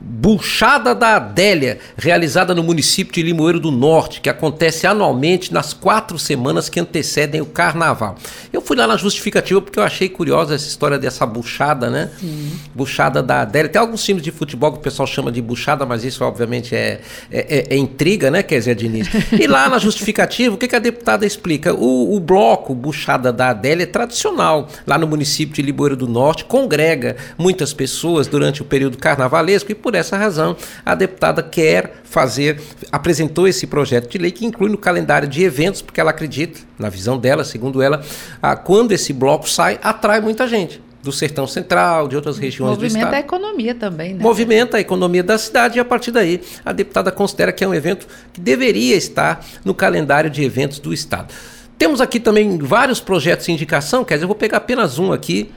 Buchada 0.00 0.94
da 0.94 1.16
Adélia, 1.16 1.78
realizada 1.96 2.54
no 2.54 2.62
município 2.62 3.12
de 3.12 3.22
Limoeiro 3.22 3.58
do 3.58 3.70
Norte, 3.70 4.20
que 4.20 4.28
acontece 4.28 4.86
anualmente 4.86 5.52
nas 5.52 5.72
quatro 5.72 6.18
semanas 6.18 6.68
que 6.68 6.78
antecedem 6.78 7.40
o 7.40 7.46
carnaval. 7.46 8.16
Eu 8.52 8.60
fui 8.60 8.76
lá 8.76 8.86
na 8.86 8.96
justificativa 8.96 9.60
porque 9.60 9.78
eu 9.78 9.82
achei 9.82 10.08
curiosa 10.08 10.54
essa 10.54 10.68
história 10.68 10.98
dessa 10.98 11.26
buchada, 11.26 11.90
né? 11.90 12.10
Sim. 12.20 12.52
Buchada 12.74 13.22
da 13.22 13.42
Adélia. 13.42 13.68
Tem 13.68 13.80
alguns 13.80 14.04
times 14.04 14.22
de 14.22 14.30
futebol 14.30 14.72
que 14.72 14.78
o 14.78 14.80
pessoal 14.80 15.06
chama 15.06 15.32
de 15.32 15.42
buchada, 15.42 15.84
mas 15.84 16.04
isso 16.04 16.24
obviamente 16.24 16.74
é, 16.74 17.00
é, 17.30 17.58
é, 17.70 17.74
é 17.74 17.76
intriga, 17.76 18.30
né, 18.30 18.42
Kézia 18.42 18.74
Diniz? 18.74 19.08
E 19.32 19.46
lá 19.46 19.68
na 19.68 19.78
justificativa, 19.78 20.54
o 20.54 20.58
que, 20.58 20.68
que 20.68 20.76
a 20.76 20.80
deputada 20.80 21.26
explica? 21.26 21.74
O, 21.74 22.14
o 22.14 22.20
bloco 22.20 22.74
Buchada 22.74 23.32
da 23.32 23.50
Adélia 23.50 23.82
é 23.82 23.86
tradicional 23.86 24.68
lá 24.86 24.96
no 24.96 25.06
município 25.06 25.54
de 25.54 25.62
Limoeiro 25.62 25.96
do 25.96 26.06
Norte, 26.06 26.44
congrega 26.44 27.16
muitas 27.36 27.72
pessoas 27.72 28.26
durante 28.26 28.62
o 28.62 28.64
período 28.64 28.98
carnavalesco 28.98 29.72
e 29.72 29.74
por 29.74 29.87
essa 29.94 30.16
razão, 30.16 30.56
a 30.84 30.94
deputada 30.94 31.42
quer 31.42 32.00
fazer, 32.04 32.60
apresentou 32.90 33.46
esse 33.46 33.66
projeto 33.66 34.10
de 34.10 34.18
lei 34.18 34.30
que 34.30 34.46
inclui 34.46 34.70
no 34.70 34.78
calendário 34.78 35.28
de 35.28 35.42
eventos, 35.42 35.82
porque 35.82 36.00
ela 36.00 36.10
acredita, 36.10 36.60
na 36.78 36.88
visão 36.88 37.18
dela, 37.18 37.44
segundo 37.44 37.82
ela, 37.82 38.02
a, 38.42 38.56
quando 38.56 38.92
esse 38.92 39.12
bloco 39.12 39.48
sai, 39.48 39.78
atrai 39.82 40.20
muita 40.20 40.46
gente 40.46 40.80
do 41.02 41.12
sertão 41.12 41.46
central, 41.46 42.08
de 42.08 42.16
outras 42.16 42.38
regiões 42.38 42.70
Movimenta 42.70 42.80
do 42.80 42.86
estado. 42.86 43.04
Movimenta 43.04 43.16
a 43.16 43.20
economia 43.20 43.74
também, 43.74 44.14
né? 44.14 44.22
Movimenta 44.22 44.76
a 44.76 44.80
economia 44.80 45.22
da 45.22 45.38
cidade 45.38 45.78
e 45.78 45.80
a 45.80 45.84
partir 45.84 46.10
daí 46.10 46.40
a 46.64 46.72
deputada 46.72 47.12
considera 47.12 47.52
que 47.52 47.62
é 47.62 47.68
um 47.68 47.74
evento 47.74 48.06
que 48.32 48.40
deveria 48.40 48.96
estar 48.96 49.44
no 49.64 49.74
calendário 49.74 50.28
de 50.28 50.42
eventos 50.42 50.78
do 50.78 50.92
estado. 50.92 51.32
Temos 51.78 52.00
aqui 52.00 52.18
também 52.18 52.58
vários 52.58 52.98
projetos 53.00 53.46
de 53.46 53.52
indicação, 53.52 54.04
quer 54.04 54.14
dizer, 54.14 54.24
eu 54.24 54.28
vou 54.28 54.36
pegar 54.36 54.56
apenas 54.56 54.98
um 54.98 55.12
aqui, 55.12 55.52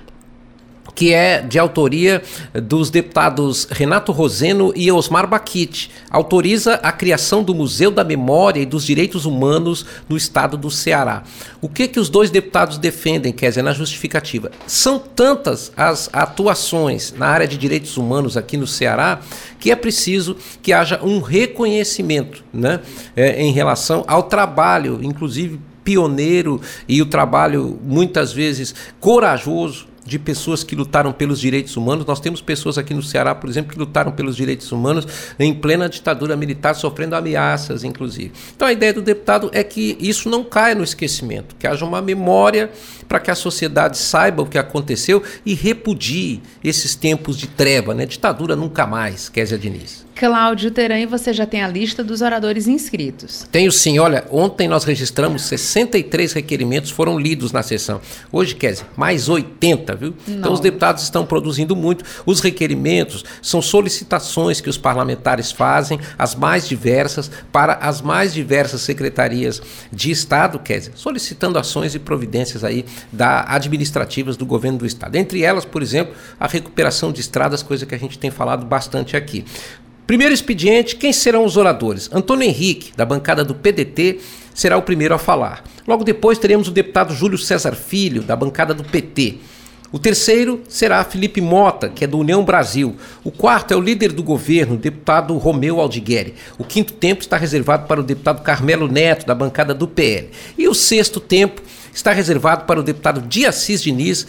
que 0.96 1.14
é 1.14 1.42
de 1.42 1.58
autoria 1.58 2.22
dos 2.54 2.90
deputados 2.90 3.68
Renato 3.70 4.12
Roseno 4.12 4.74
e 4.76 4.92
Osmar 4.92 5.28
Baquite. 5.28 5.92
Autoriza 6.10 6.76
a 6.76 6.92
criação 6.92 7.44
do 7.44 7.56
Museu 7.56 7.92
da 7.92 8.04
Memória 8.04 8.62
e 8.62 8.66
dos 8.66 8.86
Direitos 8.86 9.26
Humanos 9.26 9.86
no 10.10 10.18
estado 10.18 10.58
do 10.58 10.70
Ceará. 10.70 11.24
O 11.62 11.70
que 11.70 11.88
que 11.88 12.00
os 12.00 12.10
dois 12.10 12.30
deputados 12.30 12.78
defendem, 12.78 13.34
dizer, 13.34 13.62
na 13.62 13.74
justificativa? 13.74 14.52
São 14.68 15.00
tantas 15.00 15.72
as 15.78 16.10
atuações 16.12 17.14
na 17.18 17.28
área 17.28 17.48
de 17.48 17.58
direitos 17.58 17.98
humanos 17.98 18.36
aqui 18.36 18.58
no 18.58 18.68
Ceará 18.68 19.22
que 19.60 19.72
é 19.72 19.76
preciso 19.76 20.36
que 20.62 20.74
haja 20.74 21.00
um 21.04 21.20
reconhecimento 21.20 22.44
né, 22.52 22.80
é, 23.16 23.42
em 23.42 23.52
relação 23.52 24.04
ao 24.08 24.24
trabalho, 24.24 25.00
inclusive 25.04 25.60
pioneiro 25.84 26.62
e 26.88 27.02
o 27.02 27.06
trabalho 27.06 27.80
muitas 27.84 28.32
vezes 28.32 28.74
corajoso 29.00 29.91
de 30.06 30.18
pessoas 30.18 30.64
que 30.64 30.76
lutaram 30.76 31.12
pelos 31.12 31.40
direitos 31.40 31.78
humanos. 31.78 32.06
Nós 32.06 32.20
temos 32.20 32.42
pessoas 32.42 32.78
aqui 32.78 32.94
no 32.94 33.04
Ceará, 33.04 33.36
por 33.36 33.50
exemplo, 33.50 33.72
que 33.72 33.80
lutaram 33.80 34.12
pelos 34.12 34.36
direitos 34.36 34.72
humanos 34.72 35.08
em 35.40 35.54
plena 35.54 35.88
ditadura 35.88 36.36
militar, 36.36 36.74
sofrendo 36.76 37.16
ameaças, 37.16 37.84
inclusive. 37.84 38.32
Então 38.56 38.68
a 38.68 38.74
ideia 38.74 38.94
do 38.94 39.02
deputado 39.02 39.50
é 39.54 39.64
que 39.64 39.98
isso 40.00 40.30
não 40.30 40.44
caia 40.44 40.76
no 40.76 40.84
esquecimento, 40.84 41.56
que 41.58 41.68
haja 41.68 41.86
uma 41.86 42.02
memória 42.02 42.72
para 43.08 43.20
que 43.20 43.30
a 43.30 43.36
sociedade 43.36 43.98
saiba 43.98 44.42
o 44.42 44.46
que 44.46 44.58
aconteceu 44.58 45.22
e 45.46 45.54
repudie 45.54 46.42
esses 46.64 46.96
tempos 46.96 47.38
de 47.38 47.48
treva, 47.48 47.94
né? 47.94 48.06
Ditadura 48.06 48.56
nunca 48.56 48.88
mais, 48.88 49.30
Kézia 49.30 49.58
Diniz. 49.58 50.06
Cláudio 50.16 50.70
Teran, 50.70 51.08
você 51.08 51.34
já 51.34 51.48
tem 51.48 51.64
a 51.64 51.68
lista 51.68 52.04
dos 52.04 52.22
oradores 52.22 52.68
inscritos? 52.68 53.48
Tenho 53.52 53.72
sim. 53.72 53.98
Olha, 53.98 54.24
ontem 54.30 54.68
nós 54.68 54.84
registramos 54.84 55.42
63 55.44 56.34
requerimentos, 56.34 56.92
foram 56.92 57.18
lidos 57.18 57.52
na 57.52 57.64
sessão. 57.64 58.00
Hoje, 58.32 58.54
Kézia, 58.56 58.86
mais 58.96 59.28
80, 59.28 59.91
viu? 59.96 60.14
Não. 60.28 60.38
Então 60.38 60.54
os 60.54 60.60
deputados 60.60 61.04
estão 61.04 61.26
produzindo 61.26 61.76
muito. 61.76 62.04
Os 62.26 62.40
requerimentos 62.40 63.24
são 63.42 63.62
solicitações 63.62 64.62
que 64.62 64.70
os 64.70 64.78
parlamentares 64.78 65.52
fazem, 65.52 66.00
as 66.18 66.36
mais 66.36 66.68
diversas, 66.68 67.32
para 67.52 67.74
as 67.74 68.02
mais 68.02 68.34
diversas 68.34 68.82
secretarias 68.82 69.62
de 69.92 70.12
Estado, 70.12 70.60
Kézia, 70.60 70.94
solicitando 70.96 71.60
ações 71.60 71.96
e 71.96 72.00
providências 72.00 72.64
aí 72.64 72.86
da 73.12 73.46
administrativas 73.48 74.38
do 74.38 74.46
governo 74.46 74.80
do 74.80 74.86
Estado. 74.86 75.16
Entre 75.16 75.44
elas, 75.44 75.66
por 75.66 75.82
exemplo, 75.82 76.14
a 76.40 76.48
recuperação 76.48 77.12
de 77.12 77.22
estradas, 77.22 77.64
coisa 77.64 77.86
que 77.86 77.96
a 77.96 78.00
gente 78.00 78.18
tem 78.18 78.32
falado 78.32 78.66
bastante 78.66 79.16
aqui. 79.16 79.46
Primeiro 80.06 80.34
expediente, 80.34 80.98
quem 80.98 81.14
serão 81.14 81.46
os 81.46 81.56
oradores? 81.56 82.10
Antônio 82.12 82.46
Henrique, 82.46 82.92
da 82.98 83.06
bancada 83.06 83.46
do 83.46 83.56
PDT, 83.56 84.20
será 84.54 84.78
o 84.78 84.82
primeiro 84.82 85.16
a 85.16 85.18
falar. 85.18 85.64
Logo 85.88 86.04
depois 86.04 86.38
teremos 86.38 86.68
o 86.68 86.72
deputado 86.72 87.14
Júlio 87.14 87.38
César 87.38 87.76
Filho, 87.76 88.22
da 88.22 88.36
bancada 88.36 88.74
do 88.74 88.84
PT. 88.84 89.38
O 89.92 90.00
terceiro 90.00 90.62
será 90.70 91.04
Felipe 91.04 91.42
Mota, 91.42 91.90
que 91.90 92.06
é 92.06 92.08
do 92.08 92.18
União 92.18 92.46
Brasil. 92.46 92.96
O 93.26 93.32
quarto 93.32 93.74
é 93.74 93.76
o 93.76 93.82
líder 93.82 94.14
do 94.14 94.24
governo, 94.24 94.76
o 94.76 94.78
deputado 94.78 95.38
Romeu 95.38 95.82
Aldigueri. 95.82 96.34
O 96.58 96.64
quinto 96.64 96.94
tempo 96.94 97.22
está 97.22 97.36
reservado 97.36 97.88
para 97.88 98.00
o 98.00 98.04
deputado 98.04 98.42
Carmelo 98.42 98.88
Neto, 98.88 99.26
da 99.26 99.36
bancada 99.36 99.74
do 99.74 99.88
PL. 99.88 100.30
E 100.58 100.68
o 100.68 100.74
sexto 100.74 101.20
tempo 101.20 101.62
está 101.94 102.14
reservado 102.14 102.66
para 102.66 102.80
o 102.80 102.84
deputado 102.84 103.22
Diassis 103.22 103.84
Diniz, 103.84 104.26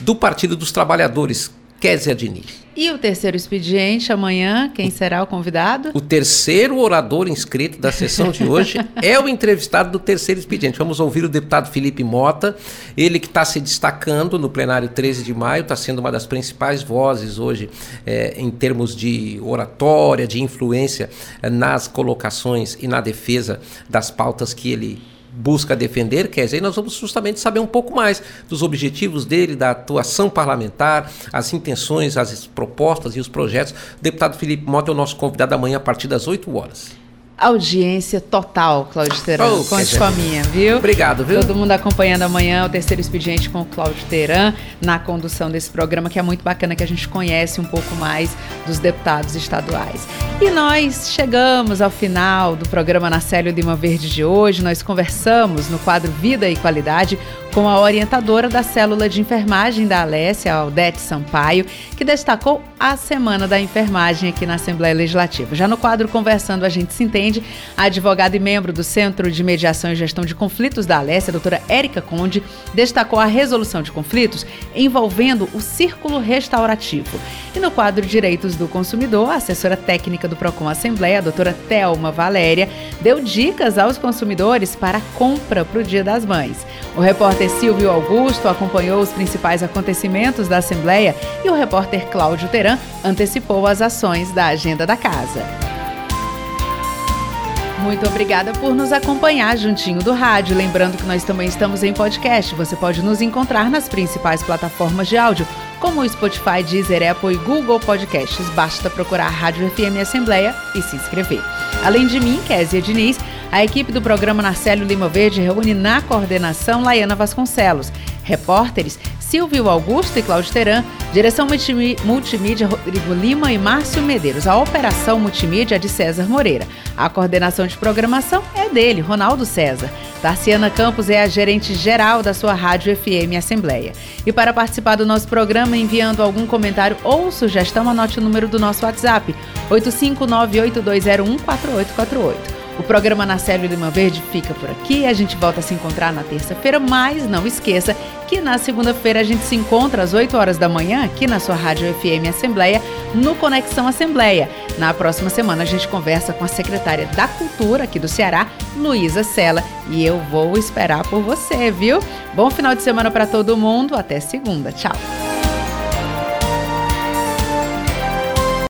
do 0.00 0.16
Partido 0.16 0.56
dos 0.56 0.72
Trabalhadores, 0.72 1.52
Kézia 1.84 2.14
Diniz. 2.14 2.64
E 2.74 2.90
o 2.90 2.96
terceiro 2.96 3.36
expediente, 3.36 4.10
amanhã, 4.10 4.72
quem 4.74 4.90
será 4.90 5.22
o 5.22 5.26
convidado? 5.26 5.90
O 5.92 6.00
terceiro 6.00 6.78
orador 6.78 7.28
inscrito 7.28 7.78
da 7.78 7.92
sessão 7.92 8.30
de 8.30 8.42
hoje 8.42 8.78
é 9.02 9.20
o 9.20 9.28
entrevistado 9.28 9.90
do 9.90 9.98
terceiro 9.98 10.40
expediente. 10.40 10.78
Vamos 10.78 10.98
ouvir 10.98 11.24
o 11.24 11.28
deputado 11.28 11.70
Felipe 11.70 12.02
Mota, 12.02 12.56
ele 12.96 13.20
que 13.20 13.26
está 13.26 13.44
se 13.44 13.60
destacando 13.60 14.38
no 14.38 14.48
plenário 14.48 14.88
13 14.88 15.24
de 15.24 15.34
maio, 15.34 15.60
está 15.60 15.76
sendo 15.76 15.98
uma 15.98 16.10
das 16.10 16.24
principais 16.24 16.82
vozes 16.82 17.38
hoje 17.38 17.68
é, 18.06 18.32
em 18.38 18.50
termos 18.50 18.96
de 18.96 19.38
oratória, 19.42 20.26
de 20.26 20.42
influência 20.42 21.10
é, 21.42 21.50
nas 21.50 21.86
colocações 21.86 22.78
e 22.80 22.88
na 22.88 23.02
defesa 23.02 23.60
das 23.90 24.10
pautas 24.10 24.54
que 24.54 24.72
ele 24.72 25.02
busca 25.36 25.74
defender, 25.74 26.28
quer 26.28 26.44
dizer, 26.44 26.62
nós 26.62 26.76
vamos 26.76 26.94
justamente 26.94 27.40
saber 27.40 27.58
um 27.58 27.66
pouco 27.66 27.94
mais 27.94 28.22
dos 28.48 28.62
objetivos 28.62 29.24
dele, 29.24 29.56
da 29.56 29.72
atuação 29.72 30.30
parlamentar, 30.30 31.10
as 31.32 31.52
intenções, 31.52 32.16
as 32.16 32.46
propostas 32.46 33.16
e 33.16 33.20
os 33.20 33.28
projetos. 33.28 33.72
O 33.72 34.02
deputado 34.02 34.36
Felipe 34.38 34.64
Mota 34.64 34.90
é 34.90 34.94
o 34.94 34.96
nosso 34.96 35.16
convidado 35.16 35.54
amanhã 35.54 35.78
a 35.78 35.80
partir 35.80 36.06
das 36.06 36.28
8 36.28 36.54
horas. 36.56 37.03
Audiência 37.36 38.20
total, 38.20 38.88
Cláudio 38.92 39.20
Teran. 39.22 39.54
Oh, 39.54 39.64
Conte 39.64 39.98
com 39.98 40.04
a 40.04 40.10
minha, 40.12 40.42
viu? 40.44 40.76
Obrigado, 40.76 41.24
viu? 41.24 41.40
Todo 41.40 41.54
mundo 41.54 41.72
acompanhando 41.72 42.22
amanhã 42.22 42.64
o 42.64 42.68
terceiro 42.68 43.00
expediente 43.00 43.50
com 43.50 43.62
o 43.62 43.64
Cláudio 43.64 44.04
Teran 44.08 44.54
na 44.80 45.00
condução 45.00 45.50
desse 45.50 45.68
programa, 45.68 46.08
que 46.08 46.18
é 46.18 46.22
muito 46.22 46.44
bacana, 46.44 46.76
que 46.76 46.82
a 46.84 46.86
gente 46.86 47.08
conhece 47.08 47.60
um 47.60 47.64
pouco 47.64 47.92
mais 47.96 48.36
dos 48.66 48.78
deputados 48.78 49.34
estaduais. 49.34 50.06
E 50.40 50.48
nós 50.50 51.10
chegamos 51.10 51.82
ao 51.82 51.90
final 51.90 52.54
do 52.54 52.68
programa 52.68 53.10
Na 53.10 53.20
Célio 53.20 53.52
Lima 53.52 53.74
Verde 53.74 54.08
de 54.08 54.24
hoje. 54.24 54.62
Nós 54.62 54.82
conversamos 54.82 55.68
no 55.68 55.78
quadro 55.80 56.10
Vida 56.12 56.48
e 56.48 56.54
Qualidade 56.54 57.18
com 57.54 57.68
a 57.68 57.78
orientadora 57.78 58.48
da 58.48 58.64
célula 58.64 59.08
de 59.08 59.20
enfermagem 59.20 59.86
da 59.86 60.02
Alessia, 60.02 60.52
Aldete 60.52 61.00
Sampaio, 61.00 61.64
que 61.96 62.04
destacou 62.04 62.60
a 62.80 62.96
Semana 62.96 63.46
da 63.46 63.60
Enfermagem 63.60 64.28
aqui 64.28 64.44
na 64.44 64.54
Assembleia 64.56 64.92
Legislativa. 64.92 65.54
Já 65.54 65.68
no 65.68 65.76
quadro 65.76 66.08
Conversando 66.08 66.64
a 66.64 66.68
gente 66.68 66.92
se 66.92 67.04
entende, 67.04 67.44
a 67.76 67.84
advogada 67.84 68.36
e 68.36 68.40
membro 68.40 68.72
do 68.72 68.82
Centro 68.82 69.30
de 69.30 69.44
Mediação 69.44 69.92
e 69.92 69.94
Gestão 69.94 70.24
de 70.24 70.34
Conflitos 70.34 70.84
da 70.84 70.98
Alessia, 70.98 71.30
a 71.30 71.32
doutora 71.32 71.62
Érica 71.68 72.02
Conde, 72.02 72.42
destacou 72.74 73.20
a 73.20 73.24
resolução 73.24 73.82
de 73.82 73.92
conflitos 73.92 74.44
envolvendo 74.74 75.48
o 75.54 75.60
círculo 75.60 76.18
restaurativo. 76.18 77.20
E 77.54 77.60
no 77.60 77.70
quadro 77.70 78.04
Direitos 78.04 78.56
do 78.56 78.66
Consumidor, 78.66 79.30
a 79.30 79.36
assessora 79.36 79.76
técnica 79.76 80.26
do 80.26 80.34
Procon 80.34 80.68
Assembleia, 80.68 81.18
a 81.18 81.22
doutora 81.22 81.56
Thelma 81.68 82.10
Valéria, 82.10 82.68
deu 83.00 83.22
dicas 83.22 83.78
aos 83.78 83.96
consumidores 83.96 84.74
para 84.74 84.98
a 84.98 85.02
compra 85.16 85.64
para 85.64 85.80
o 85.80 85.84
Dia 85.84 86.02
das 86.02 86.24
Mães. 86.24 86.66
O 86.96 87.00
repórter 87.44 87.50
Silvio 87.50 87.90
Augusto 87.90 88.48
acompanhou 88.48 89.00
os 89.00 89.10
principais 89.10 89.62
acontecimentos 89.62 90.48
da 90.48 90.58
Assembleia 90.58 91.14
e 91.44 91.50
o 91.50 91.54
repórter 91.54 92.06
Cláudio 92.06 92.48
Teran 92.48 92.78
antecipou 93.04 93.66
as 93.66 93.82
ações 93.82 94.32
da 94.32 94.46
agenda 94.46 94.86
da 94.86 94.96
casa. 94.96 95.44
Muito 97.80 98.06
obrigada 98.06 98.52
por 98.52 98.74
nos 98.74 98.92
acompanhar 98.92 99.58
juntinho 99.58 100.02
do 100.02 100.12
rádio. 100.12 100.56
Lembrando 100.56 100.96
que 100.96 101.04
nós 101.04 101.22
também 101.22 101.46
estamos 101.46 101.82
em 101.82 101.92
podcast. 101.92 102.54
Você 102.54 102.76
pode 102.76 103.02
nos 103.02 103.20
encontrar 103.20 103.70
nas 103.70 103.88
principais 103.90 104.42
plataformas 104.42 105.06
de 105.06 105.18
áudio, 105.18 105.46
como 105.80 106.00
o 106.00 106.08
Spotify, 106.08 106.62
Deezer, 106.66 107.10
Apple 107.10 107.34
e 107.34 107.36
Google 107.36 107.78
Podcasts. 107.78 108.48
Basta 108.50 108.88
procurar 108.88 109.28
Rádio 109.28 109.68
FM 109.70 110.00
Assembleia 110.00 110.54
e 110.74 110.80
se 110.80 110.96
inscrever. 110.96 111.42
Além 111.84 112.06
de 112.06 112.18
mim, 112.20 112.40
Kézia 112.46 112.80
Diniz, 112.80 113.18
a 113.54 113.62
equipe 113.62 113.92
do 113.92 114.02
programa 114.02 114.42
Narcélio 114.42 114.84
Lima 114.84 115.08
Verde 115.08 115.40
reúne 115.40 115.74
na 115.74 116.02
coordenação 116.02 116.82
Laiana 116.82 117.14
Vasconcelos. 117.14 117.92
Repórteres 118.24 118.98
Silvio 119.20 119.70
Augusto 119.70 120.18
e 120.18 120.22
Cláudio 120.22 120.52
Teran, 120.52 120.82
direção 121.12 121.46
multimídia 122.04 122.66
Rodrigo 122.66 123.14
Lima 123.14 123.52
e 123.52 123.58
Márcio 123.58 124.02
Medeiros, 124.02 124.48
a 124.48 124.56
operação 124.56 125.20
multimídia 125.20 125.76
é 125.76 125.78
de 125.78 125.88
César 125.88 126.24
Moreira. 126.24 126.66
A 126.96 127.08
coordenação 127.08 127.64
de 127.64 127.76
programação 127.76 128.42
é 128.56 128.68
dele, 128.68 129.00
Ronaldo 129.00 129.46
César. 129.46 129.88
Tarciana 130.20 130.68
Campos 130.68 131.08
é 131.08 131.22
a 131.22 131.28
gerente 131.28 131.74
geral 131.74 132.24
da 132.24 132.34
sua 132.34 132.54
rádio 132.54 132.96
FM 132.96 133.36
Assembleia. 133.38 133.92
E 134.26 134.32
para 134.32 134.52
participar 134.52 134.96
do 134.96 135.06
nosso 135.06 135.28
programa, 135.28 135.76
enviando 135.76 136.24
algum 136.24 136.44
comentário 136.44 136.96
ou 137.04 137.30
sugestão, 137.30 137.88
anote 137.88 138.18
o 138.18 138.22
número 138.22 138.48
do 138.48 138.58
nosso 138.58 138.84
WhatsApp, 138.84 139.32
85982014848. 139.70 142.53
O 142.78 142.82
programa 142.82 143.24
Na 143.24 143.38
Célio 143.38 143.68
Lima 143.68 143.90
Verde 143.90 144.22
fica 144.32 144.52
por 144.54 144.70
aqui. 144.70 145.06
A 145.06 145.12
gente 145.12 145.36
volta 145.36 145.60
a 145.60 145.62
se 145.62 145.74
encontrar 145.74 146.12
na 146.12 146.22
terça-feira, 146.22 146.80
mas 146.80 147.28
não 147.28 147.46
esqueça 147.46 147.96
que 148.26 148.40
na 148.40 148.58
segunda-feira 148.58 149.20
a 149.20 149.24
gente 149.24 149.44
se 149.44 149.54
encontra 149.54 150.02
às 150.02 150.12
8 150.12 150.36
horas 150.36 150.58
da 150.58 150.68
manhã 150.68 151.04
aqui 151.04 151.26
na 151.26 151.38
sua 151.38 151.54
Rádio 151.54 151.94
FM 151.94 152.28
Assembleia, 152.28 152.82
no 153.14 153.34
Conexão 153.36 153.86
Assembleia. 153.86 154.48
Na 154.78 154.92
próxima 154.92 155.30
semana 155.30 155.62
a 155.62 155.66
gente 155.66 155.86
conversa 155.86 156.32
com 156.32 156.44
a 156.44 156.48
secretária 156.48 157.06
da 157.06 157.28
Cultura 157.28 157.84
aqui 157.84 157.98
do 157.98 158.08
Ceará, 158.08 158.48
Luísa 158.76 159.22
Sela, 159.22 159.62
e 159.88 160.04
eu 160.04 160.18
vou 160.30 160.56
esperar 160.58 161.04
por 161.04 161.20
você, 161.22 161.70
viu? 161.70 162.00
Bom 162.34 162.50
final 162.50 162.74
de 162.74 162.82
semana 162.82 163.10
para 163.10 163.26
todo 163.26 163.56
mundo. 163.56 163.94
Até 163.94 164.18
segunda. 164.18 164.72
Tchau. 164.72 164.96